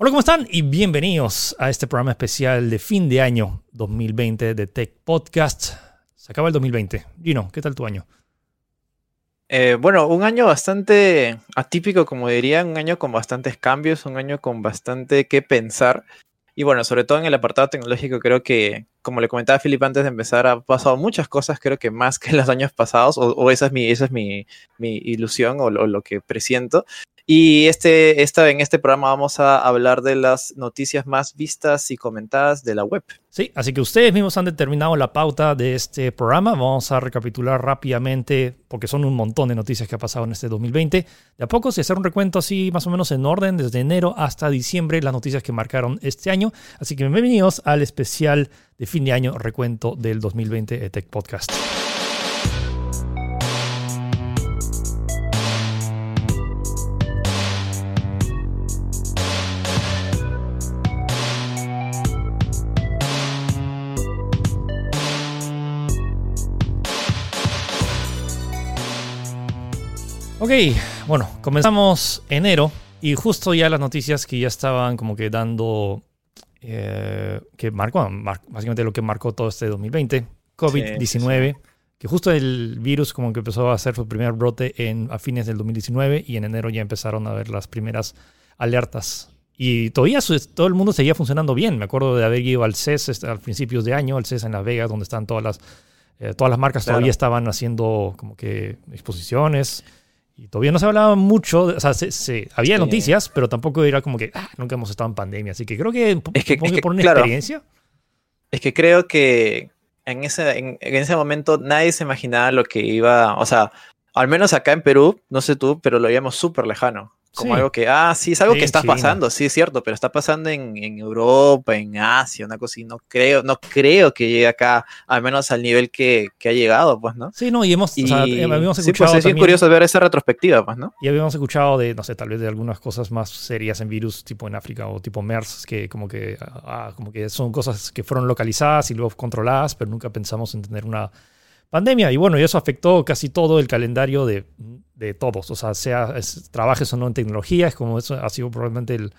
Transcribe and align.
Hola, 0.00 0.10
¿cómo 0.10 0.20
están? 0.20 0.46
Y 0.48 0.62
bienvenidos 0.62 1.56
a 1.58 1.70
este 1.70 1.88
programa 1.88 2.12
especial 2.12 2.70
de 2.70 2.78
fin 2.78 3.08
de 3.08 3.20
año 3.20 3.64
2020 3.72 4.54
de 4.54 4.66
Tech 4.68 4.92
Podcast. 5.02 5.74
Se 6.14 6.30
acaba 6.30 6.46
el 6.46 6.52
2020. 6.52 7.04
Gino, 7.20 7.50
¿qué 7.52 7.60
tal 7.60 7.74
tu 7.74 7.84
año? 7.84 8.06
Eh, 9.48 9.76
bueno, 9.80 10.06
un 10.06 10.22
año 10.22 10.46
bastante 10.46 11.40
atípico, 11.56 12.06
como 12.06 12.28
dirían, 12.28 12.68
un 12.68 12.78
año 12.78 12.96
con 12.96 13.10
bastantes 13.10 13.56
cambios, 13.56 14.06
un 14.06 14.16
año 14.16 14.40
con 14.40 14.62
bastante 14.62 15.26
que 15.26 15.42
pensar. 15.42 16.04
Y 16.54 16.62
bueno, 16.62 16.84
sobre 16.84 17.02
todo 17.02 17.18
en 17.18 17.24
el 17.24 17.34
apartado 17.34 17.66
tecnológico, 17.66 18.20
creo 18.20 18.44
que, 18.44 18.86
como 19.02 19.20
le 19.20 19.26
comentaba 19.26 19.58
a 19.58 19.86
antes 19.86 20.04
de 20.04 20.08
empezar, 20.08 20.46
ha 20.46 20.60
pasado 20.60 20.96
muchas 20.96 21.26
cosas, 21.26 21.58
creo 21.58 21.76
que 21.76 21.90
más 21.90 22.20
que 22.20 22.30
en 22.30 22.36
los 22.36 22.48
años 22.48 22.72
pasados, 22.72 23.18
o, 23.18 23.50
esa 23.50 23.66
es 23.66 23.72
mi, 23.72 23.90
esa 23.90 24.04
es 24.04 24.12
mi, 24.12 24.46
ilusión 24.78 25.56
o 25.60 25.70
lo, 25.70 26.02
que 26.02 26.20
presiento. 26.20 26.86
Y 27.30 27.66
este, 27.66 28.22
esta, 28.22 28.48
en 28.48 28.62
este 28.62 28.78
programa 28.78 29.10
vamos 29.10 29.38
a 29.38 29.58
hablar 29.58 30.00
de 30.00 30.16
las 30.16 30.54
noticias 30.56 31.06
más 31.06 31.36
vistas 31.36 31.90
y 31.90 31.98
comentadas 31.98 32.64
de 32.64 32.74
la 32.74 32.84
web. 32.84 33.04
Sí, 33.28 33.52
así 33.54 33.74
que 33.74 33.82
ustedes 33.82 34.14
mismos 34.14 34.38
han 34.38 34.46
determinado 34.46 34.96
la 34.96 35.12
pauta 35.12 35.54
de 35.54 35.74
este 35.74 36.10
programa. 36.10 36.52
Vamos 36.52 36.90
a 36.90 37.00
recapitular 37.00 37.62
rápidamente, 37.62 38.56
porque 38.66 38.88
son 38.88 39.04
un 39.04 39.14
montón 39.14 39.50
de 39.50 39.54
noticias 39.54 39.86
que 39.86 39.96
ha 39.96 39.98
pasado 39.98 40.24
en 40.24 40.32
este 40.32 40.48
2020. 40.48 41.06
De 41.36 41.44
a 41.44 41.46
poco, 41.46 41.70
si 41.70 41.82
hacer 41.82 41.98
un 41.98 42.04
recuento 42.04 42.38
así, 42.38 42.70
más 42.72 42.86
o 42.86 42.90
menos 42.90 43.12
en 43.12 43.26
orden, 43.26 43.58
desde 43.58 43.80
enero 43.80 44.14
hasta 44.16 44.48
diciembre, 44.48 45.02
las 45.02 45.12
noticias 45.12 45.42
que 45.42 45.52
marcaron 45.52 45.98
este 46.00 46.30
año. 46.30 46.50
Así 46.80 46.96
que 46.96 47.04
bienvenidos 47.04 47.60
al 47.66 47.82
especial 47.82 48.48
de 48.78 48.86
fin 48.86 49.04
de 49.04 49.12
año 49.12 49.36
recuento 49.36 49.96
del 49.96 50.20
2020 50.20 50.88
Tech 50.88 51.06
Podcast. 51.08 51.52
Ok, 70.48 70.54
bueno, 71.06 71.28
comenzamos 71.42 72.22
enero 72.30 72.72
y 73.02 73.14
justo 73.14 73.52
ya 73.52 73.68
las 73.68 73.80
noticias 73.80 74.24
que 74.24 74.38
ya 74.38 74.48
estaban 74.48 74.96
como 74.96 75.14
que 75.14 75.28
dando, 75.28 76.00
eh, 76.62 77.38
que 77.58 77.70
marcó, 77.70 78.08
básicamente 78.48 78.82
lo 78.82 78.94
que 78.94 79.02
marcó 79.02 79.34
todo 79.34 79.48
este 79.48 79.66
2020, 79.66 80.26
COVID-19, 80.56 81.54
que 81.98 82.08
justo 82.08 82.30
el 82.30 82.78
virus 82.80 83.12
como 83.12 83.34
que 83.34 83.40
empezó 83.40 83.68
a 83.70 83.74
hacer 83.74 83.94
su 83.94 84.08
primer 84.08 84.32
brote 84.32 84.88
en, 84.88 85.08
a 85.12 85.18
fines 85.18 85.44
del 85.44 85.58
2019 85.58 86.24
y 86.26 86.38
en 86.38 86.44
enero 86.44 86.70
ya 86.70 86.80
empezaron 86.80 87.26
a 87.26 87.34
ver 87.34 87.50
las 87.50 87.68
primeras 87.68 88.14
alertas. 88.56 89.28
Y 89.54 89.90
todavía 89.90 90.20
todo 90.54 90.66
el 90.66 90.72
mundo 90.72 90.94
seguía 90.94 91.14
funcionando 91.14 91.54
bien. 91.54 91.76
Me 91.76 91.84
acuerdo 91.84 92.16
de 92.16 92.24
haber 92.24 92.40
ido 92.40 92.64
al 92.64 92.74
CES 92.74 93.10
este, 93.10 93.26
al 93.26 93.38
principios 93.38 93.84
de 93.84 93.92
año, 93.92 94.16
al 94.16 94.24
CES 94.24 94.44
en 94.44 94.52
Las 94.52 94.64
Vegas, 94.64 94.88
donde 94.88 95.02
están 95.02 95.26
todas 95.26 95.44
las, 95.44 95.60
eh, 96.20 96.32
todas 96.32 96.48
las 96.48 96.58
marcas 96.58 96.86
todavía 96.86 97.10
estaban 97.10 97.46
haciendo 97.48 98.14
como 98.16 98.34
que 98.34 98.78
exposiciones. 98.90 99.84
Y 100.38 100.46
todavía 100.46 100.70
no 100.70 100.78
se 100.78 100.86
hablaba 100.86 101.16
mucho, 101.16 101.64
o 101.64 101.80
sea, 101.80 101.94
se, 101.94 102.48
había 102.54 102.78
noticias, 102.78 103.28
pero 103.28 103.48
tampoco 103.48 103.82
era 103.82 104.02
como 104.02 104.16
que 104.16 104.30
ah, 104.34 104.48
nunca 104.56 104.76
hemos 104.76 104.88
estado 104.88 105.08
en 105.08 105.16
pandemia. 105.16 105.50
Así 105.50 105.66
que 105.66 105.76
creo 105.76 105.90
que, 105.90 106.22
es 106.32 106.44
que, 106.44 106.56
por 106.56 106.92
una 106.92 107.02
experiencia. 107.02 107.64
Es 108.52 108.60
que 108.60 108.72
creo 108.72 109.08
que 109.08 109.70
en 110.04 110.22
ese, 110.22 110.56
en, 110.56 110.78
ese 110.80 111.16
momento 111.16 111.58
nadie 111.58 111.90
se 111.90 112.04
imaginaba 112.04 112.52
lo 112.52 112.62
que 112.62 112.78
iba, 112.78 113.36
o 113.36 113.46
sea, 113.46 113.72
al 114.14 114.28
menos 114.28 114.52
acá 114.52 114.70
en 114.70 114.82
Perú, 114.82 115.20
no 115.28 115.40
sé 115.40 115.56
tú, 115.56 115.80
pero 115.80 115.98
lo 115.98 116.06
veíamos 116.06 116.36
súper 116.36 116.68
lejano. 116.68 117.12
Como 117.34 117.54
algo 117.54 117.70
que, 117.70 117.86
ah, 117.86 118.14
sí, 118.16 118.32
es 118.32 118.40
algo 118.40 118.54
que 118.54 118.64
está 118.64 118.82
pasando, 118.82 119.30
sí, 119.30 119.44
es 119.44 119.52
cierto, 119.52 119.82
pero 119.82 119.94
está 119.94 120.10
pasando 120.10 120.48
en, 120.50 120.98
Europa, 120.98 121.76
en 121.76 121.96
Asia, 121.96 122.46
una 122.46 122.58
cosa 122.58 122.80
y 122.80 122.84
no 122.84 122.98
creo, 123.06 123.42
no 123.42 123.60
creo 123.60 124.12
que 124.12 124.28
llegue 124.28 124.48
acá, 124.48 124.84
al 125.06 125.22
menos 125.22 125.50
al 125.50 125.62
nivel 125.62 125.90
que, 125.90 126.28
ha 126.44 126.52
llegado, 126.52 127.00
pues, 127.00 127.14
¿no? 127.14 127.30
Sí, 127.32 127.50
no, 127.50 127.64
y 127.64 127.72
hemos, 127.72 127.92
o 127.92 128.06
sea, 128.06 128.22
habíamos 128.22 128.78
escuchado. 128.78 129.10
Sí, 129.14 129.20
pues 129.22 129.26
es 129.26 129.34
curioso 129.34 129.68
ver 129.68 129.82
esa 129.82 130.00
retrospectiva, 130.00 130.64
pues, 130.64 130.78
¿no? 130.78 130.94
Y 131.00 131.08
habíamos 131.08 131.34
escuchado 131.34 131.78
de, 131.78 131.94
no 131.94 132.02
sé, 132.02 132.14
tal 132.14 132.30
vez 132.30 132.40
de 132.40 132.48
algunas 132.48 132.80
cosas 132.80 133.10
más 133.10 133.30
serias 133.30 133.80
en 133.80 133.88
virus, 133.88 134.24
tipo 134.24 134.48
en 134.48 134.54
África 134.54 134.88
o 134.88 135.00
tipo 135.00 135.22
MERS, 135.22 135.64
que 135.66 135.88
como 135.88 136.08
que, 136.08 136.36
ah, 136.40 136.92
como 136.96 137.12
que 137.12 137.28
son 137.28 137.52
cosas 137.52 137.92
que 137.92 138.02
fueron 138.02 138.26
localizadas 138.26 138.90
y 138.90 138.94
luego 138.94 139.10
controladas, 139.10 139.74
pero 139.74 139.90
nunca 139.90 140.10
pensamos 140.10 140.54
en 140.54 140.62
tener 140.62 140.84
una 140.84 141.10
pandemia. 141.70 142.12
Y 142.12 142.16
bueno, 142.16 142.38
y 142.38 142.42
eso 142.42 142.58
afectó 142.58 143.04
casi 143.04 143.28
todo 143.28 143.58
el 143.58 143.68
calendario 143.68 144.26
de, 144.26 144.44
de 144.94 145.14
todos. 145.14 145.50
O 145.50 145.56
sea, 145.56 145.74
sea 145.74 146.14
trabajes 146.50 146.92
o 146.92 146.96
no 146.96 147.06
en 147.06 147.14
tecnología, 147.14 147.68
es 147.68 147.74
como 147.74 147.98
eso 147.98 148.14
ha 148.14 148.28
sido 148.28 148.50
probablemente 148.50 148.94
el... 148.94 149.12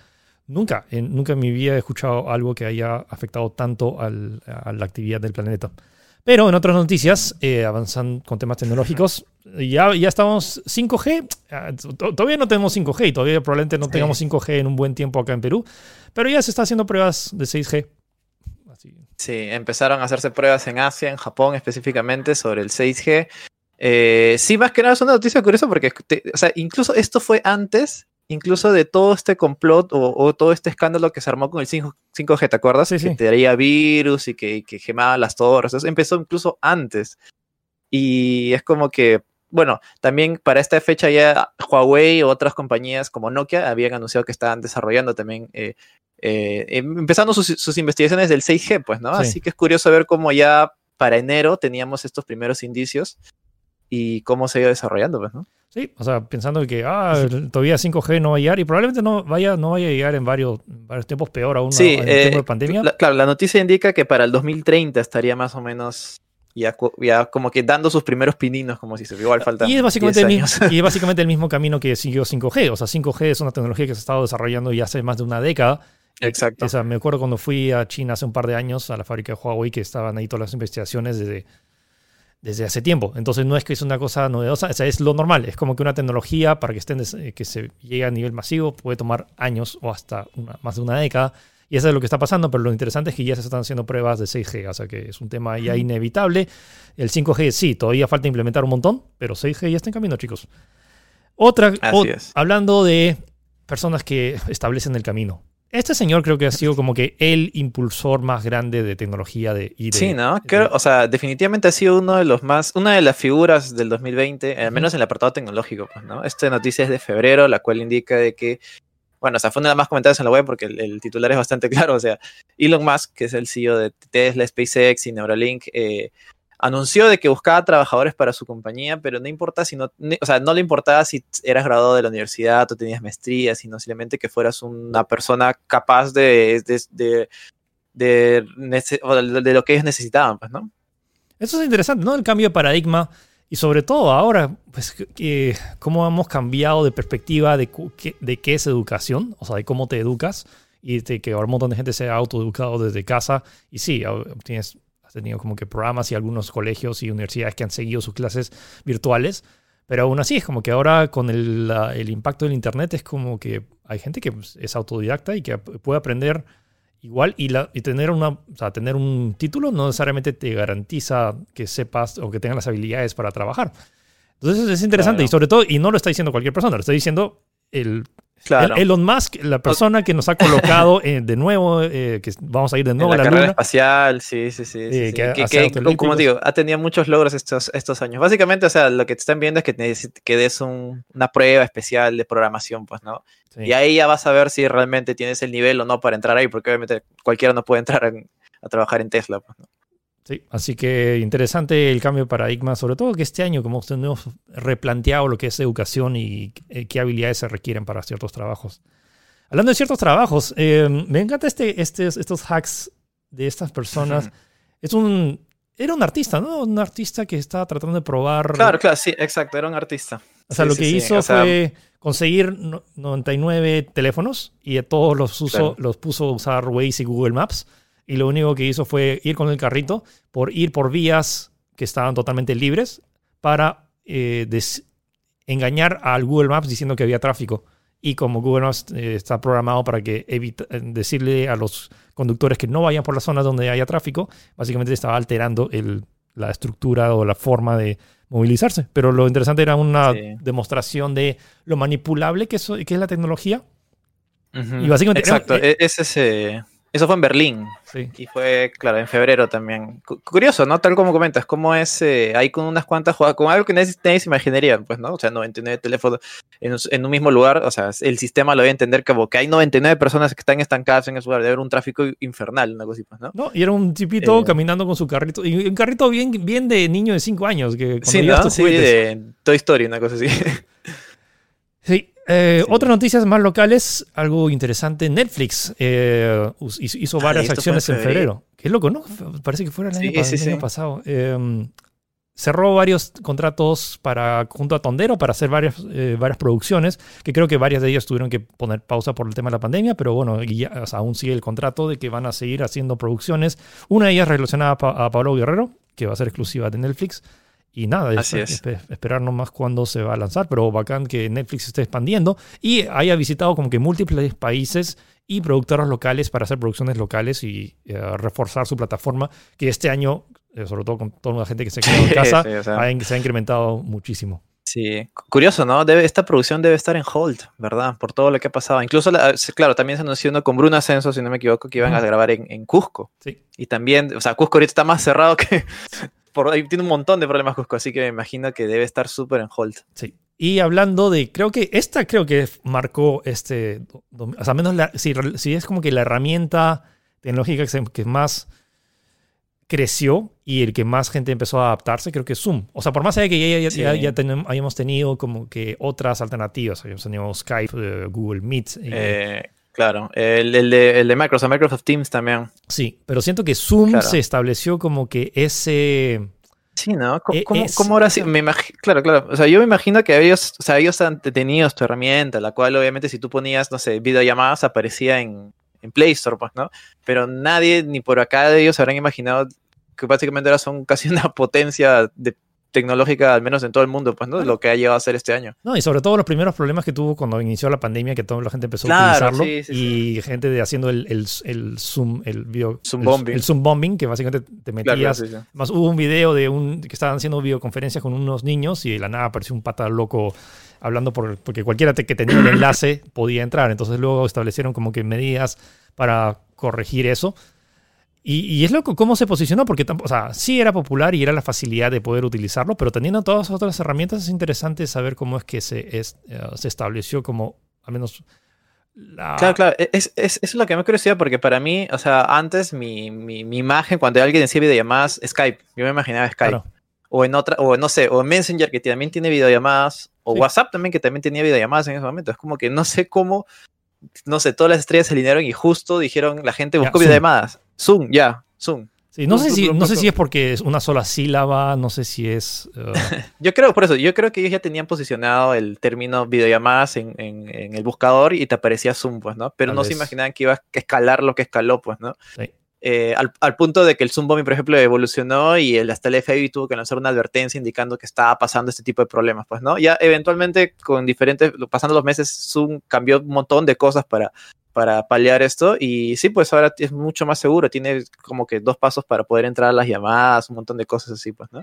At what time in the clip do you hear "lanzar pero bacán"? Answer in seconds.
310.18-311.06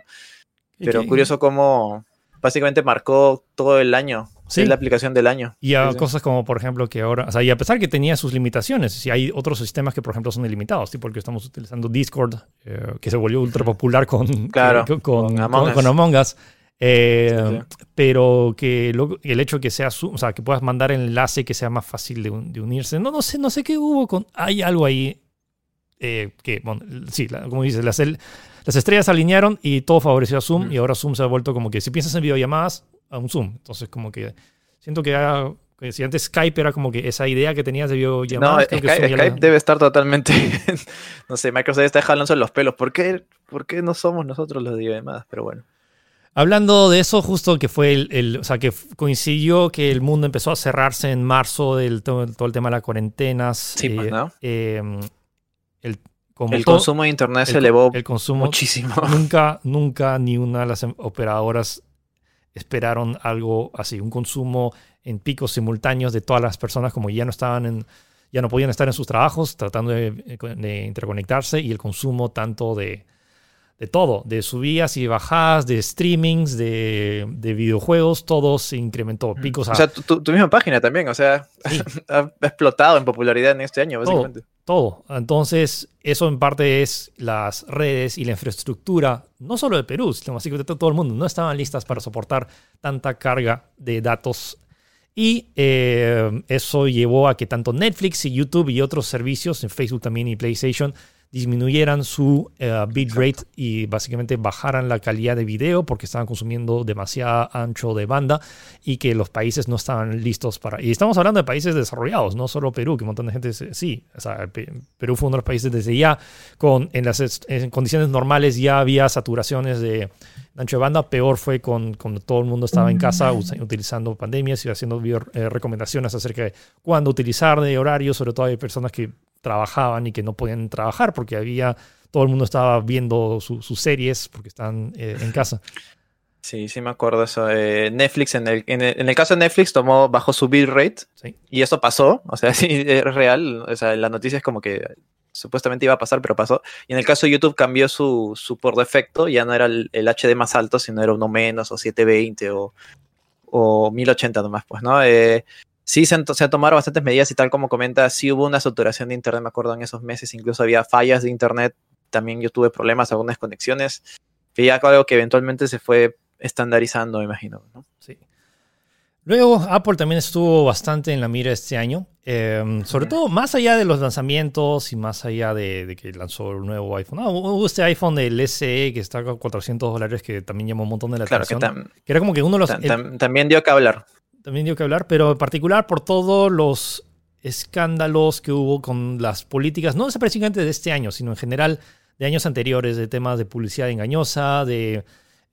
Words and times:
Pero 0.79 1.07
curioso 1.07 1.39
cómo 1.39 2.05
básicamente 2.43 2.83
marcó 2.83 3.43
todo 3.55 3.81
el 3.81 3.95
año, 3.95 4.29
Sí. 4.49 4.63
es 4.63 4.69
la 4.69 4.75
aplicación 4.77 5.13
del 5.15 5.27
año. 5.27 5.57
Y 5.61 5.75
a 5.75 5.91
Sí, 5.93 5.97
cosas 5.99 6.23
como, 6.23 6.45
por 6.45 6.57
ejemplo, 6.57 6.89
que 6.89 7.01
ahora, 7.01 7.25
o 7.29 7.33
sea, 7.33 7.43
y 7.43 7.51
a 7.51 7.57
pesar 7.57 7.79
que 7.79 7.89
tenía 7.89 8.17
sus 8.17 8.33
limitaciones, 8.33 8.93
si 8.93 9.11
hay 9.11 9.31
otros 9.35 9.59
sistemas 9.59 9.93
que, 9.95 10.03
por 10.03 10.13
ejemplo, 10.13 10.31
son 10.33 10.45
ilimitados, 10.47 10.91
tipo 10.91 11.07
el 11.09 11.13
que 11.13 11.19
estamos 11.19 11.45
utilizando 11.47 11.89
Discord, 11.89 12.35
eh, 12.65 12.95
que 13.01 13.11
se 13.11 13.17
volvió 13.17 13.41
ultra 13.41 13.65
popular 13.65 14.07
con, 14.07 14.27
Claro, 14.49 14.85
con, 14.87 15.01
con- 15.01 15.41
Among 15.41 15.65
con- 15.67 15.73
con 15.75 15.87
Among 15.87 16.17
Us, 16.17 16.37
eh, 16.79 17.61
Sí, 17.71 17.77
pero 17.95 18.55
que 18.57 18.93
lo- 18.95 19.19
el 19.23 19.41
hecho 19.41 19.59
que 19.61 19.71
sea, 19.71 19.89
o 19.89 20.19
sea, 20.19 20.33
que 20.33 20.43
puedas 20.43 20.63
mandar 20.63 20.93
enlace 20.93 21.45
que 21.45 21.55
sea 21.55 21.71
más 21.71 21.87
fácil 21.87 22.23
de, 22.23 22.31
un- 22.31 22.53
de 22.53 22.61
unirse, 22.61 23.01
no, 23.01 23.11
no 23.11 23.23
sé, 23.23 23.39
no 23.39 23.51
sé 23.51 23.65
qué 23.65 23.79
hubo 23.79 24.07
con, 24.07 24.27
hay 24.35 24.63
algo 24.63 24.85
ahí 24.85 25.23
eh, 25.99 26.33
que, 26.43 26.61
bueno, 26.63 26.83
sí, 27.11 27.27
la- 27.29 27.49
como 27.49 27.63
dices, 27.63 27.83
las, 27.85 27.99
el- 28.01 28.19
las 28.67 28.77
estrellas 28.77 29.07
se 29.07 29.11
alinearon 29.13 29.59
y 29.63 29.81
todo 29.81 30.01
favoreció 30.01 30.37
a 30.39 30.41
Zoom 30.43 30.67
Mm. 30.69 30.73
y 30.73 30.77
ahora 30.77 30.95
Zoom 30.95 31.15
se 31.15 31.23
ha 31.23 31.27
vuelto 31.27 31.55
como 31.55 31.71
que 31.71 31.81
si 31.81 31.91
piensas 31.91 32.15
en 32.15 32.23
videollamadas, 32.23 32.85
a 33.11 33.19
un 33.19 33.29
Zoom. 33.29 33.53
Entonces, 33.57 33.89
como 33.89 34.11
que 34.13 34.35
siento 34.79 35.03
que, 35.03 35.15
ha- 35.15 35.53
que 35.79 35.93
si 35.93 36.03
antes 36.03 36.25
Skype 36.25 36.61
era 36.61 36.73
como 36.73 36.91
que 36.91 37.07
esa 37.09 37.29
idea 37.29 37.55
que 37.55 37.63
tenías 37.65 37.91
de 37.91 37.97
No, 37.97 38.21
videollamadas, 38.23 38.67
creo 38.69 38.81
que 38.81 38.89
Skype, 38.89 39.09
la- 39.11 39.17
Skype 39.25 39.41
debe 39.41 39.57
estar 39.57 39.79
totalmente, 39.79 40.33
no 41.29 41.37
sé, 41.37 41.53
Microsoft 41.53 41.85
está 41.85 42.03
jalando 42.03 42.35
los 42.37 42.51
pelos. 42.51 42.75
¿Por 42.75 42.93
qué, 42.93 43.25
¿Por 43.49 43.67
qué 43.67 43.83
no 43.83 43.95
somos 43.95 44.25
nosotros 44.27 44.63
los 44.63 44.77
videollamadas? 44.79 45.27
Pero 45.29 45.43
bueno. 45.45 45.63
Hablando 46.39 46.91
de 46.91 47.01
eso, 47.01 47.23
justo 47.23 47.59
que 47.59 47.69
fue 47.69 47.93
el, 47.95 48.09
el- 48.11 48.37
o 48.39 48.45
sea, 48.45 48.59
que 48.59 48.71
coincidió 48.97 49.71
que 49.71 49.91
el 49.91 50.03
mundo 50.03 50.27
empezó 50.27 50.51
a 50.51 50.57
cerrarse 50.57 51.11
en 51.11 51.23
marzo 51.25 51.77
del 51.77 52.03
todo, 52.03 52.27
todo 52.27 52.47
el 52.47 52.53
tema 52.53 52.69
de 52.69 52.73
las 52.77 52.83
cuarentenas. 52.83 53.57
Sí, 53.59 53.89
pues, 53.89 54.09
eh, 54.09 54.11
¿no? 54.11 54.33
eh, 54.43 54.83
el, 55.83 55.99
como 56.35 56.55
El 56.55 56.65
todo- 56.65 56.75
consumo 56.77 57.05
de 57.05 57.09
internet 57.09 57.47
se 57.47 57.53
el- 57.53 57.59
elevó 57.59 57.91
el 57.95 58.05
consumo 58.05 58.45
muchísimo. 58.47 58.95
nunca, 59.09 59.61
nunca 59.65 60.19
ni 60.19 60.37
una 60.37 60.61
de 60.61 60.67
las 60.67 60.83
em- 60.83 60.95
operadoras 60.99 61.83
esperaron 62.57 63.19
algo 63.23 63.71
así, 63.75 64.01
un 64.01 64.11
consumo 64.11 64.73
en 65.05 65.21
picos 65.21 65.53
simultáneos 65.53 66.13
de 66.13 66.21
todas 66.21 66.43
las 66.43 66.59
personas 66.59 66.93
como 66.93 67.11
ya 67.11 67.25
no 67.25 67.31
estaban 67.31 67.67
en, 67.67 67.87
ya 68.33 68.43
no 68.43 68.49
podían 68.49 68.71
estar 68.71 68.89
en 68.89 68.93
sus 68.93 69.07
trabajos 69.07 69.57
tratando 69.57 69.93
de, 69.93 70.11
de 70.57 70.85
interconectarse 70.85 71.61
y 71.61 71.71
el 71.71 71.79
consumo 71.79 72.31
tanto 72.31 72.75
de, 72.75 73.05
de 73.79 73.87
todo, 73.87 74.23
de 74.25 74.41
subidas 74.41 74.97
y 74.97 75.07
bajadas, 75.07 75.67
de 75.67 75.83
streamings, 75.83 76.57
de, 76.57 77.27
de 77.29 77.53
videojuegos, 77.55 78.25
todo 78.25 78.59
se 78.59 78.77
incrementó. 78.79 79.35
Picos 79.35 79.69
a 79.69 79.73
O 79.73 79.75
sea, 79.75 79.89
tu, 79.89 80.23
tu- 80.23 80.33
misma 80.33 80.49
página 80.49 80.81
también, 80.81 81.09
o 81.09 81.15
sea, 81.15 81.47
Sí. 81.69 81.81
ha 82.09 82.31
explotado 82.41 82.97
en 82.97 83.05
popularidad 83.05 83.53
en 83.53 83.61
este 83.61 83.83
año, 83.83 84.03
Todo. 84.03 84.15
básicamente. 84.23 84.49
todo. 84.65 85.05
Entonces, 85.11 85.89
eso 86.03 86.27
en 86.29 86.39
parte 86.39 86.81
es 86.83 87.13
las 87.19 87.67
redes 87.69 88.17
y 88.17 88.25
la 88.25 88.31
infraestructura, 88.33 89.25
no 89.41 89.59
solo 89.59 89.77
de 89.77 89.85
Perú, 89.85 90.13
sino 90.15 90.33
básicamente 90.35 90.73
de 90.73 90.79
todo 90.79 90.89
el 90.89 90.97
mundo, 90.97 91.15
no 91.15 91.27
estaban 91.27 91.55
listas 91.57 91.85
para 91.85 92.01
soportar 92.01 92.49
tanta 92.81 93.19
carga 93.19 93.65
de 93.77 94.01
datos. 94.01 94.57
Y 95.15 95.49
eh, 95.57 96.43
eso 96.49 96.89
llevó 96.89 97.29
a 97.29 97.37
que 97.37 97.47
tanto 97.47 97.73
Netflix 97.73 98.25
y 98.27 98.33
YouTube 98.33 98.69
y 98.71 98.81
otros 98.81 99.07
servicios, 99.07 99.63
en 99.65 99.71
Facebook 99.71 100.01
también 100.03 100.29
y 100.29 100.37
PlayStation, 100.37 100.95
disminuyeran 101.33 102.05
su 102.05 102.51
eh, 102.59 102.87
bitrate 102.89 103.45
y 103.57 103.87
básicamente 103.87 104.37
bajaran 104.37 104.89
la 104.89 105.01
calidad 105.01 105.37
de 105.37 105.45
video 105.45 105.85
porque 105.85 106.07
estaban 106.07 106.27
consumiendo 106.27 106.85
demasiada 106.85 107.51
ancho 107.53 107.93
de 107.95 108.07
banda 108.07 108.41
y 108.85 108.97
que 108.97 109.15
los 109.15 109.29
países 109.29 109.69
no 109.69 109.77
estaban 109.77 110.23
listos 110.23 110.59
para... 110.59 110.81
Y 110.81 110.91
estamos 110.91 111.19
hablando 111.19 111.39
de 111.39 111.45
países 111.45 111.75
desarrollados, 111.75 112.37
no 112.37 112.49
solo 112.49 112.73
Perú, 112.73 112.97
que 112.97 113.05
un 113.05 113.09
montón 113.09 113.27
de 113.27 113.33
gente... 113.33 113.53
Sí, 113.53 114.05
o 114.17 114.21
sea, 114.21 114.47
Pe- 114.47 114.73
Perú 114.97 115.17
fue 115.17 115.27
uno 115.29 115.37
de 115.37 115.39
los 115.39 115.45
países 115.45 115.71
desde 115.71 115.97
ya, 115.97 116.19
con, 116.59 116.89
en 116.93 117.05
las 117.05 117.21
en 117.49 117.71
condiciones 117.71 118.09
normales 118.09 118.57
ya 118.57 118.81
había 118.81 119.09
saturaciones 119.09 119.81
de 119.81 120.09
ancho 120.57 120.77
de 120.77 120.81
banda, 120.81 121.11
peor 121.11 121.37
fue 121.37 121.61
con, 121.61 121.95
cuando 121.95 122.21
todo 122.21 122.39
el 122.41 122.47
mundo 122.47 122.65
estaba 122.65 122.91
en 122.91 122.97
casa 122.99 123.33
usa- 123.33 123.63
utilizando 123.63 124.15
pandemias 124.15 124.65
y 124.65 124.71
haciendo 124.71 125.03
eh, 125.05 125.49
recomendaciones 125.51 126.15
acerca 126.15 126.45
de 126.45 126.55
cuándo 126.83 127.11
utilizar 127.11 127.61
de 127.61 127.77
horario, 127.77 128.15
sobre 128.15 128.33
todo 128.33 128.47
hay 128.47 128.57
personas 128.57 128.91
que 128.91 129.11
trabajaban 129.47 130.09
y 130.09 130.13
que 130.13 130.25
no 130.25 130.33
podían 130.33 130.69
trabajar 130.69 131.13
porque 131.13 131.37
había 131.37 131.77
todo 132.11 132.25
el 132.25 132.29
mundo 132.29 132.45
estaba 132.45 132.81
viendo 132.81 133.39
su- 133.41 133.63
sus 133.63 133.81
series 133.81 134.29
porque 134.29 134.49
están 134.49 134.93
eh, 134.97 135.17
en 135.21 135.31
casa. 135.31 135.61
Sí, 136.41 136.69
sí 136.69 136.81
me 136.81 136.91
acuerdo 136.91 137.23
eso. 137.23 137.49
Eh, 137.49 137.91
Netflix, 137.93 138.35
en 138.35 138.49
el, 138.49 138.65
en, 138.67 138.81
el, 138.83 139.01
en 139.01 139.09
el 139.09 139.15
caso 139.15 139.35
de 139.35 139.41
Netflix, 139.41 139.73
tomó 139.73 140.09
bajo 140.09 140.33
su 140.33 140.49
bitrate 140.49 140.97
Sí. 141.15 141.37
y 141.51 141.63
eso 141.63 141.81
pasó. 141.81 142.23
O 142.27 142.37
sea, 142.37 142.53
sí, 142.55 142.67
es 142.87 143.05
real. 143.05 143.65
O 143.69 143.77
sea, 143.77 143.95
la 143.95 144.09
noticia 144.09 144.39
es 144.39 144.43
como 144.43 144.61
que 144.61 144.83
supuestamente 145.33 145.85
iba 145.87 145.95
a 145.95 145.99
pasar, 145.99 146.21
pero 146.23 146.35
pasó. 146.35 146.63
Y 146.89 146.93
en 146.95 146.99
el 146.99 147.05
caso 147.07 147.27
de 147.27 147.33
YouTube 147.33 147.55
cambió 147.55 147.89
su, 147.89 148.33
su 148.37 148.57
por 148.57 148.75
defecto, 148.75 149.29
ya 149.29 149.45
no 149.45 149.53
era 149.55 149.67
el, 149.67 149.91
el 149.93 150.09
HD 150.09 150.35
más 150.35 150.55
alto, 150.57 150.79
sino 150.79 151.03
era 151.03 151.13
uno 151.13 151.29
menos, 151.29 151.71
o 151.73 151.77
720 151.77 152.51
o, 152.51 152.73
o 153.47 153.91
1080 153.91 154.41
nomás, 154.43 154.65
pues, 154.67 154.83
¿no? 154.83 155.03
Eh, 155.05 155.45
sí, 155.87 156.05
se, 156.05 156.17
se 156.35 156.49
tomado 156.51 156.75
bastantes 156.75 157.03
medidas 157.03 157.31
y 157.31 157.35
tal 157.35 157.49
como 157.49 157.69
comenta, 157.71 158.11
sí 158.11 158.31
hubo 158.33 158.45
una 158.45 158.61
saturación 158.61 159.09
de 159.09 159.15
Internet, 159.15 159.43
me 159.43 159.49
acuerdo, 159.49 159.73
en 159.73 159.83
esos 159.83 160.03
meses, 160.03 160.35
incluso 160.35 160.63
había 160.65 160.85
fallas 160.85 161.23
de 161.23 161.31
Internet, 161.31 161.75
también 162.11 162.41
yo 162.43 162.51
tuve 162.51 162.71
problemas, 162.71 163.13
algunas 163.13 163.39
conexiones, 163.39 164.03
que 164.53 164.65
ya 164.65 164.75
algo 164.77 165.05
que 165.07 165.15
eventualmente 165.15 165.69
se 165.69 165.79
fue 165.79 166.17
estandarizando, 166.39 167.19
me 167.19 167.25
imagino, 167.25 167.63
¿no? 167.73 167.85
Sí. 168.01 168.19
Luego, 169.25 169.57
Apple 169.69 169.97
también 169.97 170.19
estuvo 170.19 170.65
bastante 170.65 171.13
en 171.13 171.21
la 171.21 171.27
mira 171.27 171.51
este 171.51 171.77
año. 171.77 172.07
eh, 172.25 172.83
sobre 172.85 173.07
todo, 173.07 173.27
más 173.29 173.57
allá 173.57 173.77
de 173.77 173.85
los 173.85 173.99
lanzamientos 174.01 174.93
y 174.93 174.97
más 174.97 175.25
allá 175.25 175.53
de, 175.53 175.85
de 175.85 175.97
que 175.97 176.13
lanzó 176.13 176.53
el 176.53 176.61
nuevo 176.65 176.97
iPhone. 176.97 177.19
Ah, 177.21 177.29
hubo 177.29 177.67
este 177.67 177.83
iPhone 177.83 178.15
del 178.15 178.39
SE 178.47 178.93
que 178.95 179.01
está 179.01 179.25
con 179.25 179.37
400 179.39 179.93
dólares 179.93 180.23
que 180.23 180.43
también 180.43 180.69
llamó 180.69 180.85
un 180.85 180.91
montón 180.91 181.11
de 181.11 181.19
la 181.19 181.25
Claro, 181.25 181.45
que 181.45 181.55
atención. 181.57 181.87
tam- 181.87 181.91
que 182.05 182.13
era 182.13 182.21
como 182.21 182.33
que 182.35 182.43
uno 182.43 182.55
de 182.55 182.59
los... 182.61 182.71
tam- 182.71 182.85
el- 182.85 182.91
tam- 182.91 183.19
también 183.19 183.49
dio 183.49 183.61
que 183.65 183.71
hablar. 183.71 184.07
También 184.47 184.65
dio 184.65 184.77
que 184.77 184.85
hablar, 184.85 185.09
pero 185.09 185.33
en 185.33 185.39
particular 185.39 185.89
por 185.89 186.01
todos 186.01 186.53
los 186.53 187.03
escándalos 187.41 188.41
que 188.41 188.53
hubo 188.53 188.81
con 188.81 189.21
las 189.21 189.45
políticas, 189.45 189.97
no 189.97 190.07
específicamente 190.07 190.65
de 190.65 190.71
este 190.71 190.93
año, 190.93 191.11
sino 191.11 191.33
en 191.33 191.37
general 191.37 191.81
de 192.17 192.27
años 192.27 192.47
anteriores, 192.47 192.97
de 192.97 193.09
temas 193.09 193.39
de 193.39 193.45
publicidad 193.45 193.91
engañosa, 193.91 194.65
de, 194.65 195.05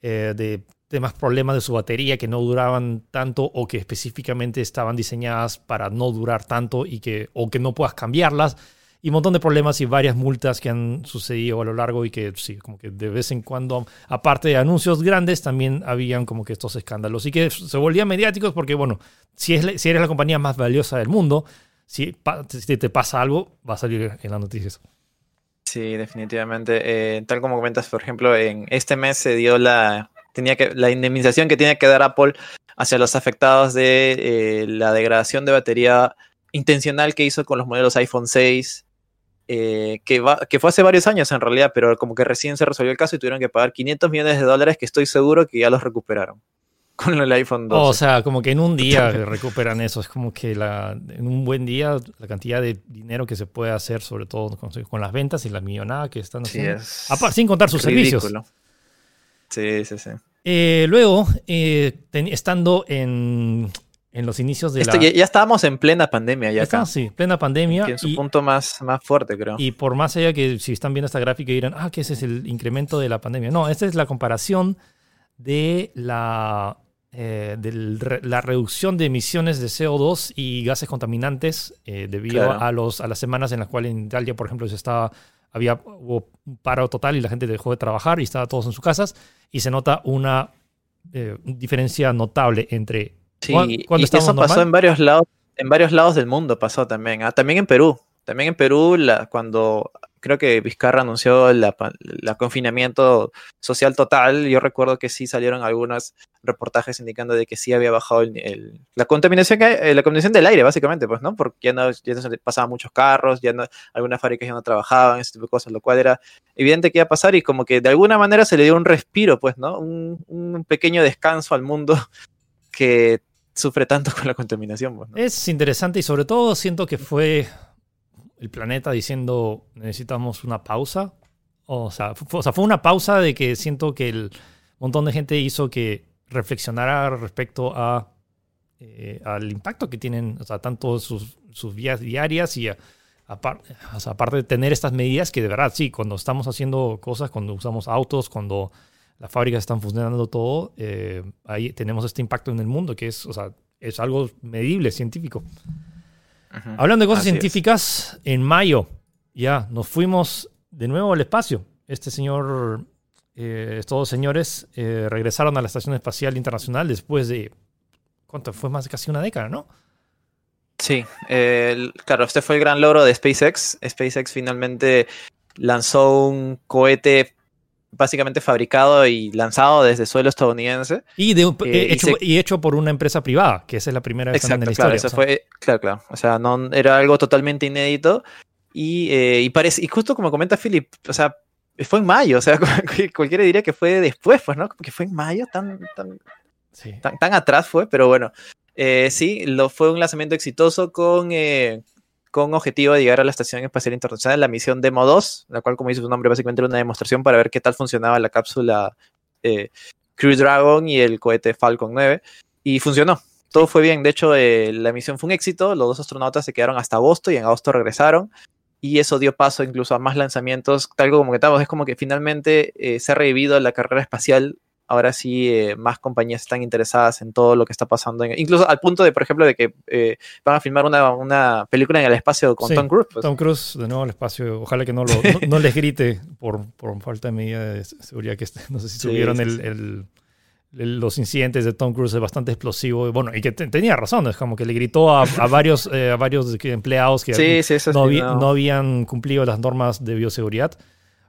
eh, 0.03 0.35
de 0.37 0.61
temas 0.89 1.13
problemas 1.13 1.55
de 1.55 1.61
su 1.61 1.73
batería 1.73 2.19
que 2.19 2.27
no 2.27 2.39
duraban 2.41 3.01
tanto 3.09 3.45
o 3.45 3.67
que 3.67 3.77
específicamente 3.77 4.61
estaban 4.61 4.95
diseñadas 4.95 5.57
para 5.57 5.89
no 5.89 6.11
durar 6.11 6.45
tanto 6.45 6.85
y 6.85 6.99
que, 6.99 7.31
o 7.33 7.49
que 7.49 7.57
no 7.57 7.73
puedas 7.73 7.95
cambiarlas. 7.95 8.57
Y 9.03 9.09
un 9.09 9.13
montón 9.13 9.33
de 9.33 9.41
problemas 9.41 9.81
y 9.81 9.85
varias 9.85 10.15
multas 10.15 10.61
que 10.61 10.69
han 10.69 11.03
sucedido 11.05 11.61
a 11.61 11.65
lo 11.65 11.73
largo 11.73 12.05
y 12.05 12.09
que 12.09 12.31
sí, 12.35 12.55
como 12.55 12.77
que 12.77 12.89
de 12.89 13.09
vez 13.09 13.31
en 13.31 13.41
cuando, 13.41 13.85
aparte 14.07 14.47
de 14.47 14.55
anuncios 14.55 15.03
grandes, 15.03 15.41
también 15.41 15.83
habían 15.85 16.25
como 16.25 16.45
que 16.45 16.53
estos 16.53 16.77
escándalos 16.77 17.25
y 17.25 17.31
que 17.31 17.49
se 17.49 17.77
volvían 17.77 18.07
mediáticos 18.07 18.53
porque, 18.53 18.75
bueno, 18.75 18.99
si, 19.35 19.55
es, 19.55 19.81
si 19.81 19.89
eres 19.89 20.01
la 20.01 20.07
compañía 20.07 20.39
más 20.39 20.55
valiosa 20.55 20.97
del 20.97 21.09
mundo, 21.09 21.43
si 21.85 22.13
te 22.13 22.89
pasa 22.89 23.21
algo, 23.21 23.57
va 23.69 23.73
a 23.73 23.77
salir 23.77 24.17
en 24.21 24.31
las 24.31 24.39
noticias. 24.39 24.79
Sí, 25.65 25.97
definitivamente. 25.97 26.81
Eh, 27.17 27.23
tal 27.23 27.41
como 27.41 27.55
comentas, 27.57 27.89
por 27.89 28.01
ejemplo, 28.01 28.35
en 28.37 28.67
este 28.69 28.95
mes 28.95 29.17
se 29.17 29.35
dio 29.35 29.57
la, 29.57 30.11
tenía 30.31 30.55
que, 30.55 30.73
la 30.75 30.91
indemnización 30.91 31.47
que 31.47 31.57
tiene 31.57 31.77
que 31.77 31.87
dar 31.87 32.03
Apple 32.03 32.33
hacia 32.77 32.97
los 32.97 33.15
afectados 33.15 33.73
de 33.73 34.13
eh, 34.63 34.65
la 34.67 34.93
degradación 34.93 35.45
de 35.45 35.51
batería 35.51 36.15
intencional 36.51 37.15
que 37.15 37.23
hizo 37.25 37.43
con 37.45 37.57
los 37.57 37.67
modelos 37.67 37.95
iPhone 37.97 38.27
6, 38.27 38.82
eh, 39.47 40.01
que, 40.05 40.19
va, 40.19 40.39
que 40.49 40.59
fue 40.59 40.69
hace 40.69 40.83
varios 40.83 41.07
años 41.07 41.31
en 41.31 41.41
realidad, 41.41 41.71
pero 41.73 41.95
como 41.97 42.15
que 42.15 42.23
recién 42.23 42.57
se 42.57 42.65
resolvió 42.65 42.91
el 42.91 42.97
caso 42.97 43.15
y 43.15 43.19
tuvieron 43.19 43.39
que 43.39 43.49
pagar 43.49 43.73
500 43.73 44.09
millones 44.09 44.39
de 44.39 44.43
dólares 44.45 44.77
que 44.77 44.85
estoy 44.85 45.05
seguro 45.05 45.47
que 45.47 45.59
ya 45.59 45.69
los 45.69 45.83
recuperaron 45.83 46.41
con 46.95 47.19
el 47.19 47.31
iPhone 47.31 47.67
12. 47.67 47.89
O 47.89 47.93
sea, 47.93 48.21
como 48.23 48.41
que 48.41 48.51
en 48.51 48.59
un 48.59 48.77
día 48.77 49.09
recuperan 49.11 49.81
eso. 49.81 49.99
Es 49.99 50.07
como 50.07 50.31
que 50.33 50.55
la, 50.55 50.91
en 50.91 51.27
un 51.27 51.43
buen 51.43 51.65
día 51.65 51.97
la 52.19 52.27
cantidad 52.27 52.61
de 52.61 52.79
dinero 52.87 53.25
que 53.25 53.35
se 53.35 53.45
puede 53.47 53.71
hacer, 53.71 54.01
sobre 54.01 54.25
todo 54.25 54.57
con, 54.57 54.69
con 54.83 55.01
las 55.01 55.11
ventas 55.11 55.45
y 55.45 55.49
la 55.49 55.59
millonada 55.61 56.09
que 56.09 56.19
están 56.19 56.45
sí, 56.45 56.59
haciendo. 56.59 56.81
es 56.81 57.09
Aparte, 57.11 57.35
sin 57.35 57.47
contar 57.47 57.69
sus 57.69 57.81
servicios. 57.81 58.31
Sí, 59.49 59.85
sí, 59.85 59.97
sí. 59.97 60.09
Eh, 60.45 60.85
luego, 60.89 61.27
eh, 61.47 61.93
ten- 62.09 62.27
estando 62.27 62.85
en, 62.87 63.71
en 64.13 64.27
los 64.27 64.39
inicios 64.39 64.73
de 64.73 64.81
Esto, 64.81 64.97
la... 64.97 65.03
ya, 65.03 65.11
ya, 65.11 65.23
estábamos 65.23 65.63
en 65.63 65.79
plena 65.79 66.07
pandemia 66.07 66.51
ya 66.51 66.63
acá. 66.63 66.85
sí, 66.85 67.09
plena 67.15 67.39
pandemia. 67.39 67.87
en 67.87 67.97
su 67.97 68.09
y, 68.09 68.15
punto 68.15 68.43
más, 68.43 68.79
más 68.81 69.03
fuerte, 69.03 69.35
creo. 69.37 69.55
Y 69.57 69.71
por 69.71 69.95
más 69.95 70.15
allá 70.15 70.31
que 70.33 70.59
si 70.59 70.71
están 70.71 70.93
viendo 70.93 71.07
esta 71.07 71.19
gráfica 71.19 71.51
dirán, 71.51 71.73
ah, 71.75 71.89
que 71.89 72.01
ese 72.01 72.13
es 72.13 72.21
el 72.21 72.47
incremento 72.47 72.99
de 72.99 73.09
la 73.09 73.19
pandemia. 73.19 73.49
No, 73.49 73.67
esta 73.69 73.87
es 73.87 73.95
la 73.95 74.05
comparación 74.05 74.77
de 75.37 75.91
la, 75.95 76.77
eh, 77.11 77.57
de 77.57 78.19
la 78.21 78.41
reducción 78.41 78.97
de 78.97 79.05
emisiones 79.05 79.59
de 79.59 79.65
CO2 79.65 80.33
y 80.35 80.63
gases 80.63 80.87
contaminantes 80.87 81.73
eh, 81.83 82.07
debido 82.07 82.45
claro. 82.45 82.61
a, 82.61 82.71
los, 82.71 83.01
a 83.01 83.07
las 83.07 83.17
semanas 83.17 83.51
en 83.51 83.59
las 83.59 83.67
cuales 83.67 83.91
en 83.91 84.05
Italia, 84.05 84.35
por 84.35 84.45
ejemplo, 84.45 84.67
se 84.67 84.75
estaba, 84.75 85.11
había 85.51 85.73
hubo 85.83 86.29
un 86.45 86.57
paro 86.57 86.87
total 86.87 87.15
y 87.15 87.21
la 87.21 87.29
gente 87.29 87.47
dejó 87.47 87.71
de 87.71 87.77
trabajar 87.77 88.19
y 88.19 88.23
estaba 88.23 88.45
todos 88.45 88.67
en 88.67 88.73
sus 88.73 88.83
casas 88.83 89.15
y 89.49 89.61
se 89.61 89.71
nota 89.71 90.01
una 90.03 90.51
eh, 91.13 91.35
diferencia 91.43 92.13
notable 92.13 92.67
entre 92.69 93.22
Sí, 93.43 93.53
y 93.53 94.03
eso 94.03 94.35
pasó 94.35 94.61
en 94.61 94.71
varios 94.71 94.99
lados, 94.99 95.27
en 95.55 95.69
varios 95.69 95.91
lados 95.91 96.15
del 96.15 96.25
mundo 96.25 96.57
pasó 96.59 96.87
también. 96.87 97.23
Ah, 97.23 97.31
también 97.31 97.59
en 97.59 97.65
Perú. 97.65 97.99
También 98.23 98.49
en 98.49 98.55
Perú, 98.55 98.95
la, 98.97 99.25
cuando 99.25 99.91
creo 100.21 100.37
que 100.37 100.61
Vizcarra 100.61 101.01
anunció 101.01 101.49
el 101.49 101.65
confinamiento 102.37 103.33
social 103.59 103.93
total, 103.93 104.47
yo 104.47 104.61
recuerdo 104.61 104.97
que 104.97 105.09
sí 105.09 105.27
salieron 105.27 105.63
algunos 105.63 106.15
reportajes 106.43 107.01
indicando 107.01 107.33
de 107.33 107.45
que 107.45 107.57
sí 107.57 107.73
había 107.73 107.91
bajado 107.91 108.21
el, 108.21 108.37
el, 108.37 108.79
la 108.95 109.03
contaminación 109.03 109.59
que, 109.59 109.93
la 109.93 110.01
contaminación 110.01 110.31
del 110.31 110.45
aire, 110.45 110.63
básicamente, 110.63 111.09
pues, 111.09 111.21
¿no? 111.21 111.35
Porque 111.35 111.57
ya 111.61 111.73
no, 111.73 111.91
ya 111.91 112.13
no 112.13 112.21
pasaban 112.41 112.69
muchos 112.69 112.91
carros, 112.93 113.41
ya 113.41 113.51
no, 113.51 113.65
algunas 113.93 114.21
fábricas 114.21 114.47
ya 114.47 114.53
no 114.53 114.61
trabajaban, 114.61 115.19
ese 115.19 115.33
tipo 115.33 115.45
de 115.47 115.49
cosas, 115.49 115.73
lo 115.73 115.81
cual 115.81 115.99
era 115.99 116.21
evidente 116.55 116.89
que 116.89 116.99
iba 116.99 117.03
a 117.03 117.09
pasar 117.09 117.35
y 117.35 117.41
como 117.41 117.65
que 117.65 117.81
de 117.81 117.89
alguna 117.89 118.17
manera 118.17 118.45
se 118.45 118.55
le 118.55 118.63
dio 118.63 118.77
un 118.77 118.85
respiro, 118.85 119.41
pues, 119.41 119.57
¿no? 119.57 119.77
Un, 119.77 120.23
un 120.27 120.63
pequeño 120.63 121.03
descanso 121.03 121.53
al 121.53 121.63
mundo 121.63 121.97
que 122.71 123.21
sufre 123.53 123.85
tanto 123.85 124.11
con 124.15 124.27
la 124.27 124.33
contaminación. 124.33 124.97
¿no? 124.97 125.07
Es 125.15 125.47
interesante 125.47 125.99
y 125.99 126.03
sobre 126.03 126.25
todo 126.25 126.55
siento 126.55 126.85
que 126.85 126.97
fue 126.97 127.47
el 128.37 128.49
planeta 128.49 128.91
diciendo 128.91 129.67
necesitamos 129.75 130.43
una 130.43 130.63
pausa. 130.63 131.13
O 131.65 131.91
sea, 131.91 132.13
fue, 132.13 132.41
una 132.63 132.81
pausa 132.81 133.19
de 133.19 133.33
que 133.33 133.55
siento 133.55 133.95
que 133.95 134.09
el 134.09 134.31
montón 134.79 135.05
de 135.05 135.13
gente 135.13 135.37
hizo 135.37 135.69
que 135.69 136.05
reflexionara 136.27 137.09
respecto 137.11 137.73
a, 137.73 138.11
eh, 138.81 139.21
al 139.23 139.49
impacto 139.49 139.89
que 139.89 139.97
tienen, 139.97 140.37
o 140.41 140.43
sea, 140.43 140.59
tanto 140.59 140.99
sus, 140.99 141.37
sus 141.51 141.73
vías 141.73 142.01
diarias 142.01 142.57
y 142.57 142.67
a, 142.67 142.77
aparte 143.27 144.35
de 144.35 144.43
tener 144.43 144.73
estas 144.73 144.91
medidas 144.91 145.31
que 145.31 145.41
de 145.41 145.47
verdad, 145.47 145.71
sí, 145.73 145.89
cuando 145.89 146.15
estamos 146.15 146.47
haciendo 146.47 146.99
cosas, 147.01 147.31
cuando 147.31 147.53
usamos 147.53 147.87
autos, 147.87 148.29
cuando 148.29 148.71
las 149.23 149.31
fábricas 149.31 149.59
están 149.59 149.79
funcionando 149.79 150.27
todo, 150.27 150.73
eh, 150.75 151.23
ahí 151.45 151.71
tenemos 151.71 152.03
este 152.03 152.21
impacto 152.21 152.51
en 152.51 152.59
el 152.59 152.67
mundo 152.67 152.93
que 152.93 153.07
es, 153.07 153.25
o 153.25 153.31
sea, 153.31 153.53
es 153.79 154.01
algo 154.01 154.29
medible, 154.41 154.91
científico. 154.91 155.45
Ajá. 156.49 156.75
Hablando 156.77 157.03
de 157.03 157.07
cosas 157.07 157.21
Así 157.21 157.29
científicas, 157.29 158.19
en 158.25 158.43
mayo 158.43 158.89
ya 159.33 159.69
nos 159.71 159.87
fuimos 159.87 160.49
de 160.71 160.89
nuevo 160.89 161.13
al 161.13 161.21
espacio. 161.21 161.63
Este 161.87 162.11
señor, 162.11 162.83
eh, 163.37 163.77
estos 163.79 163.97
dos 163.97 164.09
señores 164.09 164.67
eh, 164.75 165.07
regresaron 165.09 165.57
a 165.57 165.61
la 165.61 165.67
Estación 165.67 165.95
Espacial 165.95 166.35
Internacional 166.35 166.89
después 166.89 167.29
de, 167.29 167.49
¿cuánto? 168.27 168.51
Fue 168.51 168.69
más 168.69 168.83
de 168.83 168.89
casi 168.89 169.09
una 169.09 169.21
década, 169.21 169.47
¿no? 169.47 169.67
Sí, 170.79 171.05
claro, 172.05 172.25
este 172.25 172.41
fue 172.41 172.55
el 172.55 172.59
gran 172.59 172.81
logro 172.81 173.05
de 173.05 173.15
SpaceX. 173.15 173.77
SpaceX 173.87 174.33
finalmente 174.33 175.07
lanzó 175.55 176.27
un 176.27 176.59
cohete 176.67 177.35
básicamente 177.95 178.41
fabricado 178.41 179.05
y 179.07 179.31
lanzado 179.31 179.83
desde 179.83 180.05
suelo 180.05 180.29
estadounidense. 180.29 181.03
Y, 181.17 181.33
de, 181.33 181.43
eh, 181.43 181.87
hecho, 181.91 182.09
y, 182.09 182.13
se... 182.13 182.25
y, 182.25 182.37
hecho, 182.37 182.61
por 182.61 182.75
una 182.75 182.89
empresa 182.89 183.21
privada, 183.21 183.63
que 183.67 183.77
esa 183.77 183.89
es 183.89 183.93
la 183.93 184.01
primera 184.01 184.31
vez 184.31 184.43
Exacto, 184.43 184.63
en 184.63 184.69
la 184.69 184.75
claro, 184.75 184.95
historia. 184.95 185.07
Eso 185.07 185.15
fue, 185.15 185.45
claro, 185.59 185.79
claro. 185.79 186.03
O 186.09 186.17
sea, 186.17 186.39
no, 186.39 186.71
era 186.71 186.97
algo 186.97 187.17
totalmente 187.17 187.65
inédito. 187.65 188.23
Y, 188.73 189.11
eh, 189.11 189.41
y, 189.41 189.49
parece, 189.49 189.83
y 189.83 189.87
justo 189.87 190.15
como 190.15 190.31
comenta 190.31 190.57
Philip, 190.57 190.87
o 191.07 191.13
sea, 191.13 191.35
fue 191.79 191.99
en 191.99 192.05
mayo, 192.05 192.37
o 192.37 192.41
sea, 192.41 192.59
cualquiera 193.15 193.43
diría 193.43 193.61
que 193.61 193.73
fue 193.73 194.01
después, 194.01 194.41
pues, 194.43 194.57
¿no? 194.57 194.69
Que 194.69 194.91
fue 194.91 195.05
en 195.05 195.13
mayo, 195.13 195.45
tan, 195.51 195.79
tan, 195.95 196.19
sí. 196.71 196.93
tan, 197.01 197.17
tan, 197.17 197.33
atrás 197.33 197.67
fue, 197.67 197.87
pero 197.87 198.07
bueno. 198.07 198.31
Eh, 198.75 199.09
sí, 199.11 199.45
lo, 199.45 199.69
fue 199.69 199.91
un 199.91 199.99
lanzamiento 199.99 200.33
exitoso 200.33 200.91
con, 200.91 201.31
eh, 201.31 201.83
con 202.33 202.55
objetivo 202.55 202.95
de 202.95 203.03
llegar 203.03 203.21
a 203.21 203.23
la 203.23 203.29
Estación 203.29 203.63
Espacial 203.63 203.93
Internacional, 203.93 204.39
la 204.39 204.47
misión 204.47 204.81
Demo 204.81 205.05
2, 205.05 205.45
la 205.49 205.61
cual, 205.61 205.75
como 205.75 205.89
dice 205.89 206.01
su 206.01 206.09
nombre, 206.09 206.29
básicamente 206.29 206.61
era 206.61 206.67
una 206.67 206.79
demostración 206.79 207.21
para 207.21 207.37
ver 207.37 207.51
qué 207.51 207.61
tal 207.61 207.75
funcionaba 207.75 208.17
la 208.17 208.29
cápsula 208.29 208.97
eh, 209.43 209.69
Crew 210.15 210.35
Dragon 210.35 210.89
y 210.89 210.99
el 210.99 211.19
cohete 211.19 211.53
Falcon 211.53 211.93
9. 211.93 212.23
Y 212.63 212.79
funcionó. 212.79 213.21
Todo 213.51 213.67
fue 213.67 213.83
bien. 213.83 214.01
De 214.01 214.09
hecho, 214.09 214.33
eh, 214.33 214.73
la 214.73 214.91
misión 214.91 215.19
fue 215.19 215.27
un 215.27 215.31
éxito. 215.31 215.75
Los 215.75 215.89
dos 215.89 215.99
astronautas 215.99 216.43
se 216.43 216.53
quedaron 216.53 216.75
hasta 216.75 216.95
agosto 216.95 217.29
y 217.29 217.37
en 217.37 217.43
agosto 217.43 217.71
regresaron. 217.71 218.31
Y 218.81 218.97
eso 218.97 219.19
dio 219.19 219.35
paso 219.35 219.63
incluso 219.63 219.93
a 219.93 219.99
más 219.99 220.17
lanzamientos. 220.17 220.89
Tal 220.95 221.11
como 221.11 221.25
comentamos, 221.25 221.61
es 221.61 221.67
como 221.67 221.85
que 221.85 221.95
finalmente 221.95 222.73
eh, 222.75 222.99
se 222.99 223.11
ha 223.11 223.15
revivido 223.15 223.59
la 223.59 223.73
carrera 223.73 224.01
espacial 224.01 224.57
ahora 224.87 225.13
sí 225.13 225.49
eh, 225.49 225.75
más 225.75 225.99
compañías 225.99 226.41
están 226.41 226.61
interesadas 226.61 227.21
en 227.21 227.33
todo 227.33 227.55
lo 227.55 227.65
que 227.65 227.71
está 227.71 227.85
pasando, 227.85 228.23
en, 228.23 228.37
incluso 228.37 228.67
al 228.67 228.79
punto 228.79 229.03
de, 229.03 229.11
por 229.11 229.23
ejemplo, 229.23 229.45
de 229.45 229.55
que 229.55 229.73
eh, 229.87 230.17
van 230.43 230.55
a 230.55 230.59
filmar 230.59 230.85
una, 230.85 231.11
una, 231.11 231.65
película 231.69 231.99
en 231.99 232.07
el 232.07 232.13
espacio 232.13 232.55
con 232.55 232.69
sí, 232.69 232.75
Tom 232.75 232.87
Cruise. 232.87 233.07
Pues. 233.11 233.23
Tom 233.23 233.35
Cruise 233.35 233.77
de 233.77 233.87
nuevo 233.87 234.03
al 234.03 234.09
espacio, 234.09 234.61
ojalá 234.61 234.85
que 234.85 234.93
no, 234.93 235.05
lo, 235.05 235.13
no, 235.13 235.47
no, 235.47 235.59
les 235.59 235.73
grite 235.73 236.21
por, 236.39 236.65
por 236.71 237.01
falta 237.01 237.29
de 237.29 237.31
medida 237.31 237.73
de 237.73 237.83
seguridad 237.83 238.35
que 238.35 238.45
no 238.69 238.79
sé 238.79 238.89
si 238.89 238.99
tuvieron 238.99 239.37
sí, 239.37 239.43
el, 239.43 239.59
el, 239.61 240.05
el, 240.77 240.99
los 240.99 241.17
incidentes 241.17 241.65
de 241.65 241.73
Tom 241.73 241.93
Cruise 241.93 242.13
es 242.13 242.19
bastante 242.19 242.51
explosivo 242.51 243.07
y 243.07 243.11
bueno 243.11 243.31
y 243.33 243.41
que 243.41 243.51
tenía 243.51 243.95
razón 243.95 244.27
es 244.27 244.37
como 244.37 244.55
que 244.55 244.65
le 244.65 244.73
gritó 244.73 245.15
a, 245.15 245.23
a 245.23 245.47
varios 245.47 245.87
eh, 245.91 246.11
a 246.11 246.17
varios 246.17 246.57
empleados 246.63 247.23
que 247.23 247.31
no, 247.93 248.07
no. 248.07 248.35
no, 248.35 248.49
habían 248.49 249.05
cumplido 249.05 249.45
las 249.45 249.59
normas 249.59 250.03
de 250.03 250.15
bioseguridad 250.15 250.71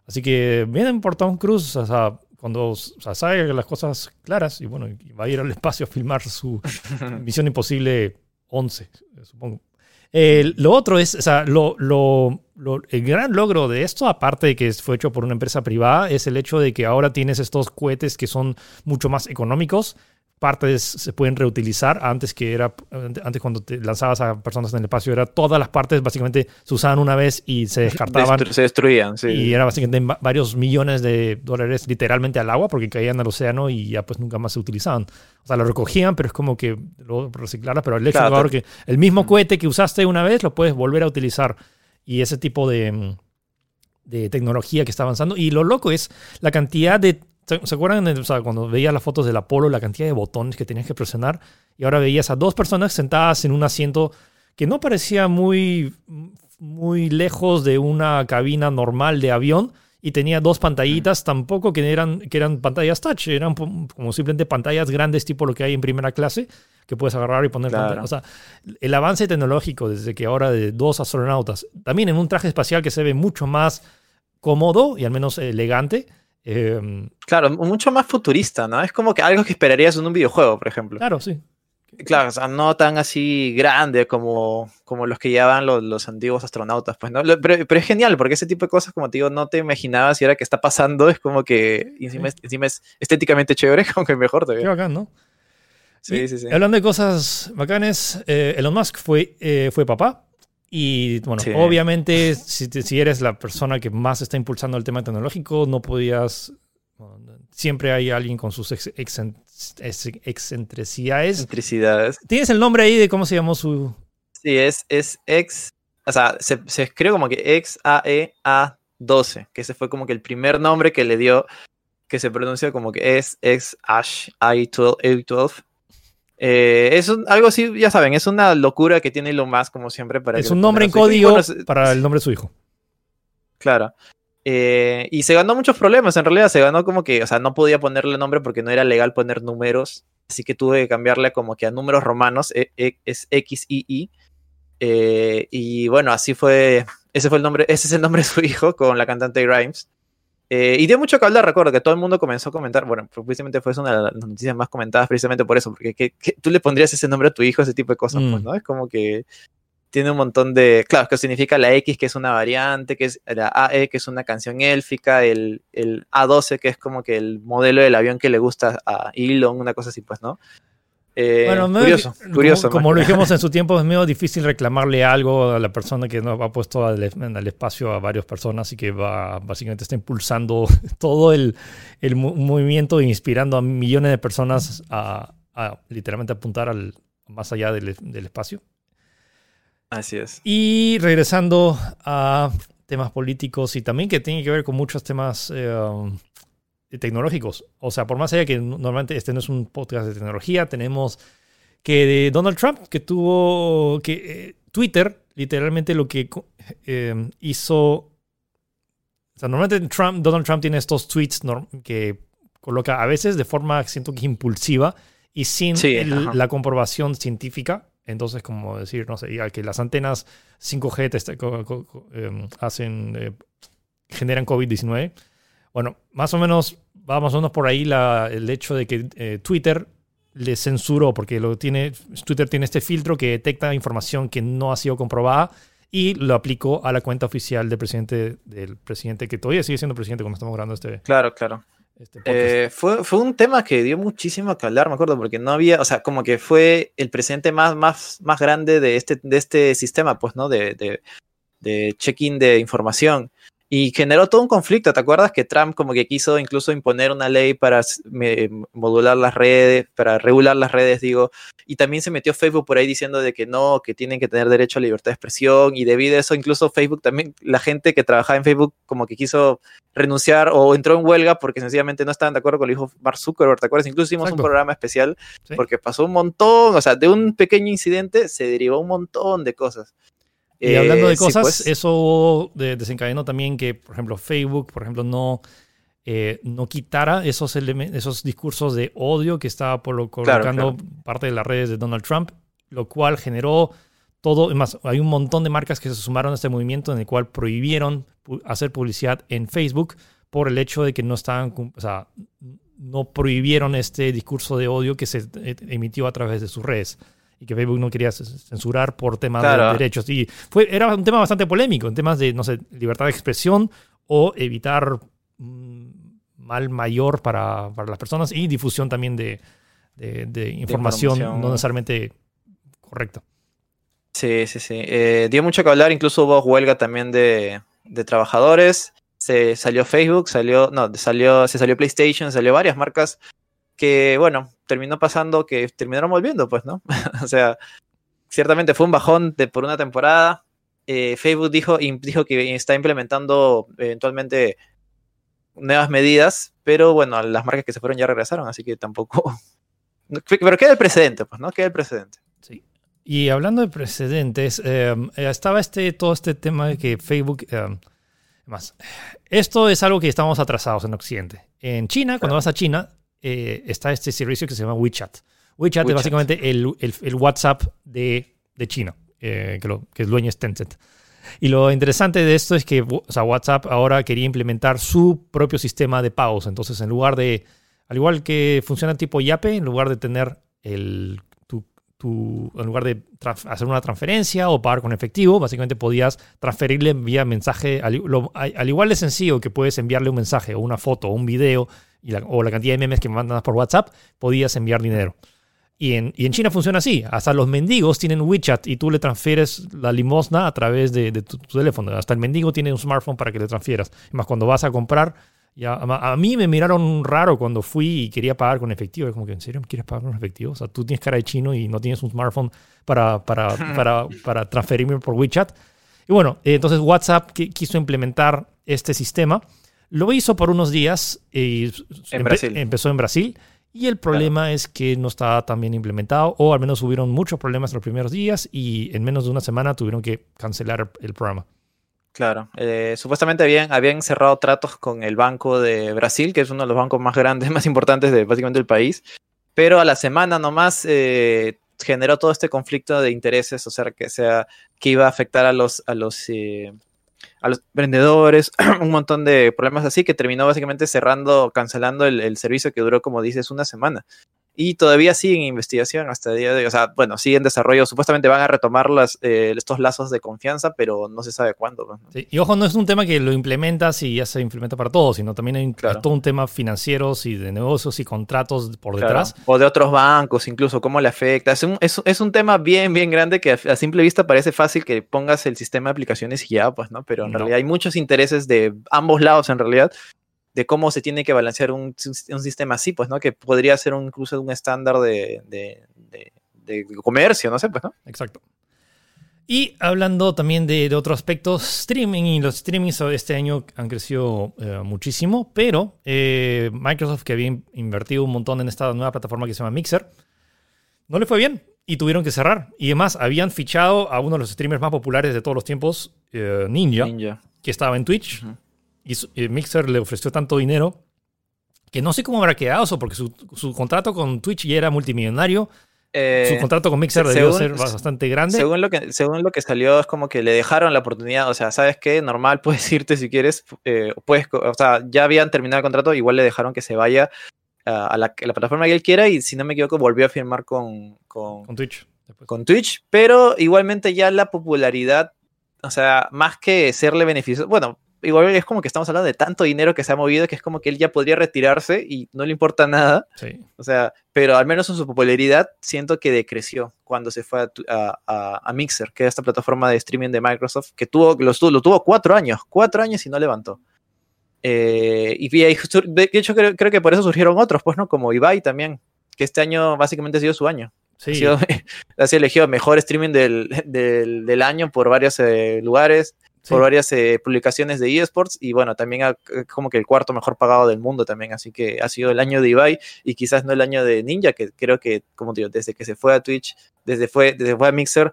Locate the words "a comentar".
152.51-152.85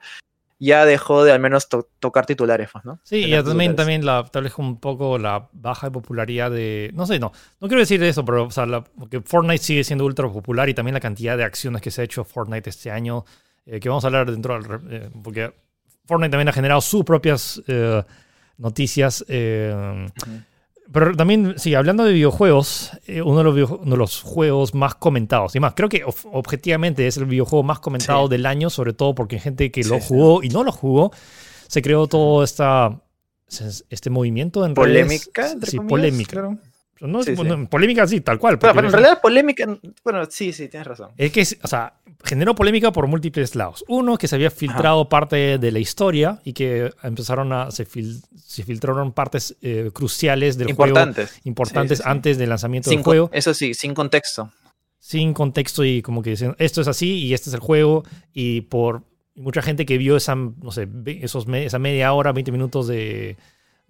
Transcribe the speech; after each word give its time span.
ya 0.61 0.85
dejó 0.85 1.23
de 1.23 1.31
al 1.31 1.39
menos 1.39 1.67
tocar 1.99 2.27
titulares, 2.27 2.69
pues, 2.71 2.85
¿no? 2.85 2.99
Sí, 3.03 3.33
y 3.33 3.43
también, 3.43 3.75
también 3.75 4.05
la, 4.05 4.23
tal 4.25 4.43
vez 4.43 4.53
un 4.59 4.79
poco 4.79 5.17
la 5.17 5.49
baja 5.53 5.87
de 5.87 5.91
popularidad 5.91 6.51
de, 6.51 6.91
no 6.93 7.07
sé, 7.07 7.17
no, 7.17 7.31
no 7.59 7.67
quiero 7.67 7.81
decir 7.81 8.01
eso, 8.03 8.23
pero 8.23 8.43
o 8.43 8.51
sea, 8.51 8.67
porque 8.97 9.21
Fortnite 9.21 9.57
sigue 9.57 9.83
siendo 9.83 10.05
ultra 10.05 10.29
popular 10.29 10.69
y 10.69 10.75
también 10.75 10.93
la 10.93 10.99
cantidad 10.99 11.35
de 11.35 11.43
acciones 11.43 11.81
que 11.81 11.89
se 11.89 12.01
ha 12.01 12.03
hecho 12.03 12.23
Fortnite 12.23 12.69
este 12.69 12.91
año, 12.91 13.25
eh, 13.65 13.79
que 13.79 13.89
vamos 13.89 14.03
a 14.03 14.07
hablar 14.07 14.29
dentro 14.29 14.61
del, 14.61 14.81
eh, 14.91 15.09
porque 15.23 15.51
Fortnite 16.11 16.31
también 16.31 16.49
ha 16.49 16.51
generado 16.51 16.81
sus 16.81 17.05
propias 17.05 17.61
eh, 17.67 18.03
noticias. 18.57 19.23
Eh, 19.29 20.07
pero 20.91 21.15
también, 21.15 21.53
sí, 21.55 21.73
hablando 21.73 22.03
de 22.03 22.11
videojuegos, 22.11 22.91
eh, 23.07 23.21
uno, 23.21 23.53
de 23.53 23.97
los 23.97 24.21
juegos 24.21 24.75
más 24.75 24.95
comentados, 24.95 25.55
y 25.55 25.61
más, 25.61 25.73
creo 25.73 25.87
que 25.87 26.03
objetivamente 26.05 27.07
es 27.07 27.15
el 27.15 27.27
videojuego 27.27 27.63
más 27.63 27.79
comentado 27.79 28.27
del 28.27 28.45
año, 28.45 28.69
sobre 28.69 28.91
todo 28.91 29.15
porque 29.15 29.39
gente 29.39 29.71
que 29.71 29.85
lo 29.85 30.01
jugó 30.01 30.43
y 30.43 30.49
no 30.49 30.65
lo 30.65 30.73
jugó, 30.73 31.13
se 31.69 31.81
creó 31.81 32.07
todo 32.07 32.43
esta, 32.43 32.99
este 33.89 34.09
movimiento 34.09 34.65
en 34.65 34.73
¿Polémica? 34.73 35.55
sí, 35.63 35.79
polémica. 35.79 36.57
No, 37.01 37.23
sí, 37.23 37.33
Polémica 37.69 38.05
sí, 38.07 38.21
tal 38.21 38.37
cual. 38.37 38.59
Pero, 38.59 38.79
en 38.79 38.91
realidad 38.91 39.21
polémica, 39.21 39.65
bueno, 40.03 40.25
sí, 40.29 40.53
sí, 40.53 40.67
tienes 40.67 40.87
razón. 40.87 41.09
Es 41.17 41.31
que, 41.31 41.41
o 41.63 41.67
sea, 41.67 41.95
generó 42.23 42.53
polémica 42.53 42.91
por 42.91 43.07
múltiples 43.07 43.55
lados. 43.55 43.83
Uno, 43.87 44.17
que 44.17 44.27
se 44.27 44.35
había 44.35 44.51
filtrado 44.51 45.09
parte 45.09 45.57
de 45.57 45.71
la 45.71 45.79
historia 45.79 46.39
y 46.43 46.53
que 46.53 46.93
empezaron 47.01 47.51
a, 47.53 47.71
se, 47.71 47.85
se 48.35 48.63
filtraron 48.63 49.11
partes 49.13 49.55
eh, 49.61 49.89
cruciales 49.93 50.57
del 50.57 50.69
importantes. 50.69 51.29
juego. 51.29 51.41
Importantes. 51.45 52.01
antes 52.05 52.37
del 52.37 52.49
lanzamiento 52.49 52.89
del 52.89 53.01
juego. 53.01 53.29
Eso 53.33 53.53
sí, 53.53 53.73
sin 53.73 53.93
contexto. 53.93 54.51
Sin 54.99 55.33
contexto 55.33 55.83
y 55.83 56.03
como 56.03 56.21
que 56.21 56.31
dicen, 56.31 56.55
esto 56.59 56.81
es 56.81 56.87
así 56.87 57.17
y 57.25 57.33
este 57.33 57.49
es 57.49 57.55
el 57.55 57.59
juego 57.59 58.03
y 58.33 58.61
por 58.61 59.03
mucha 59.35 59.63
gente 59.63 59.85
que 59.85 59.97
vio 59.97 60.15
esa, 60.15 60.35
no 60.35 60.71
sé, 60.71 60.87
esos, 61.21 61.47
esa 61.47 61.79
media 61.79 62.13
hora, 62.13 62.31
20 62.31 62.51
minutos 62.51 62.87
de 62.87 63.37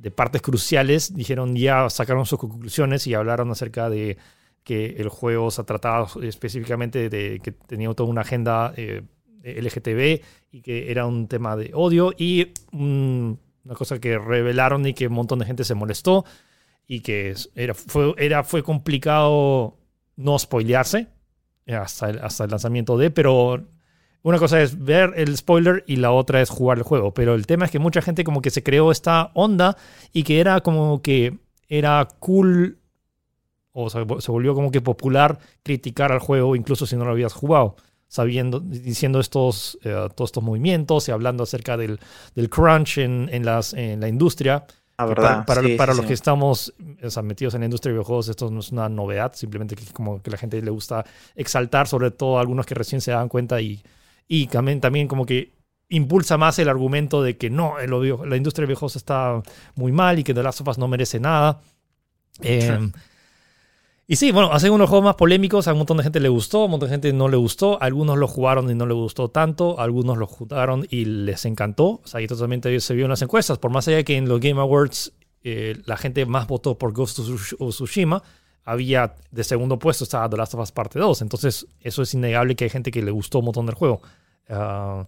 de 0.01 0.09
partes 0.09 0.41
cruciales, 0.41 1.13
dijeron 1.13 1.55
ya 1.55 1.89
sacaron 1.89 2.25
sus 2.25 2.39
conclusiones 2.39 3.05
y 3.05 3.13
hablaron 3.13 3.51
acerca 3.51 3.89
de 3.89 4.17
que 4.63 4.95
el 4.97 5.09
juego 5.09 5.51
se 5.51 5.63
trataba 5.63 6.07
específicamente 6.23 7.09
de 7.09 7.39
que 7.41 7.51
tenía 7.51 7.93
toda 7.93 8.09
una 8.09 8.21
agenda 8.21 8.73
eh, 8.77 9.03
LGTB 9.43 10.23
y 10.51 10.61
que 10.61 10.91
era 10.91 11.05
un 11.05 11.27
tema 11.27 11.55
de 11.55 11.71
odio 11.73 12.13
y 12.17 12.51
una 12.71 13.75
cosa 13.75 13.99
que 13.99 14.17
revelaron 14.17 14.85
y 14.87 14.93
que 14.93 15.07
un 15.07 15.13
montón 15.13 15.39
de 15.39 15.45
gente 15.45 15.63
se 15.63 15.75
molestó 15.75 16.25
y 16.87 17.01
que 17.01 17.35
era, 17.55 17.75
fue, 17.75 18.15
era, 18.17 18.43
fue 18.43 18.63
complicado 18.63 19.77
no 20.15 20.37
spoilearse 20.37 21.07
hasta 21.67 22.07
hasta 22.07 22.43
el 22.45 22.49
lanzamiento 22.49 22.97
de, 22.97 23.11
pero 23.11 23.63
una 24.23 24.37
cosa 24.37 24.61
es 24.61 24.83
ver 24.83 25.13
el 25.15 25.35
spoiler 25.35 25.83
y 25.87 25.95
la 25.95 26.11
otra 26.11 26.41
es 26.41 26.49
jugar 26.49 26.77
el 26.77 26.83
juego. 26.83 27.13
Pero 27.13 27.33
el 27.33 27.47
tema 27.47 27.65
es 27.65 27.71
que 27.71 27.79
mucha 27.79 28.01
gente 28.01 28.23
como 28.23 28.41
que 28.41 28.51
se 28.51 28.63
creó 28.63 28.91
esta 28.91 29.31
onda 29.33 29.77
y 30.13 30.23
que 30.23 30.39
era 30.39 30.61
como 30.61 31.01
que 31.01 31.37
era 31.67 32.07
cool 32.19 32.77
o 33.73 33.89
se, 33.89 34.01
volvió 34.03 34.53
como 34.53 34.69
que 34.69 34.81
popular 34.81 35.39
criticar 35.63 36.11
al 36.11 36.19
juego 36.19 36.55
incluso 36.55 36.85
si 36.85 36.95
no 36.95 37.05
lo 37.05 37.11
habías 37.11 37.33
jugado. 37.33 37.75
Sabiendo, 38.07 38.59
diciendo 38.59 39.21
estos, 39.21 39.79
eh, 39.83 40.09
todos 40.13 40.27
estos 40.27 40.43
movimientos 40.43 41.07
y 41.07 41.13
hablando 41.13 41.43
acerca 41.43 41.77
del, 41.77 41.97
del 42.35 42.49
crunch 42.49 42.97
en, 42.97 43.29
en, 43.31 43.45
las, 43.45 43.73
en 43.73 44.01
la 44.01 44.09
industria. 44.09 44.65
Ah, 44.97 45.05
verdad. 45.05 45.45
Para, 45.45 45.61
para, 45.77 45.93
los 45.93 46.05
que 46.05 46.13
estamos 46.13 46.73
metidos 47.23 47.53
en 47.53 47.61
la 47.61 47.67
industria 47.67 47.91
de 47.91 47.99
videojuegos, 47.99 48.27
esto 48.27 48.51
no 48.51 48.59
es 48.59 48.73
una 48.73 48.89
novedad, 48.89 49.31
simplemente 49.33 49.77
que 49.77 49.85
como 49.93 50.21
que 50.21 50.29
la 50.29 50.35
gente 50.37 50.61
le 50.61 50.69
gusta 50.69 51.05
exaltar, 51.33 51.87
sobre 51.87 52.11
todo 52.11 52.37
algunos 52.37 52.65
que 52.65 52.75
recién 52.75 52.99
se 52.99 53.11
dan 53.11 53.29
cuenta 53.29 53.61
y, 53.61 53.81
y 54.27 54.47
también, 54.47 54.81
también 54.81 55.07
como 55.07 55.25
que 55.25 55.53
impulsa 55.89 56.37
más 56.37 56.57
el 56.59 56.69
argumento 56.69 57.21
de 57.21 57.37
que 57.37 57.49
no, 57.49 57.79
el, 57.79 57.91
la 58.29 58.37
industria 58.37 58.63
de 58.63 58.67
videojuegos 58.67 58.95
está 58.95 59.41
muy 59.75 59.91
mal 59.91 60.19
y 60.19 60.23
que 60.23 60.33
The 60.33 60.43
Last 60.43 60.61
of 60.61 60.69
Us 60.69 60.77
no 60.77 60.87
merece 60.87 61.19
nada. 61.19 61.61
Em, 62.41 62.91
Y 64.07 64.17
sí, 64.17 64.31
bueno, 64.31 64.51
hacen 64.51 64.73
unos 64.73 64.89
juegos 64.89 65.05
más 65.05 65.15
polémicos, 65.15 65.67
a 65.67 65.71
un 65.71 65.77
montón 65.77 65.95
de 65.95 66.03
gente 66.03 66.19
le 66.19 66.27
gustó, 66.27 66.63
a 66.63 66.65
un 66.65 66.71
montón 66.71 66.89
de 66.89 66.95
gente 66.95 67.13
no 67.13 67.29
le 67.29 67.37
gustó, 67.37 67.81
algunos 67.81 68.17
lo 68.17 68.27
jugaron 68.27 68.69
y 68.69 68.75
no 68.75 68.85
le 68.85 68.93
gustó 68.93 69.29
tanto, 69.29 69.79
algunos 69.79 70.17
lo 70.17 70.27
jugaron 70.27 70.85
y 70.89 71.05
les 71.05 71.45
encantó, 71.45 71.85
o 71.85 72.01
sea, 72.03 72.19
y 72.19 72.27
totalmente 72.27 72.77
se 72.81 72.93
vio 72.93 73.05
en 73.05 73.09
las 73.11 73.21
encuestas, 73.21 73.57
por 73.57 73.71
más 73.71 73.87
allá 73.87 74.03
que 74.03 74.17
en 74.17 74.27
los 74.27 74.41
Game 74.41 74.59
Awards 74.59 75.13
eh, 75.43 75.81
la 75.85 75.95
gente 75.95 76.25
más 76.25 76.45
votó 76.47 76.77
por 76.77 76.91
Ghost 76.91 77.19
of 77.19 77.73
Tsushima, 77.73 78.21
había 78.63 79.15
de 79.31 79.43
segundo 79.43 79.79
puesto 79.79 80.03
estaba 80.03 80.29
The 80.29 80.37
Last 80.37 80.53
of 80.53 80.61
Us 80.61 80.71
Parte 80.71 80.99
2, 80.99 81.21
entonces 81.21 81.67
eso 81.79 82.01
es 82.01 82.13
innegable 82.13 82.55
que 82.55 82.65
hay 82.65 82.69
gente 82.69 82.91
que 82.91 83.01
le 83.01 83.11
gustó 83.11 83.39
un 83.39 83.45
montón 83.45 83.65
del 83.65 83.75
juego. 83.75 84.01
Uh, 84.49 85.05